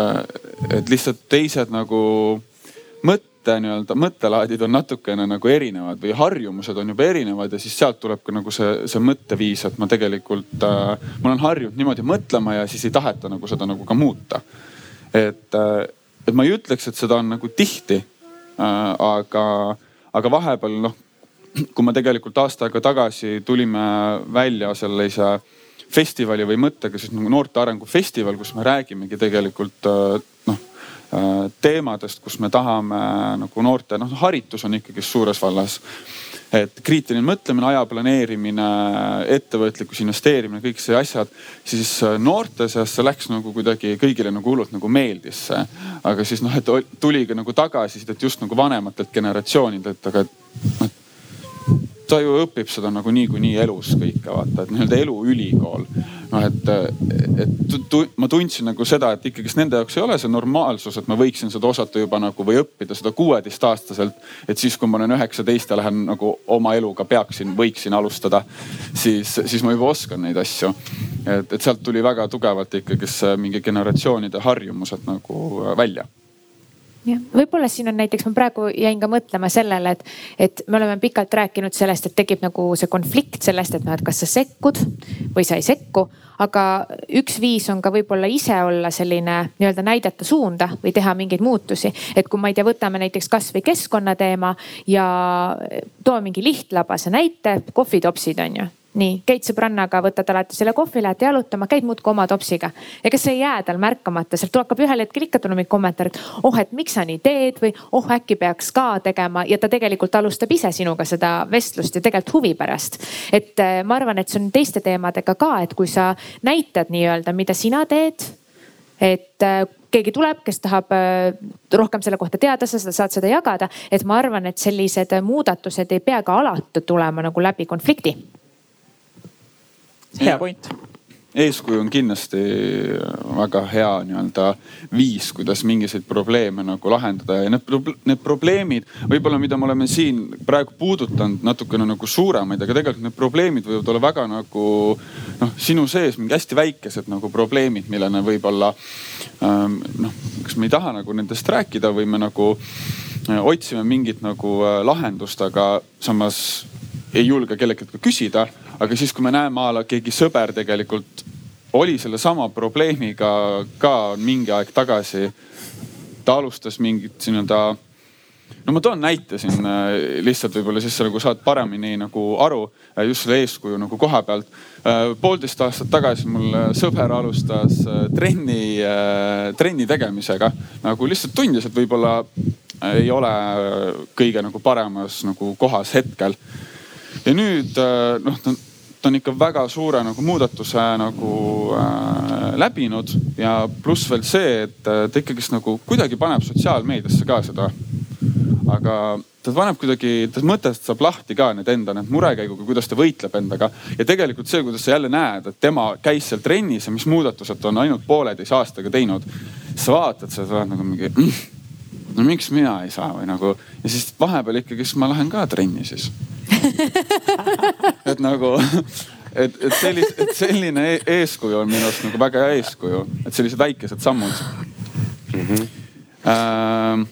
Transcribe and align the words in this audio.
et 0.74 0.90
lihtsalt 0.90 1.20
teised 1.30 1.70
nagu 1.74 2.00
mõtte 3.46 3.62
nii-öelda, 3.62 3.94
mõttelaadid 3.94 4.62
on 4.66 4.72
natukene 4.74 5.26
nagu 5.28 5.48
erinevad 5.48 6.00
või 6.02 6.14
harjumused 6.16 6.76
on 6.76 6.88
juba 6.90 7.04
erinevad 7.06 7.52
ja 7.52 7.58
siis 7.62 7.76
sealt 7.78 8.00
tuleb 8.00 8.22
ka 8.24 8.34
nagu 8.34 8.50
see, 8.50 8.86
see 8.90 9.00
mõtteviis, 9.00 9.64
et 9.66 9.78
ma 9.78 9.86
tegelikult 9.86 10.64
äh,, 10.66 11.06
ma 11.22 11.30
olen 11.30 11.42
harjunud 11.44 11.78
niimoodi 11.78 12.02
mõtlema 12.02 12.56
ja 12.58 12.66
siis 12.66 12.84
ei 12.86 12.94
taheta 12.94 13.30
nagu 13.30 13.46
seda 13.46 13.66
nagu 13.66 13.84
ka 13.84 13.94
muuta. 13.94 14.40
et 15.14 15.54
äh,, 15.54 15.86
et 16.26 16.34
ma 16.34 16.44
ei 16.44 16.56
ütleks, 16.56 16.88
et 16.88 16.96
seda 16.96 17.20
on 17.20 17.28
nagu 17.36 17.48
tihti 17.48 18.00
äh,. 18.00 18.94
aga, 18.98 19.76
aga 20.12 20.30
vahepeal 20.30 20.80
noh, 20.88 20.96
kui 21.74 21.84
me 21.84 21.94
tegelikult 21.94 22.38
aasta 22.38 22.66
aega 22.66 22.80
tagasi 22.80 23.42
tulime 23.46 23.86
välja 24.32 24.74
sellise 24.74 25.38
festivali 25.86 26.42
või 26.42 26.58
mõttega, 26.66 26.98
siis 26.98 27.12
nagu 27.14 27.30
noorte 27.30 27.62
arengufestival, 27.62 28.34
kus 28.36 28.56
me 28.56 28.66
räägimegi 28.66 29.16
tegelikult 29.20 29.86
äh, 29.86 30.18
noh 30.50 30.64
teemadest, 31.62 32.20
kus 32.22 32.38
me 32.42 32.50
tahame 32.50 32.98
nagu 33.38 33.62
noorte, 33.62 33.98
noh 33.98 34.10
haritus 34.20 34.64
on 34.66 34.74
ikkagi 34.80 35.02
suures 35.02 35.42
vallas. 35.42 35.80
et 36.52 36.78
kriitiline 36.82 37.26
mõtlemine, 37.26 37.66
aja 37.66 37.80
planeerimine, 37.90 38.66
ettevõtlikkus, 39.34 40.00
investeerimine, 40.04 40.60
kõik 40.62 40.78
see 40.80 40.94
asjad, 40.96 41.28
siis 41.66 41.90
äh, 42.06 42.14
noorte 42.22 42.68
seas 42.70 42.94
see 42.94 43.04
läks 43.04 43.26
nagu 43.32 43.50
kuidagi 43.52 43.96
kõigile 43.98 44.30
nagu 44.30 44.54
hullult 44.54 44.70
nagu 44.72 44.88
meeldis 44.88 45.46
see. 45.48 45.64
aga 46.06 46.24
siis 46.24 46.42
noh, 46.46 46.54
et 46.54 46.70
tuli 47.02 47.24
ka 47.26 47.34
nagu 47.34 47.52
tagasisidet 47.52 48.22
just 48.22 48.40
nagu 48.40 48.56
vanematelt 48.56 49.10
generatsioonidelt, 49.12 50.06
aga 50.06 50.24
noh 50.80 50.94
ta 52.08 52.18
ju 52.22 52.36
õpib 52.44 52.70
seda 52.70 52.90
nagu 52.92 53.12
niikuinii 53.14 53.56
elus 53.62 53.92
kõike 53.98 54.30
vaata, 54.30 54.64
et 54.64 54.72
nii-öelda 54.72 54.98
eluülikool. 55.02 55.86
noh, 56.30 56.42
et, 56.42 56.68
et 57.42 57.76
tu, 57.90 58.02
ma 58.16 58.28
tundsin 58.28 58.66
nagu 58.70 58.84
seda, 58.88 59.12
et 59.14 59.28
ikkagist 59.30 59.58
nende 59.58 59.78
jaoks 59.80 59.96
ei 59.96 60.02
ole 60.02 60.18
see 60.18 60.30
normaalsus, 60.30 60.98
et 60.98 61.08
ma 61.10 61.18
võiksin 61.18 61.52
seda 61.52 61.70
osata 61.70 62.02
juba 62.02 62.20
nagu 62.22 62.46
või 62.46 62.60
õppida 62.62 62.96
seda 62.98 63.12
kuueteistaastaselt. 63.16 64.20
et 64.48 64.58
siis, 64.58 64.76
kui 64.76 64.90
ma 64.90 65.00
olen 65.00 65.16
üheksateist 65.18 65.70
ja 65.70 65.80
lähen 65.80 66.04
nagu 66.10 66.36
oma 66.46 66.74
eluga 66.78 67.04
peaksin, 67.04 67.54
võiksin 67.58 67.94
alustada, 67.94 68.42
siis, 68.94 69.38
siis 69.46 69.62
ma 69.62 69.74
juba 69.74 69.90
oskan 69.94 70.22
neid 70.22 70.36
asju. 70.42 70.74
et, 71.26 71.52
et 71.52 71.62
sealt 71.62 71.82
tuli 71.82 72.02
väga 72.02 72.28
tugevalt 72.28 72.74
ikkagist 72.82 73.26
mingi 73.36 73.60
generatsioonide 73.60 74.42
harjumused 74.44 75.06
nagu 75.06 75.74
välja 75.76 76.06
võib-olla 77.06 77.68
siin 77.70 77.88
on 77.90 77.96
näiteks, 78.00 78.26
ma 78.26 78.34
praegu 78.36 78.68
jäin 78.72 79.00
ka 79.00 79.08
mõtlema 79.10 79.50
sellele, 79.52 79.96
et, 79.96 80.04
et 80.38 80.62
me 80.66 80.78
oleme 80.80 80.98
pikalt 81.02 81.34
rääkinud 81.34 81.74
sellest, 81.76 82.08
et 82.08 82.16
tekib 82.18 82.44
nagu 82.44 82.68
see 82.78 82.90
konflikt 82.90 83.42
sellest, 83.46 83.76
et 83.78 83.84
noh, 83.86 83.96
et 83.96 84.04
kas 84.06 84.22
sa 84.24 84.30
sekkud 84.30 84.80
või 85.36 85.46
sa 85.46 85.58
ei 85.58 85.66
sekku. 85.66 86.08
aga 86.38 86.62
üks 87.16 87.38
viis 87.40 87.64
on 87.72 87.78
ka 87.80 87.88
võib-olla 87.90 88.28
ise 88.28 88.56
olla 88.62 88.90
selline 88.92 89.36
nii-öelda 89.56 89.82
näidata 89.82 90.24
suunda 90.24 90.68
või 90.82 90.92
teha 90.92 91.14
mingeid 91.14 91.40
muutusi. 91.40 91.92
et 92.16 92.28
kui 92.28 92.40
ma 92.40 92.48
ei 92.48 92.54
tea, 92.54 92.64
võtame 92.64 92.98
näiteks 92.98 93.28
kasvõi 93.28 93.62
keskkonnateema 93.62 94.54
ja 94.86 95.06
toome 96.04 96.28
mingi 96.28 96.44
lihtlabase 96.44 97.10
näite, 97.10 97.62
kohvitopsid 97.72 98.40
on 98.40 98.56
ju 98.56 98.66
nii, 98.96 99.20
käid 99.28 99.44
sõbrannaga, 99.46 100.00
võtad 100.04 100.30
alati 100.32 100.56
selle 100.56 100.72
kohvi, 100.76 101.02
lähete 101.04 101.26
jalutama, 101.26 101.68
käid 101.70 101.84
muudkui 101.86 102.10
oma 102.10 102.26
topsiga. 102.26 102.70
ega 103.04 103.18
see 103.18 103.36
ei 103.36 103.40
jää 103.40 103.62
tal 103.66 103.80
märkamata, 103.82 104.36
sealt 104.36 104.56
hakkab 104.56 104.80
ühel 104.86 105.04
hetkel 105.04 105.26
ikka 105.28 105.38
tulema 105.42 105.60
mingi 105.60 105.70
kommentaar, 105.72 106.10
et 106.10 106.20
oh, 106.42 106.58
et 106.60 106.72
miks 106.72 106.96
sa 106.96 107.04
nii 107.04 107.20
teed 107.24 107.60
või 107.62 107.72
oh, 107.92 108.08
äkki 108.16 108.38
peaks 108.40 108.72
ka 108.72 108.86
tegema 109.04 109.44
ja 109.48 109.58
ta 109.58 109.68
tegelikult 109.72 110.14
alustab 110.14 110.52
ise 110.52 110.72
sinuga 110.72 111.04
seda 111.04 111.34
vestlust 111.50 111.94
ja 111.94 112.04
tegelikult 112.04 112.34
huvi 112.38 112.54
pärast. 112.54 113.00
et 113.32 113.60
äh, 113.60 113.82
ma 113.84 114.00
arvan, 114.00 114.18
et 114.18 114.28
see 114.28 114.40
on 114.40 114.50
teiste 114.52 114.80
teemadega 114.80 115.34
ka, 115.34 115.52
et 115.62 115.74
kui 115.74 115.86
sa 115.86 116.14
näitad 116.42 116.92
nii-öelda, 116.92 117.32
mida 117.36 117.54
sina 117.54 117.84
teed 117.86 118.24
et 119.00 119.42
äh, 119.44 119.66
keegi 119.92 120.12
tuleb, 120.12 120.40
kes 120.44 120.60
tahab 120.64 120.92
äh, 120.96 121.36
rohkem 121.74 122.02
selle 122.04 122.16
kohta 122.20 122.40
teada, 122.40 122.66
sa 122.66 122.80
saad 122.80 123.12
seda 123.12 123.28
jagada. 123.28 123.68
et 123.90 124.04
ma 124.04 124.18
arvan, 124.18 124.46
et 124.46 124.58
sellised 124.58 125.12
muudatused 125.22 125.92
ei 125.92 126.00
pea 126.00 126.22
ka 126.22 126.40
alati 126.40 126.80
tulema 126.86 127.28
nagu 127.28 127.42
läbi 127.42 127.66
konflikti 127.66 128.16
hea 130.20 130.38
point. 130.38 130.68
eeskuju 131.36 131.82
on 131.82 131.90
kindlasti 131.92 132.38
väga 133.36 133.60
hea 133.68 133.88
nii-öelda 134.08 134.46
viis, 134.96 135.28
kuidas 135.36 135.64
mingisuguseid 135.68 136.06
probleeme 136.08 136.64
nagu 136.64 136.90
lahendada. 136.90 137.42
Ja 137.42 137.50
need, 137.52 137.90
need 138.08 138.22
probleemid 138.24 138.86
võib-olla, 139.10 139.36
mida 139.42 139.58
me 139.60 139.68
oleme 139.68 139.88
siin 139.90 140.22
praegu 140.48 140.72
puudutanud 140.78 141.44
natukene 141.44 141.84
nagu 141.90 142.08
suuremaid, 142.08 142.62
aga 142.64 142.78
tegelikult 142.78 143.04
need 143.04 143.18
probleemid 143.18 143.68
võivad 143.68 143.90
olla 143.92 144.02
väga 144.06 144.24
nagu 144.32 144.64
noh, 145.42 145.52
sinu 145.60 145.84
sees 145.92 146.16
mingi 146.16 146.32
hästi 146.32 146.56
väikesed 146.56 147.10
nagu 147.12 147.28
probleemid, 147.32 147.90
millele 147.92 148.22
võib-olla 148.24 148.72
ähm, 149.44 149.82
noh, 150.00 150.14
kas 150.46 150.56
me 150.56 150.70
ei 150.70 150.72
taha 150.72 150.94
nagu 151.02 151.18
nendest 151.20 151.52
rääkida 151.52 151.92
või 151.92 152.08
me 152.08 152.22
nagu 152.22 152.54
äh, 152.54 153.42
otsime 153.44 153.84
mingit 153.84 154.24
nagu 154.24 154.62
äh, 154.64 154.80
lahendust, 154.88 155.44
aga 155.44 155.82
samas 156.00 156.64
ei 157.16 157.26
julge 157.26 157.56
kelleltki 157.56 158.00
küsida. 158.02 158.46
Aga 158.80 158.96
siis, 158.96 159.12
kui 159.12 159.24
me 159.24 159.32
näeme 159.34 159.60
a 159.60 159.72
la 159.78 159.84
keegi 159.88 160.12
sõber 160.14 160.52
tegelikult 160.56 161.24
oli 161.76 161.98
sellesama 161.98 162.48
probleemiga 162.48 163.64
ka 163.78 164.14
mingi 164.16 164.52
aeg 164.52 164.72
tagasi. 164.74 165.30
ta 166.24 166.34
alustas 166.40 166.80
mingit 166.82 167.22
nii-öelda 167.22 167.76
no 168.66 168.72
ma 168.72 168.80
toon 168.82 169.00
näite 169.00 169.38
siin 169.38 169.66
äh, 169.66 169.92
lihtsalt 170.26 170.56
võib-olla 170.58 170.80
siis 170.82 170.96
sa 170.96 171.06
nagu 171.06 171.20
saad 171.22 171.38
paremini 171.44 171.94
nagu 172.00 172.24
aru 172.42 172.64
äh, 172.66 173.04
just 173.06 173.26
selle 173.26 173.38
eeskuju 173.44 173.78
nagu 173.78 173.98
koha 173.98 174.22
pealt. 174.26 174.48
Äh, 174.82 175.14
poolteist 175.20 175.60
aastat 175.62 175.90
tagasi 175.90 176.26
mul 176.30 176.54
sõber 176.76 177.14
alustas 177.14 177.78
trenni, 178.14 178.78
trenni 179.58 179.86
tegemisega 179.86 180.50
nagu 180.82 181.10
lihtsalt 181.10 181.34
tundis, 181.36 181.66
et 181.68 181.76
võib-olla 181.76 182.18
ei 182.96 183.10
ole 183.10 183.32
kõige 184.18 184.42
nagu 184.44 184.60
paremas 184.60 185.22
nagu 185.24 185.54
kohas 185.58 185.94
hetkel 185.96 186.34
ja 187.24 187.34
nüüd 187.34 187.78
noh, 188.24 188.40
ta 189.06 189.08
on 189.08 189.14
ikka 189.14 189.32
väga 189.38 189.68
suure 189.70 190.00
nagu 190.02 190.22
muudatuse 190.22 190.82
nagu 190.98 191.32
äh, 191.78 192.56
läbinud 192.58 193.12
ja 193.38 193.68
pluss 193.82 194.08
veel 194.10 194.24
see, 194.26 194.64
et 194.64 194.88
äh, 194.90 195.04
ta 195.06 195.20
ikkagist 195.22 195.52
nagu 195.54 195.76
kuidagi 195.86 196.18
paneb 196.18 196.42
sotsiaalmeediasse 196.42 197.28
ka 197.28 197.38
seda. 197.46 197.68
aga 198.66 198.96
ta 199.46 199.54
paneb 199.54 199.78
kuidagi, 199.78 200.26
ta 200.34 200.42
mõtestab 200.42 201.04
lahti 201.06 201.36
ka 201.38 201.52
need 201.54 201.70
enda 201.70 201.94
need 201.94 202.10
murekäiguga, 202.10 202.66
kuidas 202.66 202.90
ta 202.90 202.98
võitleb 202.98 203.38
endaga. 203.38 203.70
ja 203.94 204.04
tegelikult 204.04 204.50
see, 204.50 204.64
kuidas 204.66 204.82
sa 204.82 204.96
jälle 204.96 205.08
näed, 205.12 205.46
et 205.46 205.60
tema 205.60 205.92
käis 206.02 206.26
seal 206.26 206.42
trennis 206.42 206.90
ja 206.90 206.94
mis 206.96 207.06
muudatused 207.06 207.62
ta 207.62 207.70
on 207.70 207.78
ainult 207.84 208.02
pooleteise 208.06 208.58
aastaga 208.58 208.90
teinud. 208.90 209.22
sa 209.76 210.00
vaatad 210.00 210.34
seda, 210.34 210.48
sa 210.48 210.64
oled 210.64 210.74
nagu 210.74 210.88
mingi 210.88 211.12
mm, 211.14 211.32
no 212.16 212.26
miks 212.26 212.50
mina 212.50 212.80
ei 212.82 212.90
saa 212.90 213.12
või 213.14 213.30
nagu 213.30 213.54
ja 213.54 213.88
siis 213.88 214.10
vahepeal 214.18 214.64
ikkagi, 214.64 214.82
siis 214.82 214.98
ma 214.98 215.14
lähen 215.14 215.30
ka 215.30 215.46
trenni 215.46 215.86
siis 215.86 216.10
et 218.10 218.22
nagu, 218.22 218.54
et, 219.34 219.58
et 219.62 219.74
sellise, 219.80 220.12
et 220.18 220.32
selline 220.36 220.86
e 220.92 221.00
eeskuju 221.20 221.62
on 221.62 221.70
minu 221.70 221.84
arust 221.88 222.06
nagu 222.08 222.20
väga 222.20 222.46
hea 222.46 222.60
eeskuju, 222.60 223.02
et 223.26 223.34
sellised 223.34 223.60
väikesed 223.60 224.02
sammud 224.02 224.44
mm. 225.34 225.40
-hmm. 225.40 225.66
Ähm, 226.26 227.06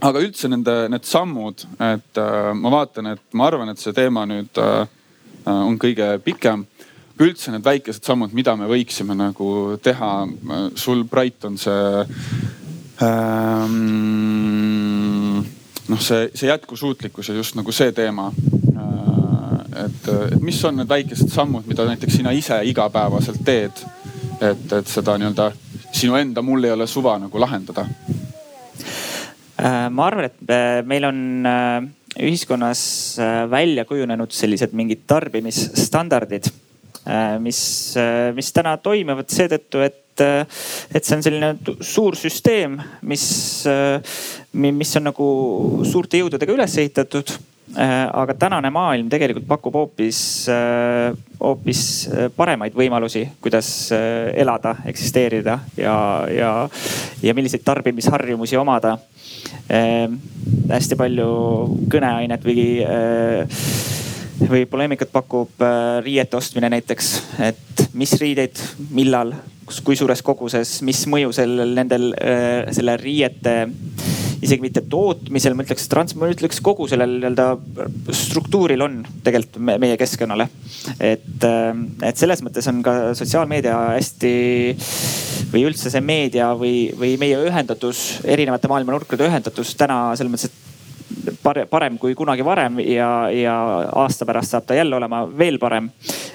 aga 0.00 0.18
üldse 0.20 0.48
nende, 0.50 0.88
need 0.90 1.04
sammud, 1.06 1.66
et 1.78 2.18
äh, 2.18 2.54
ma 2.58 2.70
vaatan, 2.70 3.06
et 3.14 3.22
ma 3.32 3.46
arvan, 3.46 3.68
et 3.70 3.78
see 3.78 3.92
teema 3.94 4.26
nüüd 4.26 4.58
äh, 4.58 4.86
on 5.46 5.78
kõige 5.78 6.18
pikem 6.24 6.66
üldse 7.20 7.52
need 7.54 7.64
väikesed 7.64 8.04
sammud, 8.04 8.32
mida 8.34 8.56
me 8.58 8.66
võiksime 8.66 9.14
nagu 9.14 9.78
teha. 9.82 10.26
sul, 10.74 11.04
Brait, 11.04 11.44
on 11.44 11.58
see 11.58 12.04
ähm, 13.04 13.74
noh, 15.88 16.00
see, 16.00 16.28
see 16.34 16.48
jätkusuutlikkus 16.48 17.28
ja 17.28 17.34
just 17.34 17.56
nagu 17.58 17.72
see 17.72 17.92
teema. 17.92 18.30
Äh, 18.76 19.84
et, 19.84 20.08
et 20.32 20.40
mis 20.42 20.60
on 20.64 20.78
need 20.80 20.90
väikesed 20.90 21.32
sammud, 21.32 21.66
mida 21.70 21.86
näiteks 21.88 22.20
sina 22.20 22.32
ise 22.34 22.60
igapäevaselt 22.70 23.42
teed, 23.44 23.84
et, 24.40 24.72
et 24.72 24.90
seda 24.90 25.18
nii-öelda 25.20 25.50
sinu 25.94 26.18
enda 26.18 26.42
mul 26.42 26.64
ei 26.64 26.74
ole 26.74 26.86
suva 26.90 27.16
nagu 27.22 27.40
lahendada? 27.40 27.86
Äh, 29.54 29.88
ma 29.90 30.08
arvan, 30.08 30.30
et 30.30 30.50
äh, 30.50 30.80
meil 30.86 31.08
on 31.10 31.20
ühiskonnas 32.14 32.80
välja 33.50 33.82
kujunenud 33.88 34.30
sellised 34.30 34.70
mingid 34.78 35.00
tarbimisstandardid, 35.10 36.46
mis, 37.44 37.58
mis 38.34 38.52
täna 38.56 38.76
toimivad 38.80 39.28
seetõttu, 39.32 39.84
et 39.84 40.00
et 40.14 41.02
see 41.02 41.16
on 41.16 41.24
selline 41.26 41.48
suur 41.82 42.14
süsteem, 42.14 42.76
mis, 43.02 43.24
mis 44.54 44.92
on 45.00 45.08
nagu 45.08 45.26
suurte 45.90 46.20
jõududega 46.20 46.54
üles 46.54 46.76
ehitatud 46.78 47.32
Äh, 47.74 48.06
aga 48.12 48.34
tänane 48.38 48.68
maailm 48.70 49.08
tegelikult 49.10 49.46
pakub 49.48 49.74
hoopis, 49.74 50.18
äh, 50.52 51.14
hoopis 51.40 51.80
äh, 52.06 52.28
paremaid 52.36 52.76
võimalusi, 52.76 53.24
kuidas 53.42 53.88
elada, 53.90 54.76
eksisteerida 54.86 55.56
ja, 55.80 55.96
ja, 56.30 56.50
ja 57.22 57.34
milliseid 57.34 57.64
tarbimisharjumusi 57.66 58.60
omada. 58.60 58.98
hästi 60.68 60.96
palju 60.96 61.26
kõneainet 61.90 62.44
või, 62.44 62.64
või 64.40 64.64
poleemikat 64.70 65.12
pakub 65.14 65.62
riiete 66.04 66.36
ostmine 66.36 66.70
näiteks, 66.74 67.10
et 67.46 67.84
mis 67.94 68.12
riideid, 68.20 68.58
millal, 68.94 69.34
kui 69.84 69.96
suures 69.96 70.22
koguses, 70.22 70.80
mis 70.84 71.04
mõju 71.10 71.32
sellel, 71.36 71.74
nendel, 71.78 72.10
selle 72.74 72.98
riiete 73.00 73.54
isegi 74.44 74.64
mitte 74.64 74.82
tootmisel, 74.90 75.56
ma 75.56 75.64
ütleks, 75.64 75.86
ma 76.18 76.28
ütleks 76.32 76.60
kogu 76.64 76.86
sellel 76.90 77.16
nii-öelda 77.20 77.46
struktuuril 78.14 78.84
on 78.84 79.00
tegelikult 79.24 79.60
meie 79.80 79.96
keskkonnale. 80.00 80.48
et, 81.00 81.44
äh, 81.44 81.72
et 82.02 82.16
selles 82.16 82.42
mõttes 82.44 82.66
on 82.68 82.82
ka 82.84 83.14
sotsiaalmeedia 83.16 83.76
hästi 83.94 84.34
või 85.52 85.64
üldse 85.68 85.90
see 85.90 86.02
meedia 86.04 86.52
või, 86.58 86.92
või 86.98 87.16
meie 87.20 87.38
ühendatus, 87.48 88.20
erinevate 88.24 88.68
maailma 88.68 88.92
nurkade 88.92 89.26
ühendatus 89.28 89.74
täna 89.80 90.16
selles 90.16 90.32
mõttes, 90.32 90.50
et 90.50 90.63
parem 91.70 91.98
kui 91.98 92.14
kunagi 92.14 92.44
varem 92.44 92.80
ja, 92.84 93.08
ja 93.32 93.54
aasta 93.94 94.26
pärast 94.28 94.54
saab 94.54 94.66
ta 94.68 94.76
jälle 94.78 94.96
olema 94.96 95.24
veel 95.38 95.58
parem. 95.58 95.90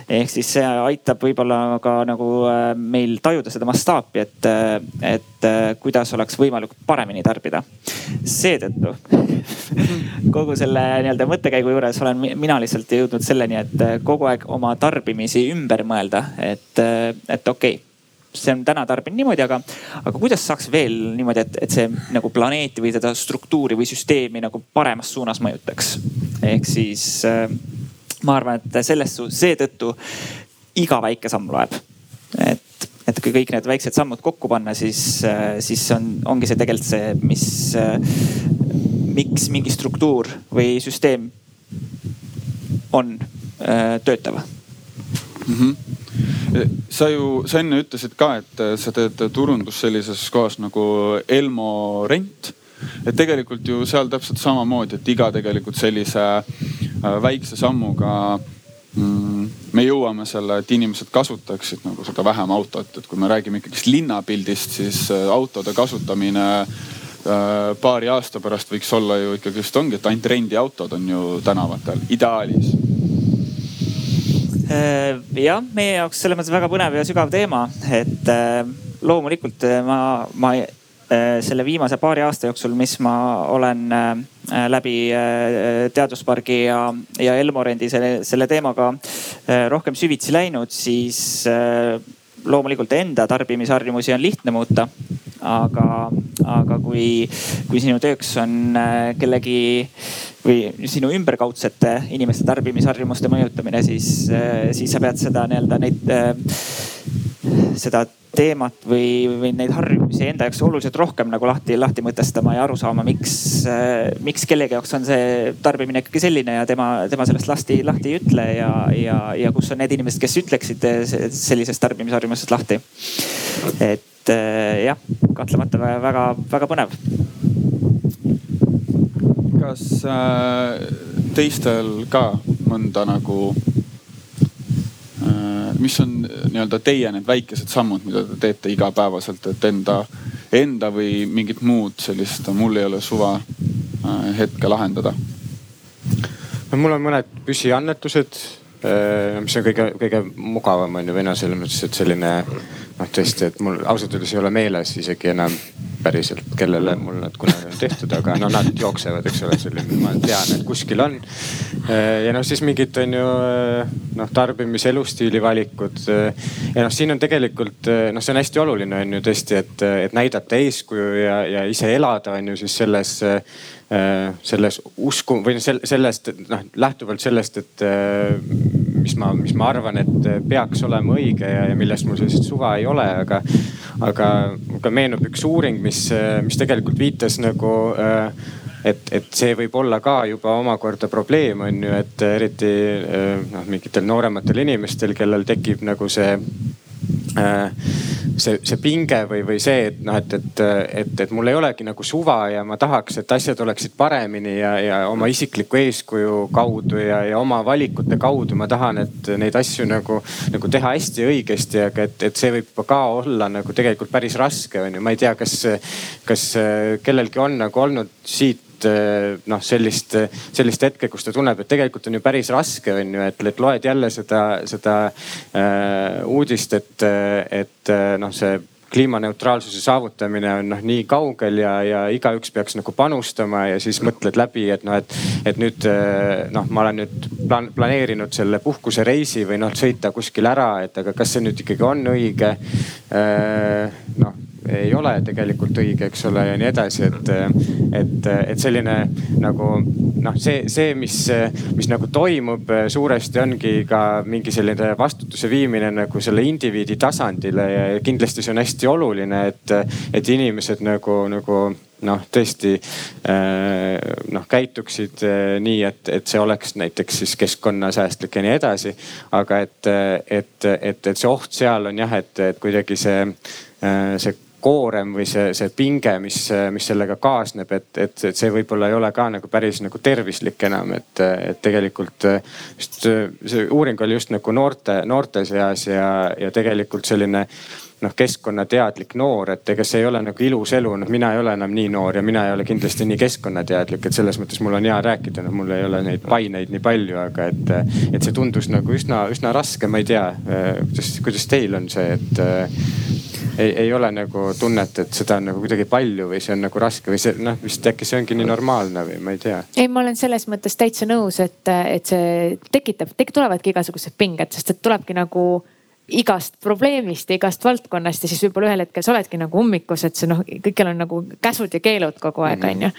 ehk 0.10 0.30
siis 0.30 0.54
see 0.56 0.66
aitab 0.66 1.22
võib-olla 1.22 1.80
ka 1.84 2.00
nagu 2.10 2.30
äh, 2.50 2.72
meil 2.76 3.18
tajuda 3.22 3.52
seda 3.54 3.68
mastaapi, 3.70 4.20
et, 4.20 4.48
äh, 4.50 4.78
et 5.16 5.48
äh, 5.48 5.60
kuidas 5.80 6.14
oleks 6.18 6.40
võimalik 6.40 6.74
paremini 6.88 7.24
tarbida. 7.24 7.64
seetõttu 8.24 8.96
kogu 10.36 10.56
selle 10.60 10.86
nii-öelda 11.04 11.30
mõttekäigu 11.30 11.76
juures 11.76 12.02
olen 12.02 12.26
mina 12.40 12.60
lihtsalt 12.62 12.98
jõudnud 12.98 13.26
selleni, 13.26 13.62
et 13.62 14.04
kogu 14.04 14.30
aeg 14.32 14.48
oma 14.50 14.76
tarbimisi 14.80 15.50
ümber 15.54 15.86
mõelda, 15.86 16.26
et, 16.38 16.82
et 17.30 17.48
okei 17.48 17.78
okay 17.78 17.89
see 18.34 18.54
on 18.54 18.64
täna 18.66 18.86
tarbin 18.86 19.16
niimoodi, 19.18 19.42
aga, 19.42 19.60
aga 20.04 20.20
kuidas 20.20 20.44
saaks 20.46 20.70
veel 20.72 20.96
niimoodi, 21.18 21.46
et, 21.46 21.60
et 21.66 21.74
see 21.74 21.88
nagu 22.14 22.30
planeeti 22.34 22.84
või 22.84 22.94
seda 22.94 23.12
struktuuri 23.18 23.78
või 23.80 23.88
süsteemi 23.90 24.44
nagu 24.44 24.62
paremas 24.74 25.14
suunas 25.14 25.42
mõjutaks. 25.42 25.96
ehk 26.46 26.70
siis 26.70 27.06
äh, 27.26 27.50
ma 28.24 28.36
arvan, 28.38 28.62
et 28.62 28.86
selles, 28.86 29.16
seetõttu 29.18 29.94
iga 30.80 31.02
väike 31.02 31.32
samm 31.32 31.50
loeb. 31.52 31.74
et, 32.46 32.88
et 33.08 33.22
kui 33.24 33.34
kõik 33.34 33.56
need 33.56 33.70
väiksed 33.72 33.98
sammud 33.98 34.22
kokku 34.22 34.52
panna, 34.52 34.76
siis 34.78 35.24
äh,, 35.26 35.58
siis 35.66 35.88
on, 35.96 36.20
ongi 36.26 36.50
see 36.50 36.60
tegelikult 36.60 36.90
see, 36.92 37.14
mis 37.24 37.46
äh,, 37.80 37.98
miks 39.20 39.50
mingi 39.50 39.74
struktuur 39.74 40.30
või 40.54 40.78
süsteem 40.84 41.32
on 42.94 43.18
äh, 43.18 43.98
töötav 44.06 44.42
mm. 45.48 45.56
-hmm 45.56 46.00
sa 46.90 47.10
ju, 47.10 47.44
sa 47.48 47.62
enne 47.62 47.82
ütlesid 47.84 48.16
ka, 48.20 48.36
et 48.42 48.64
äh, 48.64 48.76
sa 48.80 48.94
teed 48.96 49.20
turundust 49.34 49.84
sellises 49.84 50.22
kohas 50.34 50.60
nagu 50.62 50.84
Elmo 51.28 52.06
rent. 52.10 52.54
et 53.06 53.16
tegelikult 53.16 53.66
ju 53.68 53.84
seal 53.84 54.08
täpselt 54.08 54.40
samamoodi, 54.40 54.96
et 54.96 55.10
iga 55.12 55.28
tegelikult 55.36 55.76
sellise 55.76 56.24
äh, 56.40 57.18
väikse 57.22 57.58
sammuga 57.60 58.40
mm, 58.96 59.50
me 59.76 59.84
jõuame 59.84 60.26
selle, 60.26 60.62
et 60.62 60.72
inimesed 60.72 61.12
kasutaksid 61.12 61.84
nagu 61.84 62.06
seda 62.08 62.24
vähem 62.24 62.54
autot, 62.56 62.96
et 62.98 63.08
kui 63.08 63.20
me 63.20 63.28
räägime 63.28 63.60
ikkagist 63.60 63.92
linnapildist, 63.92 64.80
siis 64.80 65.04
äh, 65.12 65.28
autode 65.28 65.76
kasutamine 65.76 66.48
paari 67.84 68.08
aasta 68.08 68.40
pärast 68.40 68.72
võiks 68.72 68.90
olla 68.96 69.18
ju 69.20 69.34
ikkagist 69.36 69.76
ongi, 69.76 70.00
et 70.00 70.08
ainult 70.08 70.30
rendiautod 70.32 70.96
on 70.96 71.10
ju 71.12 71.26
tänavatel, 71.44 72.00
ideaalis 72.16 72.72
Äh, 72.72 72.89
jah, 74.70 75.64
meie 75.74 75.96
jaoks 75.98 76.20
selles 76.24 76.38
mõttes 76.38 76.54
väga 76.54 76.70
põnev 76.72 77.00
ja 77.00 77.06
sügav 77.08 77.32
teema, 77.34 77.64
et 77.90 78.30
äh, 78.30 78.62
loomulikult 79.02 79.66
äh, 79.68 79.80
ma, 79.86 80.02
ma 80.34 80.58
selle 81.10 81.64
viimase 81.66 81.98
paari 81.98 82.22
aasta 82.22 82.46
jooksul, 82.46 82.76
mis 82.78 82.92
ma 83.02 83.12
olen 83.50 83.80
läbi 84.70 84.92
teaduspargi 85.90 86.60
ja, 86.68 86.84
ja 87.18 87.34
Elmorendi 87.42 87.90
selle, 87.90 88.12
selle 88.22 88.46
teemaga 88.46 88.92
rohkem 89.74 89.98
süvitsi 89.98 90.36
läinud, 90.36 90.70
siis 90.70 91.48
loomulikult 92.46 92.94
enda 92.98 93.28
tarbimisharjumusi 93.28 94.14
on 94.14 94.22
lihtne 94.22 94.52
muuta. 94.52 94.88
aga, 95.40 96.12
aga 96.44 96.78
kui, 96.84 97.24
kui 97.70 97.80
sinu 97.80 97.96
tööks 98.04 98.34
on 98.42 98.76
kellegi 99.20 99.88
või 100.44 100.88
sinu 100.92 101.14
ümberkaudsete 101.16 101.94
inimeste 102.12 102.44
tarbimisharjumuste 102.44 103.32
mõjutamine, 103.32 103.80
siis, 103.84 104.28
siis 104.76 104.92
sa 104.92 105.00
pead 105.00 105.22
seda 105.22 105.46
nii-öelda 105.48 105.80
neid 105.80 106.12
seda 107.80 108.04
teemat 108.36 108.86
või, 108.88 109.26
või 109.42 109.52
neid 109.58 109.72
harjumusi 109.74 110.28
enda 110.30 110.48
jaoks 110.48 110.62
oluliselt 110.66 110.98
rohkem 111.00 111.32
nagu 111.32 111.48
lahti, 111.50 111.78
lahti 111.80 112.04
mõtestama 112.06 112.54
ja 112.56 112.66
aru 112.68 112.78
saama, 112.80 113.04
miks, 113.08 113.34
miks 114.26 114.46
kellegi 114.50 114.78
jaoks 114.78 114.94
on 114.98 115.08
see 115.08 115.54
tarbimine 115.64 116.04
ikkagi 116.04 116.22
selline 116.24 116.60
ja 116.60 116.68
tema, 116.70 116.90
tema 117.10 117.26
sellest 117.30 117.50
lahti, 117.50 117.80
lahti 117.86 118.14
ei 118.14 118.20
ütle 118.22 118.46
ja, 118.60 118.70
ja, 118.96 119.18
ja 119.40 119.54
kus 119.56 119.72
on 119.74 119.82
need 119.82 119.98
inimesed, 119.98 120.22
kes 120.22 120.38
ütleksid 120.44 120.86
sellisest 121.36 121.82
tarbimisharjumusest 121.82 122.54
lahti. 122.54 122.80
et 123.82 124.34
jah, 124.86 125.00
kahtlemata 125.34 125.82
väga-väga 125.82 126.70
põnev. 126.70 126.94
kas 129.60 129.82
äh, 130.08 130.80
teistel 131.38 132.06
ka 132.10 132.40
mõnda 132.70 133.04
nagu 133.06 133.52
mis 135.80 136.00
on 136.04 136.14
nii-öelda 136.24 136.80
teie 136.84 137.12
need 137.12 137.28
väikesed 137.28 137.72
sammud, 137.72 138.06
mida 138.06 138.24
te 138.28 138.38
teete 138.46 138.72
igapäevaselt, 138.74 139.50
et 139.52 139.68
enda, 139.70 140.02
enda 140.56 140.92
või 140.94 141.26
mingit 141.30 141.62
muud 141.66 142.00
sellist, 142.02 142.48
mul 142.56 142.80
ei 142.80 142.88
ole 142.90 143.02
suva 143.02 143.36
äh, 143.40 144.32
hetke 144.38 144.72
lahendada? 144.72 145.14
no 146.72 146.78
mul 146.78 146.98
on 146.98 147.06
mõned 147.08 147.30
püsiannetused, 147.48 148.42
äh, 148.84 149.40
mis 149.44 149.56
on 149.58 149.68
kõige, 149.70 149.90
kõige 150.02 150.24
mugavam 150.36 151.00
on 151.02 151.12
ju 151.12 151.24
noh, 151.24 151.38
selles 151.38 151.60
mõttes, 151.60 151.84
et 151.88 152.02
selline 152.04 152.34
noh, 153.00 153.12
tõesti, 153.16 153.50
et 153.50 153.62
mul 153.64 153.80
ausalt 153.88 154.16
öeldes 154.16 154.34
ei 154.36 154.41
ole 154.41 154.52
meeles 154.54 154.97
isegi 155.00 155.32
enam 155.34 155.56
päriselt, 156.04 156.43
kellele 156.58 156.93
mul 156.95 157.18
nad 157.20 157.36
kunagi 157.39 157.68
on 157.68 157.80
tehtud, 157.80 158.12
aga 158.16 158.36
no 158.39 158.47
nad 158.52 158.70
jooksevad, 158.80 159.26
eks 159.28 159.41
ole, 159.47 159.58
selline, 159.60 159.97
ma 160.00 160.14
tean, 160.24 160.54
et 160.56 160.64
kuskil 160.68 161.04
on. 161.04 161.18
Äh, 161.89 162.26
ja 162.28 162.34
noh, 162.36 162.45
siis 162.47 162.62
mingid 162.64 162.95
on 163.02 163.16
ju 163.18 163.26
äh, 163.26 163.91
noh, 164.20 164.32
tarbimise 164.36 164.93
elustiili 164.93 165.41
valikud. 165.43 166.00
Äh, 166.12 166.45
ja 166.76 166.86
noh, 166.86 166.93
siin 166.93 167.12
on 167.12 167.20
tegelikult 167.20 167.89
noh, 168.16 168.24
see 168.24 168.36
on 168.36 168.39
hästi 168.39 168.64
oluline 168.64 169.04
on 169.04 169.18
ju 169.18 169.26
tõesti, 169.28 169.60
et, 169.60 169.84
et 170.06 170.16
näidata 170.16 170.60
eeskuju 170.60 171.10
ja, 171.20 171.41
ja 171.58 171.66
ise 171.68 171.91
elada 171.95 172.38
on 172.39 172.54
ju 172.54 172.60
siis 172.64 172.80
selles 172.84 173.18
selles 174.45 174.76
usku 175.02 175.39
või 175.41 175.58
sellest, 175.58 176.30
noh 176.45 176.62
lähtuvalt 176.78 177.24
sellest, 177.24 177.58
et 177.58 177.82
mis 179.00 179.16
ma, 179.20 179.32
mis 179.38 179.56
ma 179.58 179.70
arvan, 179.74 180.00
et 180.02 180.30
peaks 180.50 180.84
olema 180.88 181.18
õige 181.18 181.50
ja, 181.50 181.68
ja 181.72 181.76
millest 181.80 182.08
mul 182.08 182.20
sellist 182.20 182.47
suva 182.47 182.76
ei 182.80 182.88
ole, 182.89 183.06
aga, 183.24 183.41
aga, 184.06 184.30
aga 184.80 184.93
meenub 184.93 185.24
üks 185.30 185.45
uuring, 185.47 185.82
mis, 185.84 186.08
mis 186.45 186.60
tegelikult 186.60 187.00
viitas 187.00 187.39
nagu 187.41 187.74
et, 188.84 189.10
et 189.12 189.32
see 189.36 189.56
võib 189.60 189.76
olla 189.82 190.00
ka 190.04 190.22
juba 190.30 190.56
omakorda 190.60 191.10
probleem, 191.12 191.66
on 191.68 191.82
ju, 191.84 191.95
et 192.04 192.28
eriti 192.28 192.74
noh, 193.54 193.66
mingitel 193.68 194.08
noorematel 194.08 194.64
inimestel, 194.66 195.16
kellel 195.18 195.47
tekib 195.47 195.84
nagu 195.88 196.12
see 196.12 196.36
Äh, 196.38 196.89
see, 197.36 198.60
see 198.64 198.78
pinge 198.82 199.20
või, 199.30 199.42
või 199.48 199.60
see, 199.62 199.90
et 199.92 200.00
noh, 200.06 200.18
et, 200.20 200.34
et, 200.38 200.62
et, 201.04 201.14
et 201.26 201.34
mul 201.36 201.52
ei 201.52 201.58
olegi 201.58 201.86
nagu 201.88 202.06
suva 202.06 202.38
ja 202.54 202.64
ma 202.68 202.78
tahaks, 202.80 203.20
et 203.22 203.34
asjad 203.36 203.60
oleksid 203.66 203.96
paremini 204.00 204.58
ja, 204.60 204.74
ja 204.84 205.00
oma 205.10 205.30
isikliku 205.32 205.80
eeskuju 205.80 206.38
kaudu 206.56 207.02
ja, 207.02 207.22
ja 207.30 207.40
oma 207.40 207.62
valikute 207.66 208.20
kaudu 208.22 208.58
ma 208.60 208.70
tahan, 208.72 209.04
et 209.06 209.32
neid 209.42 209.56
asju 209.60 209.88
nagu, 209.90 210.22
nagu 210.54 210.72
teha 210.72 210.96
hästi 210.96 211.26
ja 211.26 211.34
õigesti, 211.34 211.84
aga 211.90 212.08
et, 212.10 212.30
et 212.30 212.40
see 212.40 212.54
võib 212.60 212.84
ka 212.90 213.02
olla 213.20 213.50
nagu 213.52 213.76
tegelikult 213.76 214.12
päris 214.14 214.38
raske, 214.40 214.82
on 214.82 214.98
ju. 214.98 215.04
ma 215.04 215.14
ei 215.14 215.22
tea, 215.22 215.36
kas, 215.40 215.60
kas 216.28 216.50
kellelgi 217.04 217.42
on 217.42 217.60
nagu 217.60 217.86
olnud 217.86 218.18
siit 218.26 218.69
Eh, 218.86 219.38
noh, 219.50 219.62
sellist, 219.64 220.16
sellist 220.56 220.84
hetke, 220.88 221.10
kus 221.12 221.26
ta 221.26 221.34
tunneb, 221.36 221.60
et 221.60 221.70
tegelikult 221.70 222.10
on 222.10 222.18
ju 222.18 222.24
päris 222.24 222.50
raske, 222.54 222.94
on 222.96 223.14
ju, 223.16 223.28
et, 223.28 223.46
et 223.52 223.62
loed 223.64 223.86
jälle 223.86 224.10
seda, 224.14 224.42
seda 224.70 224.98
äh, 225.10 226.20
uudist, 226.28 226.76
et, 226.78 227.08
et 227.60 227.94
noh, 228.22 228.34
see 228.36 228.60
kliimaneutraalsuse 228.90 229.84
saavutamine 229.84 230.50
on 230.50 230.72
noh 230.72 230.80
nii 230.82 231.04
kaugel 231.06 231.60
ja, 231.62 231.76
ja 231.86 232.00
igaüks 232.10 232.50
peaks 232.56 232.74
nagu 232.80 232.90
panustama 232.98 233.68
ja 233.70 233.78
siis 233.84 234.00
mõtled 234.02 234.40
läbi, 234.40 234.66
et 234.74 234.86
noh, 234.88 234.98
et, 234.98 235.14
et 235.46 235.62
nüüd 235.62 235.86
noh, 236.56 236.66
ma 236.74 236.88
olen 236.88 237.04
nüüd 237.04 237.30
plaan, 237.44 237.70
planeerinud 237.76 238.34
selle 238.34 238.58
puhkusereisi 238.66 239.46
või 239.46 239.62
noh, 239.62 239.78
sõita 239.78 240.10
kuskil 240.16 240.50
ära, 240.50 240.72
et 240.88 240.98
aga 241.04 241.14
kas 241.14 241.36
see 241.36 241.46
nüüd 241.46 241.62
ikkagi 241.62 241.86
on 241.86 242.06
õige. 242.16 242.56
noh 244.26 244.49
ei 244.84 244.94
ole 244.96 245.16
tegelikult 245.26 245.78
õige, 245.82 246.10
eks 246.10 246.26
ole, 246.30 246.46
ja 246.52 246.58
nii 246.60 246.70
edasi, 246.70 247.08
et, 247.10 247.32
et, 248.02 248.30
et 248.54 248.62
selline 248.62 248.96
nagu 249.42 249.72
noh, 249.80 250.40
see, 250.40 250.64
see, 250.72 250.94
mis, 251.00 251.18
mis 251.78 251.90
nagu 251.92 252.10
toimub 252.14 252.72
suuresti 252.92 253.44
ongi 253.44 253.74
ka 253.90 254.22
mingi 254.28 254.54
selline 254.54 254.94
vastutuse 255.00 255.50
viimine 255.52 255.92
nagu 255.96 256.24
selle 256.24 256.44
indiviidi 256.46 256.98
tasandile 257.00 257.68
ja 257.72 257.84
kindlasti 258.04 258.46
see 258.46 258.54
on 258.56 258.64
hästi 258.64 258.90
oluline, 258.90 259.46
et, 259.52 259.76
et 260.14 260.34
inimesed 260.36 260.84
nagu, 260.86 261.22
nagu 261.32 261.62
noh, 262.08 262.26
tõesti 262.32 262.76
noh, 264.34 264.46
käituksid 264.50 265.24
nii, 265.64 265.80
et, 265.88 266.12
et 266.20 266.28
see 266.28 266.42
oleks 266.42 266.76
näiteks 266.80 267.24
siis 267.24 267.36
keskkonnasäästlik 267.40 268.40
ja 268.40 268.46
nii 268.46 268.54
edasi. 268.56 268.96
aga 269.32 269.64
et, 269.66 269.90
et, 270.28 270.70
et, 270.70 271.08
et 271.08 271.18
see 271.18 271.30
oht 271.30 271.52
seal 271.56 271.92
on 271.92 272.04
jah, 272.04 272.14
et, 272.20 272.32
et 272.52 272.62
kuidagi 272.62 273.00
see, 273.00 273.26
see 274.18 274.38
koorem 274.62 275.14
või 275.16 275.26
see, 275.30 275.53
see 275.57 275.72
pinge, 275.76 276.16
mis, 276.24 276.38
mis 276.72 276.89
sellega 276.91 277.16
kaasneb, 277.22 277.72
et, 277.72 277.89
et, 277.97 278.24
et 278.30 278.38
see 278.38 278.51
võib-olla 278.53 278.89
ei 278.89 278.97
ole 278.97 279.12
ka 279.16 279.30
nagu 279.34 279.51
päris 279.51 279.82
nagu 279.86 280.01
tervislik 280.03 280.64
enam, 280.70 280.93
et, 280.97 281.24
et 281.24 281.62
tegelikult 281.62 282.28
just 282.78 283.01
see 283.01 283.68
uuring 283.70 284.01
oli 284.01 284.18
just 284.18 284.34
nagu 284.36 284.55
noorte, 284.55 285.01
noorte 285.05 285.45
seas 285.47 285.88
ja, 285.88 286.10
ja 286.39 286.51
tegelikult 286.55 287.07
selline 287.10 287.45
noh, 288.02 288.16
keskkonnateadlik 288.16 289.16
noor, 289.20 289.54
et 289.56 289.70
ega 289.74 289.86
see 289.88 290.02
ei 290.04 290.08
ole 290.10 290.22
nagu 290.24 290.45
ilus 290.45 290.74
elu, 290.78 290.95
noh 291.02 291.12
mina 291.12 291.34
ei 291.34 291.41
ole 291.41 291.54
enam 291.58 291.74
nii 291.76 291.89
noor 291.93 292.20
ja 292.20 292.24
mina 292.26 292.45
ei 292.47 292.56
ole 292.56 292.66
kindlasti 292.68 293.08
nii 293.10 293.20
keskkonnateadlik, 293.20 294.06
et 294.06 294.16
selles 294.16 294.39
mõttes 294.41 294.62
mul 294.64 294.78
on 294.80 294.89
hea 294.89 295.00
rääkida, 295.10 295.43
noh 295.45 295.56
mul 295.62 295.74
ei 295.76 295.86
ole 295.88 296.02
neid 296.06 296.26
paineid 296.26 296.74
nii 296.74 296.84
palju, 296.84 297.18
aga 297.22 297.50
et, 297.52 297.74
et 298.14 298.22
see 298.24 298.36
tundus 298.36 298.70
nagu 298.72 298.95
üsna, 298.95 299.26
üsna 299.34 299.54
raske, 299.56 299.89
ma 299.91 300.02
ei 300.02 300.08
tea, 300.10 300.26
kuidas, 300.45 301.16
kuidas 301.26 301.50
teil 301.52 301.80
on 301.80 301.89
see, 301.91 302.16
et 302.16 302.43
ei, 303.60 303.74
ei 303.84 303.93
ole 303.93 304.12
nagu 304.12 304.52
tunnet, 304.60 305.00
et 305.04 305.14
seda 305.14 305.39
on 305.39 305.50
nagu 305.52 305.64
kuidagi 305.64 305.86
palju 305.89 306.30
või 306.32 306.39
see 306.43 306.56
on 306.56 306.64
nagu 306.68 306.82
raske 306.82 307.12
või 307.12 307.20
see 307.22 307.36
noh, 307.43 307.58
vist 307.64 307.86
äkki 307.91 308.08
see 308.08 308.22
ongi 308.22 308.38
nii 308.38 308.47
normaalne 308.47 309.04
või 309.08 309.18
ma 309.24 309.36
ei 309.36 309.41
tea. 309.41 309.60
ei, 309.76 309.89
ma 309.91 310.04
olen 310.04 310.20
selles 310.20 310.47
mõttes 310.52 310.80
täitsa 310.80 311.08
nõus, 311.10 311.41
et, 311.43 311.68
et 311.68 312.14
see 312.14 312.56
tekitab, 312.72 313.12
tulevadki 313.20 313.74
igasugused 313.74 314.16
pinged, 314.18 314.56
sest 314.56 314.76
et 314.76 314.82
tulebki 314.82 315.18
nagu 315.18 315.43
igast 316.10 316.60
probleemist 316.64 317.30
ja 317.30 317.39
igast 317.39 317.66
valdkonnast 317.66 318.24
ja 318.24 318.32
siis 318.32 318.41
võib-olla 318.47 318.72
ühel 318.72 318.86
hetkel 318.86 319.05
sa 319.05 319.14
oledki 319.14 319.39
nagu 319.41 319.60
ummikus, 319.62 320.05
et 320.07 320.20
see 320.20 320.30
noh, 320.30 320.41
kõikjal 320.47 320.93
on 320.93 321.03
nagu 321.05 321.22
käsud 321.41 321.74
ja 321.74 321.84
keelud 321.84 322.20
kogu 322.22 322.47
aeg, 322.47 322.64
mhm. 322.64 322.70
onju 322.76 322.91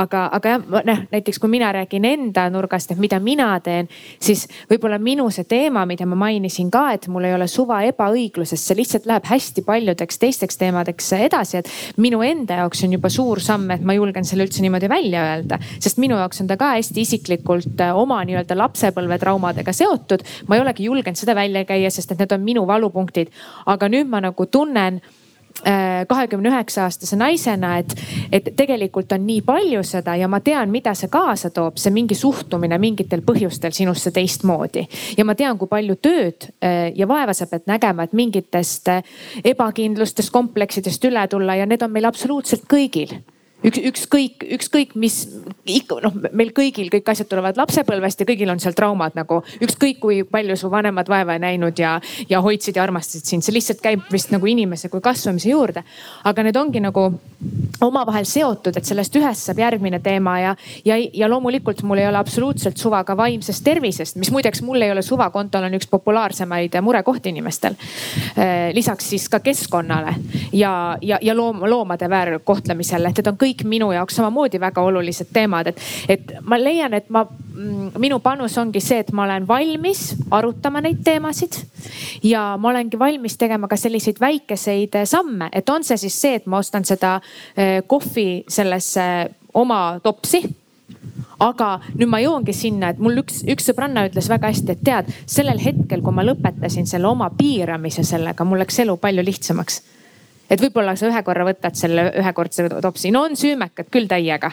aga, 0.00 0.26
aga 0.36 0.54
jah, 0.54 0.64
noh 0.86 1.02
näiteks 1.12 1.38
kui 1.40 1.50
mina 1.50 1.70
räägin 1.74 2.04
enda 2.08 2.46
nurgast, 2.52 2.92
et 2.92 3.00
mida 3.00 3.18
mina 3.22 3.48
teen, 3.64 3.88
siis 4.22 4.46
võib-olla 4.70 4.98
minu 5.02 5.28
see 5.34 5.46
teema, 5.48 5.84
mida 5.88 6.06
ma 6.08 6.18
mainisin 6.26 6.70
ka, 6.72 6.88
et 6.96 7.08
mul 7.12 7.28
ei 7.28 7.34
ole 7.36 7.48
suva 7.50 7.82
ebaõiglusest, 7.88 8.62
see 8.62 8.78
lihtsalt 8.80 9.08
läheb 9.08 9.28
hästi 9.28 9.64
paljudeks 9.66 10.20
teisteks 10.22 10.60
teemadeks 10.60 11.12
edasi, 11.18 11.62
et 11.62 12.00
minu 12.02 12.22
enda 12.26 12.60
jaoks 12.62 12.84
on 12.86 12.96
juba 12.96 13.10
suur 13.12 13.42
samm, 13.42 13.70
et 13.76 13.84
ma 13.86 13.96
julgen 13.96 14.26
selle 14.28 14.46
üldse 14.46 14.64
niimoodi 14.64 14.90
välja 14.92 15.24
öelda, 15.32 15.60
sest 15.78 16.00
minu 16.02 16.18
jaoks 16.20 16.42
on 16.44 16.50
ta 16.50 16.58
ka 16.60 16.74
hästi 16.76 17.06
isiklikult 17.06 17.84
oma 17.94 18.22
nii-öelda 18.26 18.58
lapsepõlvetraumadega 18.58 19.72
seotud. 19.76 20.24
ma 20.48 20.56
ei 20.56 20.64
olegi 20.64 20.90
julgenud 20.90 21.18
seda 21.18 21.34
välja 21.38 21.64
käia, 21.68 21.90
sest 21.90 22.12
et 22.12 22.22
need 22.22 22.32
on 22.35 22.35
minu 22.42 22.66
valupunktid, 22.66 23.30
aga 23.66 23.88
nüüd 23.92 24.10
ma 24.10 24.20
nagu 24.24 24.46
tunnen 24.46 25.00
kahekümne 26.08 26.50
üheksa 26.50 26.82
aastase 26.84 27.16
naisena, 27.16 27.78
et, 27.80 27.94
et 28.32 28.50
tegelikult 28.56 29.12
on 29.16 29.22
nii 29.24 29.40
palju 29.46 29.80
seda 29.88 30.12
ja 30.20 30.28
ma 30.28 30.42
tean, 30.44 30.68
mida 30.70 30.92
see 30.94 31.08
kaasa 31.08 31.48
toob, 31.50 31.78
see 31.80 31.94
mingi 31.96 32.14
suhtumine 32.14 32.76
mingitel 32.78 33.22
põhjustel 33.24 33.72
sinusse 33.72 34.12
teistmoodi. 34.12 34.84
ja 35.16 35.24
ma 35.24 35.34
tean, 35.34 35.56
kui 35.56 35.70
palju 35.70 35.96
tööd 35.96 36.50
äh, 36.60 36.92
ja 36.94 37.08
vaeva 37.08 37.32
sa 37.34 37.48
pead 37.48 37.64
nägema, 37.72 38.04
et 38.04 38.12
mingitest 38.12 38.92
äh, 38.92 39.16
ebakindlustest, 39.44 40.30
kompleksidest 40.30 41.08
üle 41.08 41.24
tulla 41.28 41.56
ja 41.56 41.66
need 41.66 41.82
on 41.82 41.96
meil 41.96 42.04
absoluutselt 42.04 42.68
kõigil 42.68 43.16
üks, 43.66 43.80
ükskõik, 43.90 44.46
ükskõik 44.56 44.94
mis 44.98 45.18
ikka 45.66 45.98
noh, 46.04 46.14
meil 46.36 46.52
kõigil 46.56 46.90
kõik 46.92 47.10
asjad 47.12 47.28
tulevad 47.30 47.58
lapsepõlvest 47.58 48.22
ja 48.22 48.28
kõigil 48.28 48.50
on 48.52 48.62
seal 48.62 48.76
traumad 48.76 49.16
nagu 49.18 49.42
ükskõik 49.64 50.00
kui 50.02 50.22
palju 50.28 50.56
su 50.58 50.70
vanemad 50.72 51.08
vaeva 51.10 51.36
ei 51.36 51.42
näinud 51.42 51.78
ja, 51.80 51.96
ja 52.30 52.40
hoidsid 52.44 52.78
ja 52.78 52.84
armastasid 52.86 53.26
sind, 53.26 53.46
see 53.46 53.56
lihtsalt 53.56 53.82
käib 53.84 54.06
vist 54.12 54.32
nagu 54.34 54.46
inimese 54.50 54.90
kui 54.92 55.02
kasvamise 55.04 55.50
juurde. 55.50 55.82
aga 56.24 56.42
need 56.46 56.56
ongi 56.56 56.80
nagu 56.80 57.08
omavahel 57.80 58.24
seotud, 58.28 58.76
et 58.76 58.88
sellest 58.88 59.16
ühest 59.18 59.48
saab 59.48 59.60
järgmine 59.60 60.00
teema 60.04 60.38
ja, 60.40 60.54
ja, 60.84 60.96
ja 60.96 61.28
loomulikult 61.28 61.82
mul 61.86 62.00
ei 62.00 62.08
ole 62.08 62.18
absoluutselt 62.18 62.78
suva 62.80 63.02
ka 63.04 63.16
vaimsest 63.16 63.64
tervisest, 63.64 64.16
mis 64.20 64.30
muideks 64.34 64.62
mul 64.66 64.82
ei 64.82 64.92
ole 64.94 65.02
suva, 65.02 65.28
kontol 65.34 65.66
on 65.66 65.76
üks 65.76 65.90
populaarsemaid 65.90 66.78
murekohti 66.82 67.32
inimestel. 67.34 67.76
lisaks 68.72 69.10
siis 69.10 69.28
ka 69.28 69.40
keskkonnale 69.40 70.14
ja, 70.52 70.98
ja, 71.02 71.18
ja 71.22 71.36
loom, 71.36 71.62
loomade 71.68 72.08
väärkohtlemisele, 72.10 73.10
et 73.10 73.20
need 73.20 73.30
on 73.30 73.38
kõik 73.40 73.55
kõik 73.56 73.68
minu 73.68 73.90
jaoks 73.94 74.16
samamoodi 74.18 74.60
väga 74.60 74.82
olulised 74.84 75.30
teemad, 75.32 75.72
et, 75.72 75.80
et 76.08 76.34
ma 76.42 76.58
leian, 76.60 76.94
et 76.94 77.08
ma, 77.10 77.24
mm, 77.24 77.96
minu 78.02 78.20
panus 78.20 78.56
ongi 78.58 78.80
see, 78.84 79.00
et 79.00 79.12
ma 79.12 79.24
olen 79.24 79.46
valmis 79.48 80.14
arutama 80.30 80.82
neid 80.84 81.02
teemasid. 81.04 81.62
ja 82.22 82.56
ma 82.58 82.70
olengi 82.70 82.98
valmis 82.98 83.36
tegema 83.36 83.68
ka 83.68 83.76
selliseid 83.76 84.20
väikeseid 84.20 85.00
samme, 85.04 85.48
et 85.52 85.68
on 85.68 85.84
see 85.84 85.96
siis 85.96 86.20
see, 86.20 86.34
et 86.36 86.46
ma 86.46 86.58
ostan 86.58 86.84
seda 86.84 87.20
eh, 87.56 87.82
kohvi 87.86 88.44
sellesse 88.48 89.30
oma 89.54 89.98
topsi 90.02 90.42
aga 91.40 91.80
nüüd 91.94 92.08
ma 92.08 92.20
jõuangi 92.22 92.54
sinna, 92.56 92.90
et 92.92 93.00
mul 93.02 93.20
üks, 93.20 93.42
üks 93.48 93.68
sõbranna 93.68 94.06
ütles 94.08 94.28
väga 94.32 94.48
hästi, 94.52 94.72
et 94.72 94.84
tead, 94.84 95.10
sellel 95.28 95.60
hetkel, 95.60 96.02
kui 96.02 96.14
ma 96.14 96.24
lõpetasin 96.24 96.88
selle 96.88 97.08
oma 97.10 97.28
piiramise 97.36 98.04
sellega, 98.06 98.44
mul 98.44 98.62
läks 98.64 98.80
elu 98.84 98.96
palju 99.00 99.24
lihtsamaks 99.26 99.82
et 100.50 100.62
võib-olla 100.62 100.96
sa 100.96 101.10
ühe 101.10 101.22
korra 101.26 101.46
võtad 101.48 101.78
selle 101.78 102.10
ühekordse 102.22 102.68
topsi, 102.80 103.10
no 103.14 103.26
on 103.26 103.36
süümekad 103.36 103.90
küll 103.92 104.10
täiega 104.10 104.52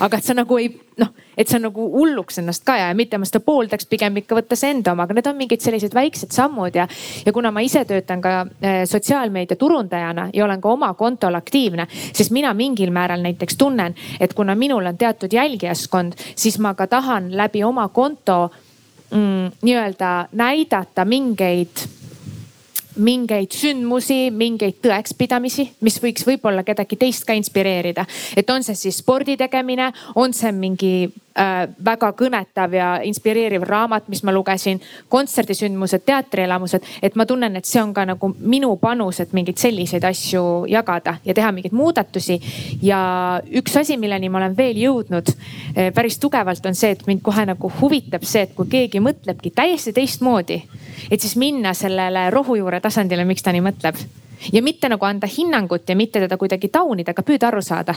aga 0.00 0.18
et 0.18 0.26
sa 0.26 0.34
nagu 0.36 0.56
ei 0.60 0.68
noh, 1.00 1.10
et 1.38 1.48
sa 1.48 1.58
nagu 1.60 1.84
hulluks 1.94 2.40
ennast 2.42 2.64
ka 2.66 2.76
ja 2.76 2.88
mitte 2.96 3.18
ma 3.18 3.28
seda 3.28 3.40
pooldaks 3.44 3.88
pigem 3.88 4.18
ikka 4.20 4.36
võtta 4.36 4.58
see 4.58 4.74
enda 4.74 4.92
oma, 4.92 5.06
aga 5.06 5.16
need 5.16 5.28
on 5.30 5.38
mingid 5.38 5.64
sellised 5.64 5.94
väiksed 5.96 6.34
sammud 6.36 6.76
ja. 6.76 6.86
ja 7.24 7.32
kuna 7.32 7.52
ma 7.54 7.62
ise 7.64 7.82
töötan 7.88 8.20
ka 8.24 8.34
äh, 8.44 8.82
sotsiaalmeedia 8.88 9.56
turundajana 9.60 10.28
ja 10.36 10.44
olen 10.44 10.60
ka 10.60 10.74
oma 10.74 10.92
kontol 10.98 11.38
aktiivne, 11.38 11.88
siis 12.12 12.32
mina 12.34 12.52
mingil 12.56 12.92
määral 12.94 13.24
näiteks 13.24 13.56
tunnen, 13.60 13.96
et 14.20 14.34
kuna 14.36 14.54
minul 14.58 14.86
on 14.90 14.98
teatud 15.00 15.32
jälgijaskond, 15.32 16.18
siis 16.36 16.58
ma 16.60 16.74
ka 16.74 16.86
tahan 16.90 17.32
läbi 17.36 17.64
oma 17.64 17.88
konto 17.88 18.50
mm, 19.10 19.56
nii-öelda 19.62 20.12
näidata 20.36 21.08
mingeid 21.08 21.88
mingeid 22.96 23.54
sündmusi, 23.54 24.30
mingeid 24.34 24.80
tõekspidamisi, 24.82 25.68
mis 25.84 25.98
võiks 26.02 26.26
võib-olla 26.26 26.64
kedagi 26.66 26.98
teist 27.00 27.26
ka 27.28 27.36
inspireerida. 27.38 28.06
et 28.36 28.50
on 28.50 28.62
see 28.62 28.74
siis 28.74 28.98
spordi 29.02 29.36
tegemine, 29.36 29.92
on 30.14 30.32
see 30.32 30.52
mingi 30.52 31.10
väga 31.84 32.10
kõnetav 32.18 32.74
ja 32.74 32.88
inspireeriv 33.06 33.64
raamat, 33.68 34.08
mis 34.12 34.22
ma 34.26 34.34
lugesin, 34.34 34.80
kontserdisündmused, 35.08 36.04
teatrielamused, 36.06 36.86
et 37.02 37.16
ma 37.16 37.26
tunnen, 37.26 37.56
et 37.56 37.68
see 37.68 37.82
on 37.82 37.94
ka 37.96 38.04
nagu 38.12 38.32
minu 38.40 38.74
panus, 38.82 39.20
et 39.20 39.32
mingeid 39.36 39.60
selliseid 39.60 40.04
asju 40.04 40.44
jagada 40.70 41.16
ja 41.24 41.34
teha 41.34 41.52
mingeid 41.52 41.76
muudatusi. 41.76 42.40
ja 42.82 43.00
üks 43.60 43.76
asi, 43.80 43.96
milleni 43.96 44.28
ma 44.28 44.38
olen 44.38 44.56
veel 44.56 44.76
jõudnud 44.84 45.32
äh, 45.32 45.90
päris 45.94 46.18
tugevalt, 46.18 46.66
on 46.66 46.74
see, 46.74 46.90
et 46.96 47.06
mind 47.06 47.22
kohe 47.22 47.46
nagu 47.46 47.72
huvitab 47.80 48.24
see, 48.24 48.44
et 48.48 48.54
kui 48.54 48.68
keegi 48.70 49.00
mõtlebki 49.00 49.54
täiesti 49.54 49.92
teistmoodi 49.96 50.62
et 51.10 51.20
siis 51.20 51.36
minna 51.36 51.74
sellele 51.74 52.30
rohujuure 52.30 52.80
tasandile, 52.80 53.24
miks 53.24 53.42
ta 53.42 53.52
nii 53.52 53.64
mõtleb. 53.64 53.96
ja 54.52 54.62
mitte 54.62 54.88
nagu 54.88 55.04
anda 55.04 55.26
hinnangut 55.26 55.88
ja 55.88 55.96
mitte 55.96 56.20
teda 56.20 56.36
kuidagi 56.36 56.68
taunida, 56.68 57.10
aga 57.10 57.22
püüda 57.22 57.48
aru 57.48 57.62
saada. 57.62 57.94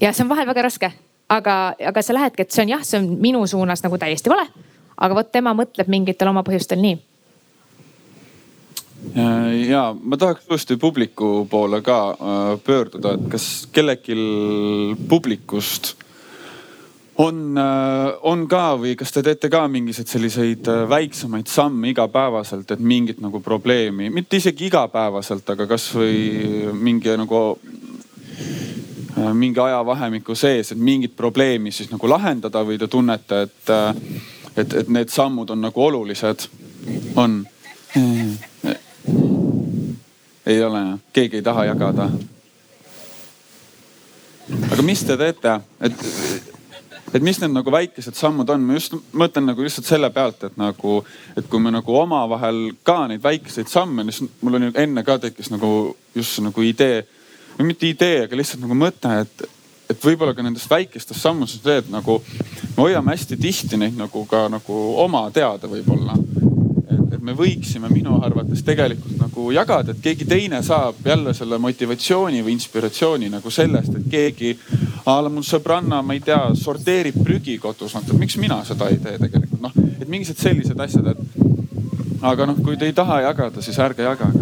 ja 0.00 0.12
see 0.12 0.24
on 0.24 0.28
vahel 0.28 0.46
väga 0.46 0.62
raske, 0.62 0.92
aga, 1.30 1.74
aga 1.92 2.02
sa 2.02 2.16
lähedki, 2.16 2.46
et 2.46 2.54
see 2.54 2.64
on 2.66 2.74
jah, 2.74 2.82
see 2.86 2.98
on 3.00 3.12
minu 3.22 3.44
suunas 3.46 3.84
nagu 3.86 3.98
täiesti 3.98 4.32
vale. 4.32 4.48
aga 5.00 5.16
vot 5.16 5.30
tema 5.32 5.54
mõtleb 5.56 5.88
mingitel 5.88 6.28
oma 6.28 6.42
põhjustel 6.46 6.82
nii 6.82 6.98
ja 9.70 9.94
ma 9.96 10.16
tahaks 10.20 10.44
uuesti 10.50 10.76
publiku 10.76 11.46
poole 11.50 11.80
ka 11.82 11.98
äh, 12.10 12.52
pöörduda, 12.64 13.14
et 13.16 13.30
kas 13.32 13.46
kellelgi 13.72 14.16
publikust 15.08 15.94
on, 17.16 17.56
äh, 17.58 18.18
on 18.22 18.46
ka 18.48 18.76
või 18.80 18.94
kas 19.00 19.12
te 19.12 19.22
teete 19.24 19.48
ka 19.52 19.64
mingisuguseid 19.72 20.12
selliseid 20.12 20.68
äh, 20.68 20.84
väiksemaid 20.88 21.48
samme 21.48 21.94
igapäevaselt, 21.94 22.70
et 22.70 22.80
mingit 22.80 23.20
nagu 23.24 23.40
probleemi, 23.40 24.10
mitte 24.12 24.36
isegi 24.36 24.68
igapäevaselt, 24.68 25.48
aga 25.56 25.66
kasvõi 25.70 26.72
mingi 26.76 27.16
nagu 27.20 27.42
äh, 27.56 27.80
mingi 29.34 29.60
ajavahemiku 29.60 30.34
sees, 30.34 30.72
et 30.72 30.78
mingit 30.78 31.16
probleemi 31.16 31.72
siis 31.72 31.90
nagu 31.90 32.08
lahendada 32.08 32.62
või 32.66 32.78
te 32.78 32.88
tunnete, 32.88 33.42
et, 33.46 33.72
et, 34.56 34.74
et 34.82 34.88
need 34.88 35.12
sammud 35.12 35.50
on 35.50 35.60
nagu 35.60 35.84
olulised? 35.84 36.48
on? 37.16 37.44
ei 40.46 40.62
ole, 40.64 40.84
keegi 41.12 41.40
ei 41.40 41.42
taha 41.42 41.64
jagada. 41.64 42.10
aga 44.72 44.82
mis 44.82 45.04
te 45.04 45.16
teete, 45.16 45.60
et 45.80 46.06
et 47.14 47.22
mis 47.22 47.38
need 47.42 47.52
nagu 47.52 47.72
väikesed 47.74 48.14
sammud 48.14 48.50
on, 48.54 48.62
ma 48.62 48.76
just 48.76 48.94
mõtlen 49.18 49.48
nagu 49.50 49.64
lihtsalt 49.64 49.88
selle 49.88 50.10
pealt, 50.14 50.44
et 50.46 50.58
nagu, 50.60 51.00
et 51.38 51.46
kui 51.50 51.62
me 51.62 51.72
nagu 51.74 51.96
omavahel 51.98 52.68
ka 52.86 53.02
neid 53.10 53.22
väikeseid 53.24 53.70
samme, 53.70 54.06
siis 54.10 54.30
mul 54.40 54.58
on 54.60 54.68
enne 54.70 55.04
ka 55.06 55.18
tekkis 55.22 55.50
nagu 55.50 55.96
just 56.14 56.38
nagu 56.44 56.66
idee 56.66 57.02
või 57.60 57.70
mitte 57.72 57.90
idee, 57.90 58.24
aga 58.26 58.40
lihtsalt 58.40 58.64
nagu 58.64 58.76
mõte, 58.78 59.12
et, 59.24 59.46
et 59.92 60.04
võib-olla 60.04 60.34
ka 60.36 60.44
nendest 60.46 60.70
väikestest 60.70 61.20
sammudest 61.20 61.66
see, 61.66 61.80
et 61.84 61.90
nagu 61.92 62.20
me 62.76 62.86
hoiame 62.86 63.14
hästi 63.14 63.38
tihti 63.40 63.80
neid 63.80 63.98
nagu 64.00 64.24
ka 64.30 64.46
nagu 64.52 64.80
oma 65.04 65.26
teada 65.34 65.68
võib-olla 65.70 66.16
et 67.20 67.26
me 67.26 67.34
võiksime 67.36 67.90
minu 67.92 68.16
arvates 68.24 68.62
tegelikult 68.64 69.18
nagu 69.20 69.50
jagada, 69.52 69.92
et 69.92 70.00
keegi 70.00 70.24
teine 70.28 70.62
saab 70.64 71.02
jälle 71.04 71.34
selle 71.36 71.58
motivatsiooni 71.60 72.40
või 72.46 72.54
inspiratsiooni 72.56 73.28
nagu 73.28 73.52
sellest, 73.52 73.98
et 73.98 74.08
keegi. 74.10 74.56
a 75.04 75.18
la 75.20 75.28
mul 75.32 75.44
sõbranna, 75.44 76.00
ma 76.02 76.16
ei 76.16 76.20
tea, 76.24 76.40
sorteerib 76.56 77.20
prügi 77.24 77.58
kodus, 77.58 77.94
noh 77.94 78.16
miks 78.18 78.36
mina 78.40 78.62
seda 78.64 78.88
ei 78.88 78.98
tee 79.04 79.18
tegelikult 79.18 79.60
noh, 79.60 79.76
et 80.00 80.08
mingisugused 80.08 80.48
sellised 80.48 80.80
asjad, 80.80 81.12
et. 81.12 81.18
aga 82.22 82.46
noh, 82.46 82.62
kui 82.64 82.76
te 82.76 82.88
ei 82.88 82.96
taha 82.96 83.20
jagada, 83.28 83.62
siis 83.62 83.78
ärge 83.78 84.06
jagage. 84.06 84.39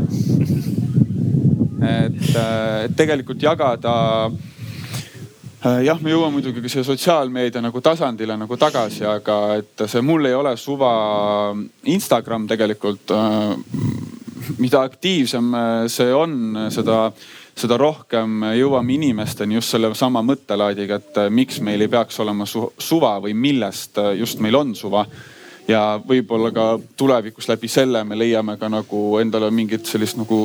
Et, 1.89 2.23
et 2.37 2.97
tegelikult 2.97 3.43
jagada 3.43 3.97
Äh, 5.59 5.81
jah, 5.89 5.99
me 5.99 6.13
jõuame 6.13 6.37
muidugi 6.37 6.61
ka 6.63 6.71
siia 6.71 6.85
sotsiaalmeedia 6.87 7.59
nagu 7.65 7.81
tasandile 7.83 8.37
nagu 8.39 8.57
tagasi, 8.61 9.03
aga 9.11 9.39
et 9.59 9.83
see 9.91 10.05
mul 10.07 10.29
ei 10.29 10.37
ole 10.39 10.53
suva 10.55 10.91
Instagram 11.91 12.47
tegelikult. 12.47 13.11
Äh, 13.11 13.57
mida 14.63 14.85
aktiivsem 14.87 15.49
äh, 15.59 15.81
see 15.91 16.13
on, 16.15 16.37
seda, 16.71 17.09
seda 17.59 17.79
rohkem 17.81 18.47
jõuame 18.55 18.95
inimesteni 19.01 19.59
just 19.59 19.75
sellesama 19.75 20.23
mõttelaadiga, 20.29 21.01
et 21.03 21.21
miks 21.35 21.59
meil 21.67 21.83
ei 21.83 21.91
peaks 21.91 22.23
olema 22.23 22.47
su 22.47 22.69
suva 22.79 23.17
või 23.27 23.35
millest 23.35 23.99
just 24.15 24.39
meil 24.39 24.61
on 24.61 24.77
suva 24.79 25.03
ja 25.69 25.83
võib-olla 25.99 26.55
ka 26.55 26.69
tulevikus 26.97 27.51
läbi 27.51 27.69
selle 27.69 28.05
me 28.07 28.15
leiame 28.15 28.55
ka 28.63 28.71
nagu 28.71 29.03
endale 29.19 29.51
mingit 29.51 29.91
sellist 29.91 30.23
nagu 30.23 30.45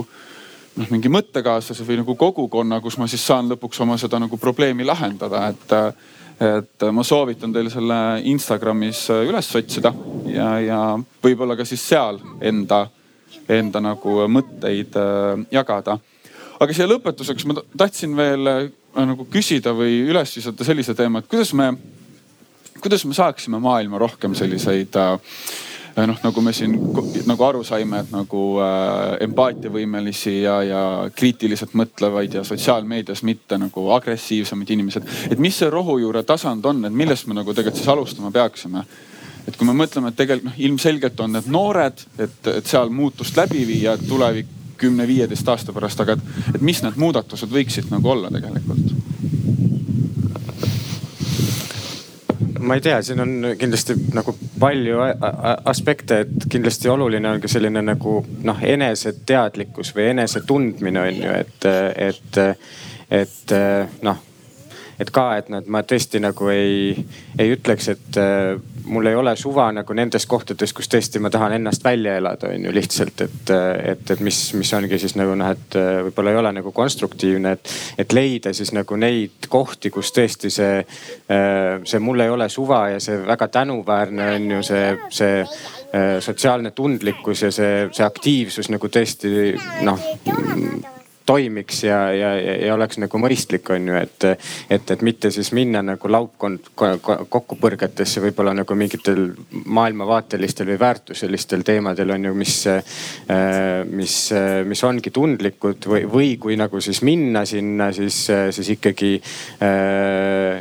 noh, 0.76 0.90
mingi 0.94 1.12
mõttekaaslase 1.12 1.86
või 1.88 2.00
nagu 2.02 2.16
kogukonna, 2.20 2.82
kus 2.82 2.98
ma 3.02 3.08
siis 3.10 3.24
saan 3.26 3.52
lõpuks 3.52 3.82
oma 3.86 3.98
seda 4.02 4.20
nagu 4.22 4.40
probleemi 4.42 4.86
lahendada, 4.88 5.48
et 5.54 5.78
et 6.44 6.84
ma 6.92 7.04
soovitan 7.06 7.54
teil 7.54 7.70
selle 7.72 7.96
Instagramis 8.28 9.06
üles 9.14 9.50
otsida 9.56 9.92
ja, 10.28 10.48
ja 10.60 10.80
võib-olla 11.24 11.56
ka 11.56 11.66
siis 11.68 11.84
seal 11.86 12.18
enda, 12.42 12.88
enda 13.48 13.82
nagu 13.84 14.16
mõtteid 14.28 14.98
äh, 14.98 15.44
jagada. 15.54 16.00
aga 16.60 16.74
siia 16.74 16.90
lõpetuseks 16.90 17.46
ma 17.48 17.60
tahtsin 17.78 18.18
veel 18.18 18.50
äh, 18.50 18.64
nagu 18.98 19.28
küsida 19.30 19.76
või 19.78 20.02
üles 20.10 20.34
visata 20.36 20.66
sellise 20.66 20.98
teema, 20.98 21.22
et 21.22 21.30
kuidas 21.30 21.54
me, 21.54 21.70
kuidas 22.82 23.06
me 23.06 23.14
saaksime 23.14 23.62
maailma 23.62 24.02
rohkem 24.02 24.36
selliseid 24.36 24.98
äh, 25.00 25.38
noh, 25.96 26.18
nagu 26.24 26.42
me 26.42 26.54
siin 26.56 26.74
nagu 27.30 27.46
aru 27.46 27.64
saime, 27.68 28.02
et 28.04 28.12
nagu 28.14 28.42
äh, 28.64 29.18
empaatiavõimelisi 29.28 30.36
ja, 30.42 30.58
ja 30.66 30.82
kriitiliselt 31.16 31.76
mõtlevaid 31.78 32.40
ja 32.40 32.44
sotsiaalmeedias 32.48 33.24
mitte 33.28 33.60
nagu 33.62 33.90
agressiivsemaid 33.98 34.74
inimesed. 34.74 35.10
et 35.32 35.40
mis 35.40 35.58
see 35.62 35.70
rohujuure 35.70 36.24
tasand 36.24 36.66
on, 36.66 36.86
et 36.86 36.94
millest 37.04 37.28
me 37.28 37.38
nagu 37.38 37.54
tegelikult 37.54 37.82
siis 37.82 37.94
alustama 37.94 38.32
peaksime? 38.32 38.86
et 39.48 39.58
kui 39.60 39.68
me 39.68 39.76
mõtleme, 39.78 40.10
et 40.10 40.18
tegelikult 40.18 40.50
noh, 40.50 40.60
ilmselgelt 40.66 41.20
on 41.20 41.38
need 41.38 41.48
noored, 41.52 42.06
et, 42.18 42.38
et 42.48 42.68
seal 42.68 42.90
muutust 42.90 43.38
läbi 43.38 43.66
viia 43.68 43.98
tulevik 43.98 44.60
kümne-viieteist 44.84 45.48
aasta 45.48 45.74
pärast, 45.76 46.02
aga 46.04 46.18
et, 46.18 46.30
et 46.56 46.62
mis 46.66 46.82
need 46.84 46.98
muudatused 47.00 47.52
võiksid 47.54 47.92
nagu 47.94 48.16
olla 48.16 48.32
tegelikult? 48.34 48.94
Ma 52.64 52.78
ei 52.78 52.84
tea, 52.84 53.00
siin 53.06 53.20
on 53.24 53.34
kindlasti 53.60 53.96
nagu 54.16 54.36
palju 54.60 55.00
aspekte, 55.70 56.24
et 56.26 56.48
kindlasti 56.50 56.90
oluline 56.92 57.30
on 57.30 57.42
ka 57.44 57.52
selline 57.52 57.84
nagu 57.86 58.20
noh, 58.48 58.62
eneseteadlikkus 58.76 59.94
või 59.96 60.12
enesetundmine 60.14 61.08
on 61.08 61.24
ju, 61.24 61.34
et, 61.44 61.68
et, 62.10 62.44
et 63.24 63.58
noh 64.08 64.22
et 65.00 65.10
ka, 65.14 65.26
et 65.38 65.50
et 65.54 65.68
ma 65.72 65.82
tõesti 65.88 66.20
nagu 66.24 66.50
ei, 66.52 66.94
ei 67.40 67.54
ütleks, 67.54 67.90
et 67.94 68.20
äh, 68.22 68.54
mul 68.86 69.08
ei 69.10 69.16
ole 69.16 69.36
suva 69.40 69.70
nagu 69.76 69.96
nendes 69.96 70.26
kohtades, 70.30 70.74
kus 70.76 70.90
tõesti 70.92 71.22
ma 71.24 71.32
tahan 71.34 71.56
ennast 71.58 71.84
välja 71.84 72.18
elada, 72.20 72.52
on 72.54 72.68
ju 72.68 72.74
lihtsalt, 72.76 73.24
et, 73.26 73.54
et, 73.94 74.14
et 74.16 74.24
mis, 74.24 74.40
mis 74.60 74.74
ongi 74.76 75.00
siis 75.02 75.16
nagu 75.20 75.36
noh, 75.40 75.52
et 75.54 75.78
äh, 75.80 76.00
võib-olla 76.08 76.34
ei 76.34 76.42
ole 76.42 76.54
nagu 76.60 76.74
konstruktiivne, 76.76 77.56
et, 77.58 77.76
et 78.04 78.16
leida 78.16 78.54
siis 78.54 78.74
nagu 78.76 78.98
neid 79.00 79.50
kohti, 79.50 79.92
kus 79.94 80.14
tõesti 80.16 80.52
see, 80.54 80.82
äh, 80.84 81.70
see 81.88 82.04
mul 82.04 82.26
ei 82.26 82.34
ole 82.34 82.50
suva 82.50 82.88
ja 82.96 83.04
see 83.04 83.22
väga 83.24 83.50
tänuväärne 83.60 84.34
on 84.38 84.52
ju 84.58 84.66
see, 84.68 84.92
see 85.14 85.40
sotsiaalne 86.26 86.72
tundlikkus 86.74 87.44
ja 87.46 87.52
see, 87.54 87.84
see 87.94 88.06
aktiivsus 88.06 88.72
nagu 88.74 88.90
tõesti 88.90 89.54
noh 89.86 90.93
toimiks 91.26 91.84
ja, 91.84 92.00
ja, 92.14 92.32
ja 92.66 92.74
oleks 92.76 93.00
nagu 93.02 93.20
mõistlik, 93.22 93.70
on 93.74 93.88
ju, 93.88 93.96
et, 93.96 94.26
et, 94.70 94.92
et 94.96 95.04
mitte 95.06 95.32
siis 95.32 95.52
minna 95.56 95.82
nagu 95.86 96.12
laupkond 96.12 96.72
kokkupõrgetesse 96.76 98.24
võib-olla 98.24 98.56
nagu 98.58 98.76
mingitel 98.78 99.30
maailmavaatelistel 99.66 100.74
või 100.74 100.80
väärtuselistel 100.82 101.64
teemadel 101.68 102.12
on 102.16 102.28
ju, 102.30 102.34
mis, 102.38 102.58
mis, 103.92 104.18
mis 104.68 104.84
ongi 104.84 105.14
tundlikud 105.16 105.88
või, 105.94 106.04
või 106.12 106.32
kui 106.42 106.58
nagu 106.60 106.82
siis 106.84 107.02
minna 107.08 107.46
sinna, 107.48 107.92
siis, 107.96 108.26
siis 108.28 108.74
ikkagi 108.76 109.14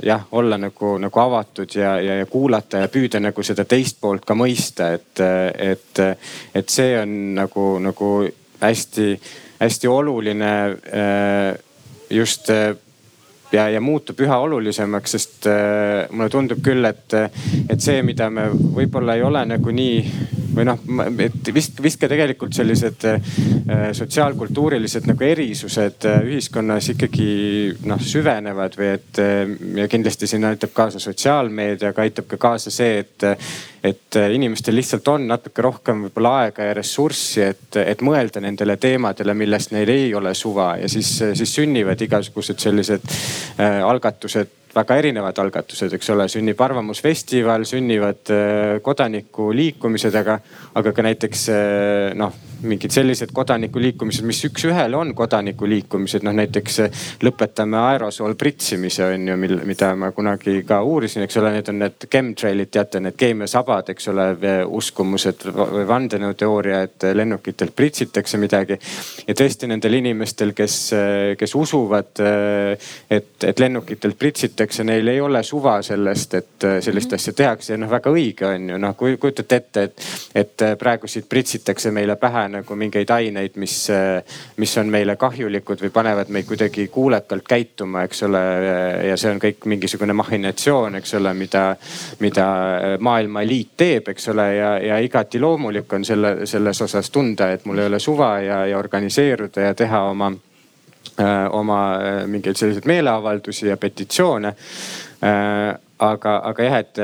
jah, 0.03 0.27
olla 0.39 0.59
nagu, 0.63 0.95
nagu 1.03 1.25
avatud 1.25 1.75
ja, 1.75 1.97
ja, 2.03 2.21
ja 2.23 2.27
kuulata 2.31 2.85
ja 2.85 2.93
püüda 2.93 3.21
nagu 3.23 3.43
seda 3.47 3.67
teist 3.69 3.99
poolt 4.01 4.27
ka 4.29 4.37
mõista, 4.39 4.93
et, 4.95 5.23
et, 5.59 6.05
et 6.55 6.71
see 6.71 6.95
on 7.01 7.19
nagu, 7.41 7.67
nagu 7.83 8.13
hästi 8.63 9.17
hästi 9.63 9.89
oluline 9.89 10.77
äh, 10.91 11.55
just 12.11 12.51
äh, 12.51 12.75
ja, 13.53 13.69
ja 13.73 13.81
muutub 13.81 14.21
üha 14.25 14.39
olulisemaks, 14.45 15.17
sest 15.17 15.49
äh, 15.51 16.11
mulle 16.11 16.31
tundub 16.33 16.63
küll, 16.65 16.85
et, 16.89 17.17
et 17.71 17.81
see, 17.83 18.03
mida 18.07 18.31
me 18.33 18.49
võib-olla 18.53 19.17
ei 19.19 19.27
ole 19.27 19.45
nagu 19.55 19.75
nii 19.75 19.99
või 20.53 20.67
noh, 20.69 20.81
et 21.25 21.49
vist, 21.55 21.79
vist 21.81 21.97
ka 22.01 22.11
tegelikult 22.13 22.53
sellised 22.53 23.07
sotsiaalkultuurilised 23.97 25.07
nagu 25.09 25.25
erisused 25.25 26.05
ühiskonnas 26.29 26.91
ikkagi 26.93 27.29
noh 27.89 28.03
süvenevad 28.05 28.77
või 28.77 28.91
et 28.99 29.21
ja 29.81 29.87
kindlasti 29.89 30.29
siin 30.29 30.45
aitab 30.45 30.75
kaasa 30.77 31.01
sotsiaalmeedia, 31.01 31.95
aga 31.95 32.05
aitab 32.05 32.29
ka 32.29 32.41
kaasa 32.51 32.75
see, 32.75 33.01
et 33.01 33.31
et 33.83 34.17
äh, 34.17 34.31
inimestel 34.35 34.77
lihtsalt 34.79 35.09
on 35.11 35.25
natuke 35.27 35.63
rohkem 35.65 36.05
võib-olla 36.07 36.33
aega 36.45 36.69
ja 36.69 36.75
ressurssi, 36.79 37.43
et, 37.43 37.79
et 37.83 38.03
mõelda 38.07 38.41
nendele 38.43 38.77
teemadele, 38.81 39.35
millest 39.35 39.75
neil 39.75 39.91
ei 39.91 40.13
ole 40.15 40.35
suva. 40.39 40.77
Ja 40.79 40.91
siis, 40.91 41.11
siis 41.19 41.55
sünnivad 41.59 42.01
igasugused 42.07 42.63
sellised 42.63 43.03
äh, 43.03 43.17
algatused 43.59 44.49
väga 44.75 44.97
erinevad 44.97 45.39
algatused, 45.43 45.93
eks 45.97 46.11
ole, 46.15 46.27
sünnib 46.33 46.61
Arvamusfestival, 46.65 47.67
sünnivad 47.69 48.33
äh, 48.33 48.79
kodanikuliikumised, 48.85 50.15
aga, 50.17 50.39
aga 50.79 50.93
ka 50.97 51.05
näiteks 51.05 51.45
äh, 51.53 52.15
noh, 52.17 52.33
mingid 52.63 52.95
sellised 52.95 53.35
kodanikuliikumised, 53.35 54.25
mis 54.27 54.41
üks-ühele 54.49 54.97
on 54.97 55.13
kodanikuliikumised, 55.19 56.25
noh 56.25 56.37
näiteks 56.39 56.79
äh, 56.87 57.03
lõpetame 57.25 57.81
aerosool 57.83 58.37
pritsimise 58.41 59.05
on 59.11 59.29
ju, 59.29 59.37
mil, 59.41 59.59
mida 59.69 59.93
ma 59.99 60.13
kunagi 60.17 60.63
ka 60.69 60.81
uurisin, 60.89 61.27
eks 61.27 61.41
ole, 61.43 61.53
need 61.59 61.69
on 61.73 61.81
need 61.85 62.09
chemtrailid, 62.09 62.73
teate, 62.73 63.05
need 63.05 63.19
keemiasabad, 63.21 63.93
eks 63.93 64.09
ole, 64.15 64.29
uskumused 64.73 65.47
või 65.53 65.85
vandenõuteooria, 65.91 66.83
et 66.89 67.09
lennukitelt 67.13 67.77
pritsitakse 67.77 68.41
midagi. 68.41 68.79
ja 69.27 69.37
tõesti 69.37 69.69
nendel 69.69 70.01
inimestel, 70.01 70.57
kes, 70.57 70.79
kes 71.39 71.55
usuvad, 71.59 72.25
et, 73.13 73.45
et 73.45 73.61
lennukitelt 73.61 74.17
pritsitakse 74.19 74.62
küsitakse, 74.63 74.85
neil 74.85 75.09
ei 75.09 75.21
ole 75.21 75.43
suva 75.43 75.83
sellest, 75.83 76.35
et 76.35 76.65
äh, 76.65 76.81
sellist 76.81 77.11
-hmm. 77.11 77.15
asja 77.15 77.33
tehakse 77.33 77.73
ja 77.73 77.79
noh, 77.79 77.91
väga 77.91 78.11
õige 78.11 78.47
on 78.47 78.71
ju 78.71 78.79
noh, 78.79 78.97
kui 78.97 79.17
kujutate 79.17 79.57
ette, 79.57 79.83
et, 79.83 80.03
et 80.35 80.63
äh, 80.63 80.77
praegu 80.79 81.07
siit 81.07 81.29
pritsitakse 81.29 81.91
meile 81.91 82.17
pähe 82.17 82.49
nagu 82.49 82.75
mingeid 82.75 83.11
aineid, 83.11 83.57
mis, 83.57 83.91
äh, 83.91 84.23
mis 84.57 84.77
on 84.79 84.87
meile 84.87 85.17
kahjulikud 85.17 85.83
või 85.83 85.91
panevad 85.91 86.29
meid 86.29 86.47
kuidagi 86.47 86.89
kuulekalt 86.89 87.45
käituma, 87.49 88.03
eks 88.03 88.23
ole. 88.23 88.43
ja 89.09 89.17
see 89.17 89.31
on 89.31 89.39
kõik 89.41 89.67
mingisugune 89.67 90.13
mahhinatsioon, 90.13 90.95
eks 90.97 91.15
ole, 91.15 91.35
mida, 91.35 91.77
mida 92.19 92.47
maailma 92.99 93.43
eliit 93.43 93.71
teeb, 93.77 94.09
eks 94.09 94.29
ole, 94.29 94.55
ja, 94.55 94.79
ja 94.79 94.99
igati 94.99 95.41
loomulik 95.41 95.93
on 95.93 96.05
selle, 96.05 96.47
selles 96.47 96.83
osas 96.83 97.11
tunda, 97.11 97.53
et 97.53 97.65
mul 97.65 97.79
ei 97.79 97.87
ole 97.87 97.99
suva 97.99 98.41
ja, 98.41 98.67
ja 98.67 98.79
organiseeruda 98.79 99.61
ja 99.61 99.75
teha 99.75 100.03
oma 100.11 100.33
oma 101.51 101.79
äh, 101.97 102.27
mingeid 102.27 102.57
selliseid 102.57 102.87
meeleavaldusi 102.89 103.69
ja 103.69 103.77
petitsioone. 103.77 104.55
Äh, 105.23 105.75
aga, 105.99 106.37
aga 106.51 106.65
jah, 106.67 106.79
et 106.81 107.01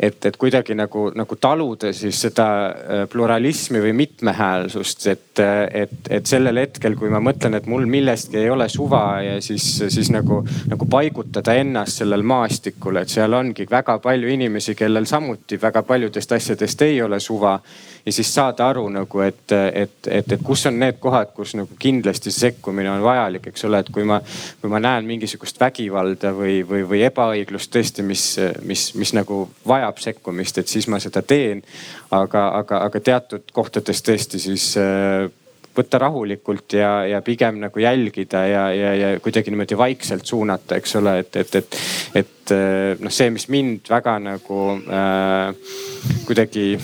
et, 0.00 0.24
et 0.26 0.36
kuidagi 0.40 0.74
nagu, 0.74 1.10
nagu 1.16 1.36
taluda 1.36 1.92
siis 1.92 2.22
seda 2.24 2.46
äh, 2.68 3.02
pluralismi 3.10 3.82
või 3.84 3.92
mitmehäälsust, 3.98 5.06
et, 5.12 5.42
et, 5.76 5.92
et 6.08 6.26
sellel 6.26 6.62
hetkel, 6.62 6.96
kui 6.96 7.12
ma 7.12 7.20
mõtlen, 7.24 7.58
et 7.58 7.68
mul 7.68 7.84
millestki 7.90 8.40
ei 8.40 8.48
ole 8.50 8.68
suva 8.72 9.02
ja 9.24 9.36
siis, 9.44 9.66
siis 9.92 10.08
nagu, 10.14 10.40
nagu 10.70 10.88
paigutada 10.90 11.54
ennast 11.60 12.00
sellel 12.00 12.24
maastikul, 12.24 12.96
et 13.02 13.12
seal 13.12 13.36
ongi 13.36 13.66
väga 13.70 13.98
palju 14.00 14.32
inimesi, 14.32 14.74
kellel 14.78 15.08
samuti 15.10 15.60
väga 15.60 15.84
paljudest 15.84 16.32
asjadest 16.32 16.86
ei 16.88 17.02
ole 17.02 17.20
suva. 17.20 17.58
ja 18.06 18.12
siis 18.12 18.34
saada 18.34 18.68
aru 18.68 18.88
nagu, 18.88 19.20
et, 19.20 19.52
et, 19.52 20.06
et, 20.08 20.32
et 20.32 20.40
kus 20.44 20.64
on 20.66 20.78
need 20.80 20.96
kohad, 21.00 21.34
kus 21.36 21.52
nagu 21.58 21.76
kindlasti 21.78 22.32
sekkumine 22.32 22.88
on 22.90 23.02
vajalik, 23.04 23.50
eks 23.52 23.68
ole, 23.68 23.82
et 23.84 23.90
kui 23.92 24.08
ma, 24.08 24.22
kui 24.62 24.72
ma 24.72 24.80
näen 24.80 25.04
mingisugust 25.04 25.60
vägivalda 25.60 26.32
või, 26.32 26.62
või, 26.64 26.86
või 26.88 27.04
ebaõiglust 27.04 27.68
tõesti, 27.74 28.06
mis, 28.06 28.24
mis, 28.64 28.88
mis 28.96 29.12
nagu 29.12 29.42
vajab 29.68 29.89
vajab 29.90 30.00
sekkumist, 30.06 30.62
et 30.62 30.70
siis 30.70 30.88
ma 30.88 31.00
seda 31.02 31.22
teen. 31.22 31.62
aga, 32.10 32.48
aga, 32.62 32.84
aga 32.86 33.00
teatud 33.00 33.52
kohtades 33.52 34.02
tõesti 34.02 34.38
siis 34.38 34.72
äh, 34.78 35.28
võtta 35.76 36.00
rahulikult 36.02 36.74
ja, 36.74 37.04
ja 37.06 37.20
pigem 37.22 37.60
nagu 37.62 37.78
jälgida 37.78 38.42
ja, 38.46 38.64
ja, 38.74 38.94
ja 38.94 39.10
kuidagi 39.22 39.52
niimoodi 39.52 39.78
vaikselt 39.78 40.26
suunata, 40.26 40.76
eks 40.80 40.96
ole, 40.98 41.18
et, 41.22 41.36
et, 41.36 41.54
et, 41.54 41.78
et 42.22 42.54
äh, 42.54 42.98
noh, 43.00 43.12
see, 43.14 43.30
mis 43.30 43.46
mind 43.52 43.90
väga 43.90 44.16
nagu 44.24 44.60
äh, 44.90 45.54
kuidagi, 46.26 46.74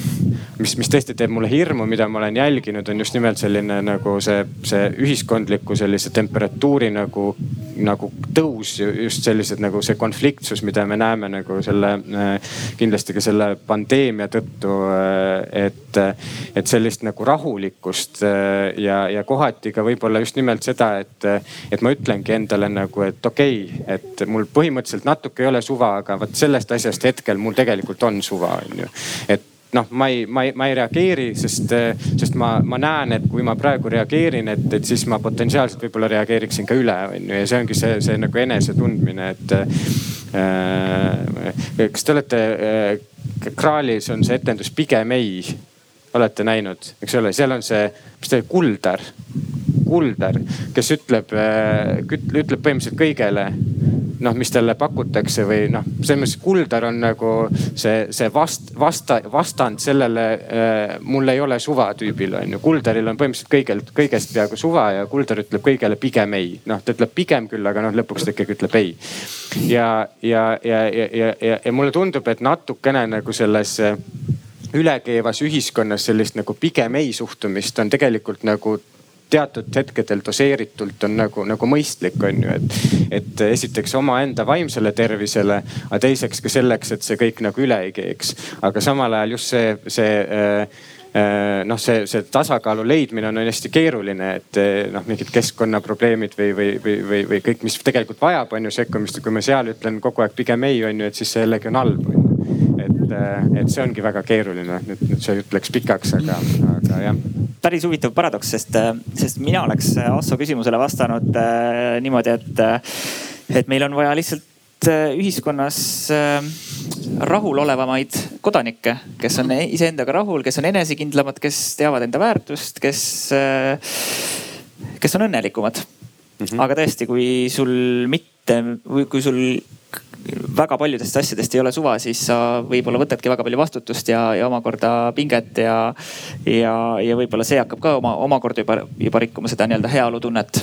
mis, 0.62 0.76
mis 0.78 0.92
tõesti 0.92 1.16
teeb 1.18 1.34
mulle 1.34 1.50
hirmu, 1.50 1.86
mida 1.90 2.06
ma 2.08 2.22
olen 2.22 2.38
jälginud, 2.38 2.88
on 2.88 3.02
just 3.02 3.18
nimelt 3.18 3.42
selline 3.42 3.80
nagu 3.86 4.18
see, 4.22 4.44
see 4.66 4.86
ühiskondliku 5.02 5.76
sellise 5.78 6.14
temperatuuri 6.14 6.92
nagu, 6.94 7.32
nagu 7.76 8.10
tõus, 8.34 8.76
just 8.80 9.24
sellised 9.26 9.60
nagu 9.62 9.82
see 9.84 9.96
konfliktsus, 9.98 10.62
mida 10.66 10.84
me 10.88 10.98
näeme 11.00 11.28
nagu 11.32 11.58
selle 11.64 11.92
äh, 11.96 12.52
kindlasti 12.78 13.16
ka 13.16 13.24
selle 13.24 13.48
pandeemia 13.66 14.28
tõttu. 14.32 14.76
Äh, 14.90 15.66
et, 15.66 15.98
et 16.56 16.68
sellist 16.68 17.04
nagu 17.06 17.24
rahulikkust 17.24 18.22
äh, 18.26 18.76
ja, 18.82 19.06
ja 19.12 19.24
kohati 19.28 19.72
ka 19.72 19.84
võib-olla 19.86 20.22
just 20.22 20.38
nimelt 20.38 20.66
seda, 20.66 20.92
et, 21.02 21.28
et 21.72 21.84
ma 21.84 21.92
ütlengi 21.94 22.36
endale 22.36 22.70
nagu, 22.72 23.04
et 23.06 23.26
okei 23.26 23.58
okay,, 23.64 23.98
et 23.98 24.24
mul 24.30 24.48
põhimõtteliselt 24.52 25.08
natuke 25.08 25.44
ei 25.44 25.50
ole 25.50 25.62
suva, 25.64 25.96
aga 26.02 26.18
vot 26.20 26.36
sellest 26.36 26.72
asjast 26.76 27.10
hetkel 27.10 27.40
mul 27.40 27.56
tegelikult 27.56 28.02
on 28.08 28.22
suva, 28.24 28.56
on 28.62 28.84
ju. 28.84 28.94
et 29.32 29.52
noh, 29.76 29.86
ma 29.90 30.08
ei, 30.12 30.24
ma 30.26 30.46
ei, 30.46 30.52
ma 30.56 30.68
ei 30.70 30.76
reageeri, 30.78 31.28
sest, 31.38 31.74
sest 32.16 32.36
ma, 32.38 32.56
ma 32.64 32.78
näen, 32.80 33.16
et 33.18 33.28
kui 33.30 33.44
ma 33.46 33.56
praegu 33.58 33.92
reageerin, 33.92 34.48
et, 34.54 34.66
et 34.78 34.88
siis 34.88 35.06
ma 35.10 35.20
potentsiaalselt 35.22 35.82
võib-olla 35.86 36.10
reageeriksin 36.16 36.68
ka 36.68 36.76
üle, 36.78 36.96
on 37.12 37.28
ju. 37.28 37.34
ja 37.42 37.50
see 37.50 37.60
ongi 37.62 37.78
see, 37.78 38.00
see 38.08 38.16
nagu 38.22 38.42
enesetundmine, 38.46 39.30
et 39.36 39.56
äh,. 40.36 41.86
kas 41.92 42.04
te 42.04 42.16
olete 42.16 42.42
äh,, 42.56 43.52
Kraalis 43.56 44.08
on 44.10 44.24
see 44.24 44.38
etendus 44.38 44.70
Pigem 44.74 45.12
ei 45.12 45.42
olete 46.16 46.44
näinud, 46.44 46.92
eks 47.02 47.14
ole, 47.20 47.32
seal 47.36 47.52
on 47.56 47.62
see, 47.64 47.86
mis 48.20 48.30
ta 48.30 48.38
oli, 48.38 48.46
Kuldar. 48.48 49.02
Kuldar, 49.86 50.40
kes 50.74 50.92
ütleb, 50.98 51.32
äh, 51.36 52.02
ütleb 52.06 52.60
põhimõtteliselt 52.60 52.98
kõigele 53.00 53.50
noh, 54.20 54.34
mis 54.34 54.50
talle 54.50 54.74
pakutakse 54.78 55.44
või 55.46 55.66
noh, 55.72 55.84
selles 56.00 56.20
mõttes 56.20 56.36
Kuldar 56.42 56.86
on 56.88 57.00
nagu 57.02 57.32
see, 57.52 58.06
see 58.14 58.30
vast, 58.32 58.72
vasta, 58.78 59.18
vastand 59.32 59.82
sellele 59.82 60.26
äh, 60.32 60.96
mul 61.04 61.28
ei 61.32 61.40
ole 61.40 61.58
suva 61.62 61.90
tüübil 61.98 62.36
on 62.38 62.56
ju. 62.56 62.62
Kuldaril 62.62 63.10
on 63.10 63.18
põhimõtteliselt 63.20 63.52
kõigelt, 63.52 63.92
kõigest 63.96 64.32
peaaegu 64.34 64.58
suva 64.60 64.88
ja 64.98 65.06
Kuldar 65.10 65.42
ütleb 65.44 65.64
kõigele 65.64 66.00
pigem 66.00 66.34
ei. 66.38 66.56
noh, 66.66 66.82
ta 66.82 66.96
ütleb 66.96 67.12
pigem 67.14 67.48
küll, 67.52 67.66
aga 67.66 67.86
noh, 67.86 67.96
lõpuks 68.00 68.26
ta 68.26 68.34
ikkagi 68.34 68.56
ütleb 68.56 68.80
ei. 68.80 68.96
ja, 69.68 70.08
ja, 70.22 70.48
ja, 70.64 70.82
ja, 70.88 71.08
ja, 71.12 71.32
ja, 71.40 71.60
ja 71.64 71.72
mulle 71.72 71.92
tundub, 71.92 72.28
et 72.28 72.40
natukene 72.44 73.06
nagu 73.10 73.32
selles 73.36 73.78
ülekeevas 74.76 75.40
ühiskonnas 75.46 76.08
sellist 76.08 76.36
nagu 76.36 76.54
pigem 76.58 76.98
ei 76.98 77.12
suhtumist 77.16 77.78
on 77.78 77.90
tegelikult 77.90 78.44
nagu 78.44 78.76
teatud 79.30 79.70
hetkedel 79.74 80.22
doseeritult 80.26 81.04
on 81.04 81.16
nagu, 81.18 81.44
nagu 81.48 81.68
mõistlik, 81.70 82.18
on 82.24 82.42
ju, 82.44 82.56
et, 82.56 82.76
et 83.20 83.46
esiteks 83.50 83.96
omaenda 83.98 84.46
vaimsele 84.46 84.92
tervisele, 84.96 85.60
aga 85.88 86.02
teiseks 86.02 86.42
ka 86.42 86.52
selleks, 86.52 86.92
et 86.94 87.06
see 87.06 87.18
kõik 87.20 87.42
nagu 87.46 87.64
üle 87.64 87.80
ei 87.88 87.94
keeks. 87.96 88.36
aga 88.66 88.82
samal 88.84 89.18
ajal 89.18 89.36
just 89.36 89.54
see, 89.54 89.72
see 89.86 90.12
äh, 90.20 90.84
äh 91.16 91.64
noh, 91.64 91.80
see, 91.80 92.04
see 92.06 92.28
tasakaalu 92.30 92.86
leidmine 92.86 93.28
on 93.28 93.42
hästi 93.42 93.72
keeruline, 93.72 94.30
et 94.36 94.60
noh, 94.92 95.06
mingid 95.08 95.32
keskkonnaprobleemid 95.34 96.38
või, 96.38 96.52
või, 96.56 96.70
või, 96.84 97.00
või, 97.08 97.24
või 97.34 97.42
kõik, 97.50 97.66
mis 97.66 97.80
tegelikult 97.82 98.22
vajab, 98.22 98.52
on 98.52 98.70
ju 98.70 98.76
sekkumist 98.78 99.18
ja 99.18 99.26
kui 99.26 99.34
ma 99.34 99.42
seal 99.42 99.74
ütlen 99.74 100.00
kogu 100.04 100.22
aeg 100.22 100.38
pigem 100.38 100.70
ei, 100.70 100.84
on 100.84 101.02
ju, 101.02 101.10
et 101.10 101.18
siis 101.18 101.34
see 101.34 101.46
jällegi 101.46 101.72
on 101.72 101.82
halb 101.82 102.25
et, 102.46 103.12
äh, 103.12 103.46
et 103.60 103.70
see 103.72 103.82
ongi 103.84 104.02
väga 104.04 104.22
keeruline, 104.26 104.80
nüüd, 104.86 105.04
nüüd 105.10 105.22
see 105.22 105.38
jutt 105.38 105.54
läks 105.56 105.72
pikaks, 105.74 106.14
aga, 106.18 106.38
aga 106.76 107.00
jah. 107.02 107.22
päris 107.62 107.86
huvitav 107.88 108.14
paradoks, 108.16 108.50
sest, 108.54 108.74
äh, 108.78 108.92
sest 109.18 109.40
mina 109.42 109.64
oleks 109.66 109.92
äh, 110.00 110.10
Asso 110.12 110.38
küsimusele 110.40 110.80
vastanud 110.80 111.30
äh, 111.40 111.96
niimoodi, 112.04 112.36
et, 112.36 112.62
et 113.62 113.72
meil 113.72 113.86
on 113.88 113.96
vaja 113.98 114.14
lihtsalt 114.18 114.52
ühiskonnas 114.86 115.78
rahulolevamaid 117.26 118.18
kodanikke, 118.44 118.92
kes 119.18 119.38
on 119.40 119.54
iseendaga 119.56 120.18
rahul, 120.18 120.44
kes 120.46 120.60
on 120.60 120.68
enesekindlamad, 120.68 121.40
kes 121.42 121.60
teavad 121.80 122.04
enda 122.04 122.20
väärtust, 122.22 122.78
kes, 122.84 123.00
kes 125.00 125.16
on 125.18 125.24
õnnelikumad 125.26 125.80
mm. 125.80 126.44
-hmm. 126.44 126.62
aga 126.62 126.76
tõesti, 126.82 127.08
kui 127.08 127.48
sul 127.50 127.72
mitte 128.12 128.60
kui 129.10 129.24
sul 129.24 129.40
väga 130.56 130.78
paljudest 130.78 131.16
asjadest 131.16 131.54
ei 131.54 131.60
ole 131.60 131.72
suva, 131.74 131.96
siis 132.02 132.20
sa 132.28 132.38
võib-olla 132.66 133.00
võtadki 133.02 133.30
väga 133.32 133.44
palju 133.46 133.60
vastutust 133.60 134.08
ja, 134.12 134.22
ja 134.38 134.48
omakorda 134.48 135.12
pinget 135.16 135.60
ja, 135.62 135.76
ja, 136.46 136.74
ja 137.02 137.18
võib-olla 137.18 137.46
see 137.46 137.60
hakkab 137.60 137.82
ka 137.82 137.96
oma, 138.00 138.16
omakorda 138.26 138.64
juba, 138.64 138.82
juba 139.00 139.22
rikkuma 139.22 139.50
seda 139.52 139.68
nii-öelda 139.68 139.92
heaolutunnet. 139.92 140.62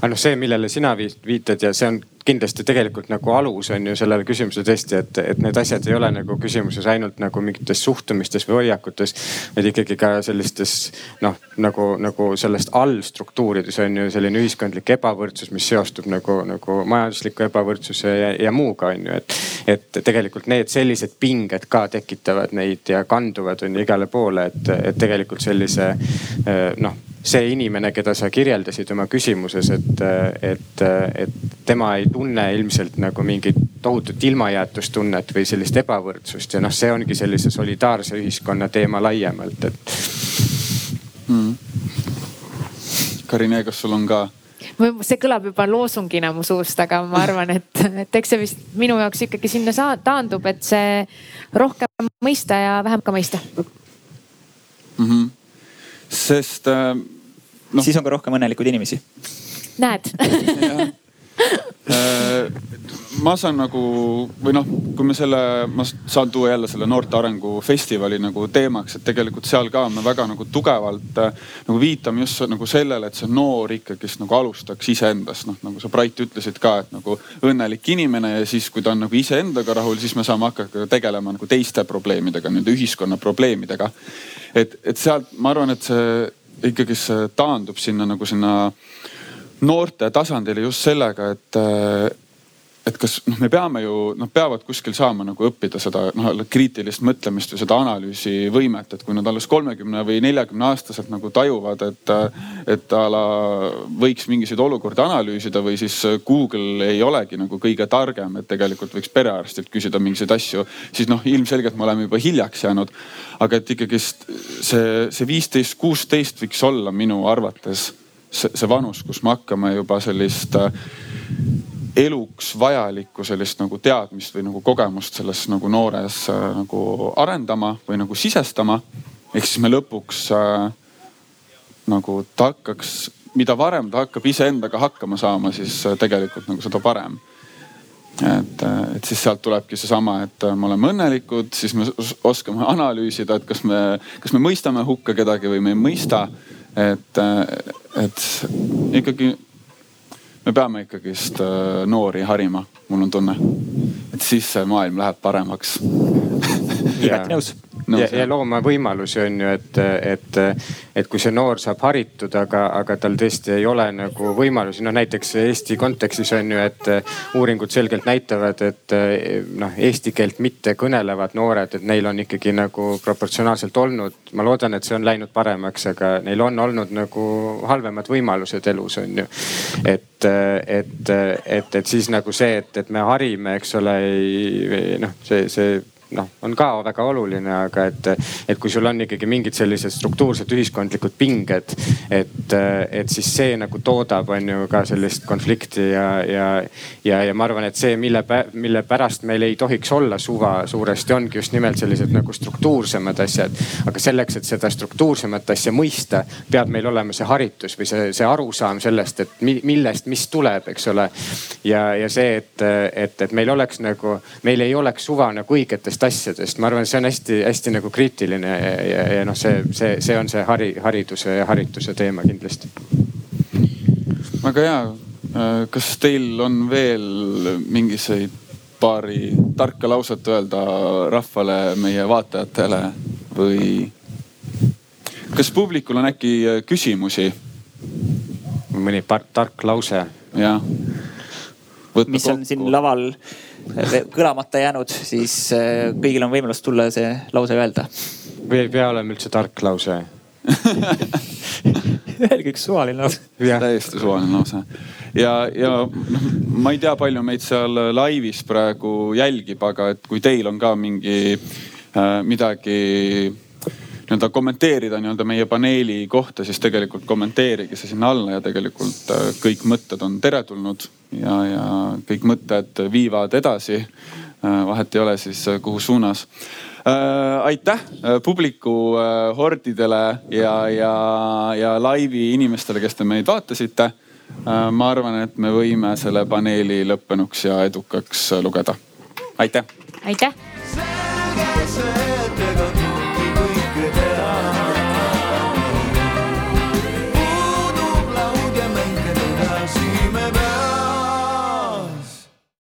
Aga 0.00 0.12
noh, 0.12 0.20
see, 0.20 0.36
millele 0.40 0.68
sina 0.72 0.94
viitad 0.96 1.62
ja 1.62 1.72
see 1.76 1.88
on 1.88 2.02
kindlasti 2.24 2.64
tegelikult 2.64 3.08
nagu 3.12 3.32
alus 3.36 3.70
on 3.74 3.86
ju 3.86 3.96
sellele 3.96 4.24
küsimusele 4.24 4.64
tõesti, 4.64 4.96
et, 5.02 5.18
et 5.20 5.40
need 5.44 5.56
asjad 5.60 5.84
ei 5.88 5.96
ole 5.96 6.08
nagu 6.14 6.38
küsimuses 6.40 6.86
ainult 6.88 7.20
nagu 7.20 7.42
mingites 7.44 7.82
suhtumistes 7.84 8.48
või 8.48 8.62
hoiakutes, 8.62 9.14
vaid 9.56 9.68
ikkagi 9.68 9.96
ka 10.00 10.12
sellistes 10.24 10.74
noh, 11.24 11.36
nagu, 11.60 11.90
nagu 12.00 12.30
sellest 12.40 12.72
allstruktuurides 12.80 13.78
on 13.84 14.00
ju 14.00 14.08
selline 14.14 14.40
ühiskondlik 14.40 14.94
ebavõrdsus, 14.96 15.52
mis 15.52 15.68
seostub 15.68 16.08
nagu, 16.10 16.40
nagu 16.48 16.80
majandusliku 16.88 17.48
ebavõrdsuse 17.50 18.16
ja, 18.16 18.34
ja 18.48 18.52
muuga 18.52 18.94
on 18.94 19.08
ju, 19.08 19.20
et. 19.20 19.40
et 19.74 20.02
tegelikult 20.04 20.48
need 20.50 20.68
sellised 20.68 21.16
pinged 21.20 21.68
ka 21.68 21.86
tekitavad 21.92 22.52
neid 22.56 22.88
ja 22.88 23.04
kanduvad 23.08 23.62
on 23.64 23.76
ju 23.76 23.84
igale 23.84 24.08
poole, 24.12 24.48
et, 24.48 24.70
et 24.90 24.98
tegelikult 25.00 25.44
sellise 25.44 25.92
noh 26.80 27.02
see 27.24 27.48
inimene, 27.52 27.92
keda 27.92 28.12
sa 28.14 28.28
kirjeldasid 28.30 28.90
oma 28.92 29.06
küsimuses, 29.08 29.70
et, 29.72 30.02
et, 30.42 30.82
et 31.24 31.56
tema 31.66 31.94
ei 31.96 32.06
tunne 32.12 32.44
ilmselt 32.54 32.98
nagu 33.00 33.24
mingit 33.24 33.56
tohutut 33.82 34.24
ilmajäetustunnet 34.24 35.32
või 35.34 35.46
sellist 35.48 35.76
ebavõrdsust 35.80 36.56
ja 36.56 36.60
noh, 36.60 36.72
see 36.72 36.92
ongi 36.92 37.16
sellise 37.16 37.50
solidaarse 37.50 38.18
ühiskonna 38.20 38.68
teema 38.68 39.00
laiemalt, 39.02 39.68
et 39.70 39.94
mm.. 41.28 41.54
Karine, 43.26 43.62
kas 43.64 43.80
sul 43.80 43.96
on 43.96 44.04
ka? 44.08 44.26
see 45.04 45.16
kõlab 45.20 45.48
juba 45.48 45.66
loosungina 45.68 46.32
mu 46.32 46.44
suust, 46.44 46.80
aga 46.80 47.02
ma 47.08 47.22
arvan, 47.24 47.54
et, 47.56 47.84
et 48.04 48.18
eks 48.20 48.34
see 48.34 48.40
vist 48.40 48.60
minu 48.76 48.98
jaoks 49.00 49.24
ikkagi 49.28 49.48
sinna 49.48 49.72
taandub, 50.04 50.44
et 50.50 50.60
see 50.64 51.06
rohkem 51.56 52.12
mõista 52.24 52.58
ja 52.60 52.76
vähem 52.84 53.04
ka 53.04 53.16
mõista 53.16 53.40
mm. 53.54 53.64
-hmm 54.98 55.24
sest 56.14 56.68
äh, 56.68 56.96
no.. 57.74 57.82
siis 57.82 57.96
on 58.00 58.06
ka 58.06 58.14
rohkem 58.16 58.38
õnnelikuid 58.38 58.72
inimesi. 58.72 59.00
näed 59.82 60.12
äh, 61.90 62.52
ma 63.22 63.34
saan 63.38 63.56
nagu 63.58 63.80
või 64.42 64.54
noh, 64.54 64.66
kui 64.96 65.06
me 65.06 65.14
selle, 65.16 65.38
ma 65.70 65.84
saan 65.86 66.30
tuua 66.32 66.50
jälle 66.52 66.68
selle 66.70 66.86
noorte 66.90 67.16
arengu 67.18 67.56
festivali 67.64 68.18
nagu 68.22 68.46
teemaks, 68.52 68.98
et 68.98 69.04
tegelikult 69.06 69.48
seal 69.48 69.70
ka 69.74 69.86
me 69.92 70.04
väga 70.04 70.26
nagu 70.30 70.46
tugevalt 70.52 71.18
äh, 71.22 71.48
nagu 71.68 71.80
viitame 71.80 72.24
just 72.24 72.44
nagu 72.50 72.66
sellele, 72.68 73.08
et 73.08 73.18
see 73.18 73.30
noor 73.30 73.72
ikkagist 73.76 74.22
nagu 74.22 74.38
alustaks 74.38 74.92
iseendast, 74.94 75.48
noh 75.50 75.58
nagu 75.64 75.82
sa 75.82 75.90
Brait 75.92 76.24
ütlesid 76.26 76.60
ka, 76.62 76.76
et 76.84 76.94
nagu 76.94 77.18
õnnelik 77.42 77.92
inimene 77.94 78.36
ja 78.38 78.46
siis, 78.48 78.70
kui 78.70 78.82
ta 78.82 78.94
on 78.94 79.04
nagu 79.06 79.18
iseendaga 79.18 79.78
rahul, 79.80 79.98
siis 80.00 80.16
me 80.18 80.26
saame 80.26 80.50
hakata 80.50 80.86
tegelema 80.90 81.34
nagu 81.34 81.50
teiste 81.50 81.84
probleemidega, 81.88 82.50
nende 82.50 82.74
ühiskonna 82.74 83.18
probleemidega. 83.20 83.90
et, 84.54 84.78
et 84.84 84.98
sealt 84.98 85.32
ma 85.38 85.54
arvan, 85.54 85.74
et 85.74 85.82
see 85.82 86.30
ikkagi 86.64 86.96
see 86.96 87.28
taandub 87.36 87.78
sinna 87.78 88.06
nagu 88.08 88.26
sinna 88.26 88.72
noorte 89.64 90.10
tasandile 90.10 90.64
just 90.64 90.84
sellega, 90.84 91.30
et 91.34 91.58
et 92.84 92.96
kas 93.00 93.16
noh, 93.24 93.38
me 93.40 93.48
peame 93.48 93.80
ju, 93.80 93.94
noh 94.20 94.28
peavad 94.32 94.64
kuskil 94.66 94.92
saama 94.96 95.24
nagu 95.24 95.46
õppida 95.48 95.80
seda 95.80 96.10
noh 96.16 96.42
kriitilist 96.50 97.04
mõtlemist 97.06 97.54
või 97.54 97.60
seda 97.62 97.78
analüüsivõimet, 97.80 98.96
et 98.96 99.04
kui 99.06 99.16
nad 99.16 99.26
alles 99.30 99.48
kolmekümne 99.48 100.02
või 100.04 100.20
neljakümne 100.24 100.66
aastaselt 100.68 101.08
nagu 101.12 101.30
tajuvad, 101.32 101.84
et, 101.88 102.12
et 102.76 102.96
a 102.96 103.02
la 103.12 103.24
võiks 103.88 104.28
mingisuguseid 104.28 104.64
olukordi 104.66 105.04
analüüsida 105.04 105.64
või 105.64 105.78
siis 105.80 105.96
Google 106.26 106.90
ei 106.90 107.00
olegi 107.04 107.40
nagu 107.40 107.58
kõige 107.62 107.88
targem, 107.90 108.36
et 108.40 108.48
tegelikult 108.52 108.92
võiks 108.98 109.12
perearstilt 109.12 109.72
küsida 109.72 110.00
mingisuguseid 110.02 110.36
asju, 110.36 110.68
siis 110.92 111.08
noh, 111.08 111.24
ilmselgelt 111.24 111.78
me 111.78 111.88
oleme 111.88 112.08
juba 112.08 112.20
hiljaks 112.20 112.66
jäänud. 112.68 112.92
aga 113.40 113.56
et 113.56 113.70
ikkagist 113.70 114.28
see, 114.60 115.08
see 115.10 115.26
viisteist, 115.26 115.78
kuusteist 115.80 116.44
võiks 116.44 116.60
olla 116.64 116.92
minu 116.92 117.24
arvates 117.28 117.88
see, 118.30 118.50
see 118.52 118.68
vanus, 118.68 119.02
kus 119.06 119.22
me 119.24 119.34
hakkame 119.34 119.74
juba 119.74 120.00
sellist 120.04 120.58
eluks 121.96 122.54
vajalikku 122.58 123.24
sellist 123.24 123.60
nagu 123.62 123.78
teadmist 123.78 124.34
või 124.34 124.46
nagu 124.48 124.60
kogemust 124.64 125.20
selles 125.20 125.44
nagu 125.48 125.68
noores 125.70 126.24
äh, 126.32 126.46
nagu 126.58 127.12
arendama 127.16 127.76
või 127.88 127.98
nagu 128.02 128.14
sisestama. 128.14 128.80
ehk 129.34 129.46
siis 129.46 129.58
me 129.62 129.70
lõpuks 129.70 130.30
äh, 130.34 130.72
nagu 131.86 132.24
ta 132.36 132.50
hakkaks, 132.52 133.10
mida 133.34 133.56
varem 133.58 133.90
ta 133.90 134.04
hakkab 134.04 134.26
iseendaga 134.26 134.78
hakkama 134.78 135.16
saama, 135.20 135.52
siis 135.52 135.84
äh, 135.86 135.98
tegelikult 135.98 136.48
nagu 136.48 136.62
seda 136.62 136.80
parem. 136.80 137.18
et, 138.22 138.62
äh, 138.62 138.96
et 138.96 139.04
siis 139.04 139.22
sealt 139.22 139.42
tulebki 139.42 139.76
seesama, 139.76 140.22
et 140.22 140.46
me 140.54 140.66
oleme 140.66 140.92
õnnelikud, 140.92 141.50
siis 141.54 141.74
me 141.74 141.86
oskame 142.24 142.66
analüüsida, 142.66 143.36
et 143.36 143.46
kas 143.46 143.64
me, 143.64 143.98
kas 144.20 144.32
me 144.32 144.42
mõistame 144.42 144.84
hukka 144.86 145.14
kedagi 145.14 145.50
või 145.50 145.60
me 145.60 145.74
ei 145.74 145.80
mõista. 145.80 146.28
et, 146.74 147.18
et 148.02 148.22
ikkagi 148.98 149.34
me 150.44 150.52
peame 150.52 150.84
ikkagist 150.84 151.40
äh, 151.40 151.86
noori 151.86 152.22
harima, 152.22 152.64
mul 152.88 153.02
on 153.02 153.10
tunne. 153.10 153.36
et 154.14 154.22
siis 154.22 154.52
see 154.52 154.64
maailm 154.64 154.98
läheb 154.98 155.20
paremaks 155.22 155.78
igati 157.00 157.32
nõus 157.32 157.54
no,. 157.86 157.98
ja, 157.98 158.08
ja 158.12 158.26
looma 158.28 158.60
võimalusi 158.64 159.20
on 159.24 159.40
ju, 159.40 159.52
et, 159.58 159.78
et, 160.14 160.38
et 160.96 161.08
kui 161.10 161.22
see 161.22 161.32
noor 161.34 161.60
saab 161.62 161.82
haritud, 161.84 162.34
aga, 162.38 162.66
aga 162.80 162.96
tal 163.00 163.16
tõesti 163.20 163.54
ei 163.58 163.66
ole 163.66 163.86
nagu 163.94 164.32
võimalusi, 164.36 164.84
noh 164.84 164.94
näiteks 164.94 165.34
Eesti 165.44 165.76
kontekstis 165.80 166.32
on 166.36 166.52
ju, 166.54 166.60
et 166.60 166.90
uuringud 167.38 167.72
selgelt 167.72 168.06
näitavad, 168.08 168.62
et 168.66 168.96
noh, 169.60 169.74
eesti 169.88 170.14
keelt 170.16 170.40
mitte 170.44 170.76
kõnelevad 170.78 171.36
noored, 171.38 171.76
et 171.78 171.86
neil 171.86 172.06
on 172.10 172.22
ikkagi 172.24 172.54
nagu 172.56 172.94
proportsionaalselt 173.04 173.76
olnud, 173.76 174.18
ma 174.34 174.46
loodan, 174.46 174.76
et 174.76 174.86
see 174.86 174.96
on 174.98 175.06
läinud 175.06 175.32
paremaks, 175.34 175.88
aga 175.94 176.16
neil 176.24 176.44
on 176.44 176.58
olnud 176.66 176.92
nagu 176.94 177.26
halvemad 177.68 178.08
võimalused 178.10 178.66
elus 178.72 178.98
on 179.02 179.22
ju. 179.22 179.26
et, 179.84 180.26
et, 180.26 181.10
et, 181.10 181.74
et 181.74 181.86
siis 181.86 182.08
nagu 182.12 182.32
see, 182.32 182.60
et, 182.62 182.76
et 182.80 182.92
me 182.94 183.04
harime, 183.04 183.58
eks 183.58 183.74
ole, 183.80 183.98
ei 184.04 185.00
noh, 185.02 185.12
see, 185.24 185.48
see 185.52 185.82
noh, 186.10 186.28
on 186.42 186.54
ka 186.56 186.68
väga 186.84 187.04
oluline, 187.04 187.52
aga 187.66 187.86
et, 187.90 188.08
et 188.48 188.58
kui 188.60 188.70
sul 188.70 188.86
on 188.86 189.00
ikkagi 189.04 189.26
mingid 189.26 189.56
sellised 189.56 189.92
struktuursed 189.94 190.50
ühiskondlikud 190.52 191.16
pinged, 191.18 191.74
et, 192.10 192.54
et 192.54 193.10
siis 193.10 193.28
see 193.36 193.56
nagu 193.60 193.80
toodab, 193.84 194.28
on 194.34 194.48
ju 194.48 194.68
ka 194.70 194.84
sellist 194.88 195.26
konflikti 195.28 195.88
ja, 195.90 196.08
ja, 196.28 196.48
ja, 197.04 197.22
ja 197.24 197.34
ma 197.34 197.48
arvan, 197.48 197.68
et 197.68 197.78
see, 197.78 197.96
mille, 198.00 198.24
mille 198.52 198.84
pärast 198.88 199.24
meil 199.28 199.42
ei 199.46 199.56
tohiks 199.60 199.92
olla 199.92 200.18
suva 200.18 200.54
suuresti, 200.70 201.16
ongi 201.16 201.38
just 201.38 201.56
nimelt 201.56 201.80
sellised 201.80 202.12
nagu 202.14 202.32
struktuursemad 202.32 203.24
asjad. 203.24 203.62
aga 203.86 204.00
selleks, 204.00 204.36
et 204.36 204.48
seda 204.48 204.70
struktuursemat 204.70 205.50
asja 205.56 205.72
mõista, 205.72 206.24
peab 206.50 206.70
meil 206.72 206.86
olema 206.90 207.16
see 207.16 207.28
haritus 207.28 207.78
või 207.78 207.88
see, 207.88 208.12
see 208.16 208.28
arusaam 208.28 208.80
sellest, 208.80 209.24
et 209.24 209.42
millest, 209.42 210.06
mis 210.10 210.26
tuleb, 210.28 210.68
eks 210.74 210.88
ole. 210.92 211.08
ja, 211.64 211.86
ja 211.98 212.08
see, 212.12 212.36
et, 212.36 212.66
et, 212.92 213.20
et 213.26 213.32
meil 213.32 213.50
oleks 213.50 213.80
nagu, 213.84 214.18
meil 214.42 214.60
ei 214.60 214.74
oleks 214.74 215.04
suva 215.10 215.30
nagu 215.32 215.54
õigetest 215.54 216.03
asjadest, 216.06 216.58
ma 216.58 216.68
arvan, 216.70 216.86
see 216.86 216.98
on 217.00 217.08
hästi-hästi 217.08 217.72
nagu 217.74 217.90
kriitiline 217.90 218.50
ja, 218.50 218.74
ja, 218.88 219.02
ja 219.18 219.24
noh, 219.28 219.36
see, 219.38 219.62
see, 219.72 219.96
see 220.04 220.18
on 220.18 220.28
see 220.30 220.44
hari, 220.46 220.74
hariduse 220.82 221.38
ja 221.40 221.46
harituse 221.48 221.94
teema 221.94 222.22
kindlasti. 222.26 222.70
väga 224.44 224.68
hea. 224.68 224.78
kas 225.70 225.96
teil 225.98 226.40
on 226.40 226.64
veel 226.70 227.06
mingisuguseid 227.66 228.42
paari 228.80 229.32
tarka 229.56 229.88
lauset 229.88 230.28
öelda 230.28 230.60
rahvale, 231.10 231.58
meie 231.80 232.08
vaatajatele 232.08 232.80
või 233.36 233.90
kas 235.34 235.50
publikul 235.50 236.02
on 236.02 236.10
äkki 236.12 236.34
küsimusi? 236.66 237.32
mõni 238.74 239.02
tark 239.06 239.64
lause. 239.64 240.04
jah. 240.36 240.62
mis 242.06 242.26
on 242.26 242.44
siin 242.44 242.70
laval 242.72 243.12
kõlamata 244.14 244.60
jäänud, 244.62 244.90
siis 244.90 245.36
äh, 245.56 245.92
kõigil 245.92 246.24
on 246.26 246.32
võimalus 246.32 246.62
tulla 246.64 246.90
see 246.94 247.10
lause 247.32 247.56
öelda. 247.58 247.86
või 248.44 248.64
ei 248.64 248.68
pea 248.72 248.90
olema 248.92 249.14
üldse 249.14 249.32
tark 249.32 249.62
lause 249.64 250.02
Öelge 252.24 252.52
üks 252.52 252.66
suvaline 252.66 253.00
lause. 253.00 253.20
täiesti 253.38 253.98
suvaline 253.98 254.36
lause 254.36 254.60
ja, 255.16 255.48
ja 255.54 255.70
noh, 255.72 255.94
ma 256.60 256.74
ei 256.74 256.80
tea, 256.82 256.94
palju 257.00 257.22
meid 257.24 257.44
seal 257.44 257.80
laivis 257.94 258.42
praegu 258.46 259.14
jälgib, 259.16 259.62
aga 259.64 259.94
et 259.94 260.04
kui 260.08 260.20
teil 260.24 260.46
on 260.50 260.58
ka 260.60 260.74
mingi 260.76 261.34
äh, 261.34 262.20
midagi 262.26 263.32
nii-öelda 264.04 264.28
kommenteerida 264.28 265.00
nii-öelda 265.00 265.24
meie 265.24 265.46
paneeli 265.46 266.06
kohta, 266.08 266.44
siis 266.44 266.60
tegelikult 266.60 267.04
kommenteerige 267.06 267.76
see 267.76 267.88
sinna 267.88 268.10
alla 268.10 268.36
ja 268.36 268.40
tegelikult 268.44 269.10
äh, 269.10 269.30
kõik 269.40 269.64
mõtted 269.68 270.02
on 270.04 270.20
teretulnud 270.20 270.86
ja, 271.20 271.38
ja 271.48 271.64
kõik 272.08 272.28
mõtted 272.28 272.84
viivad 272.92 273.34
edasi. 273.34 273.80
Äh, 274.44 274.60
vahet 274.68 274.94
ei 274.94 275.00
ole 275.00 275.16
siis 275.18 275.46
äh, 275.48 275.60
kuhu 275.60 275.80
suunas 275.80 276.28
aitäh 277.44 277.80
publiku 278.24 278.92
hordidele 279.36 280.18
ja, 280.28 280.68
ja, 280.68 280.90
ja 281.56 281.70
laivi 281.80 282.34
inimestele, 282.34 282.82
kes 282.84 282.98
te 282.98 283.08
meid 283.08 283.24
vaatasite. 283.26 283.90
ma 284.70 284.90
arvan, 284.90 285.22
et 285.22 285.38
me 285.40 285.48
võime 285.48 285.96
selle 285.96 286.26
paneeli 286.28 286.82
lõppenuks 286.84 287.46
ja 287.48 287.64
edukaks 287.64 288.32
lugeda. 288.44 288.74
aitäh. 289.38 289.64
aitäh. 290.04 290.34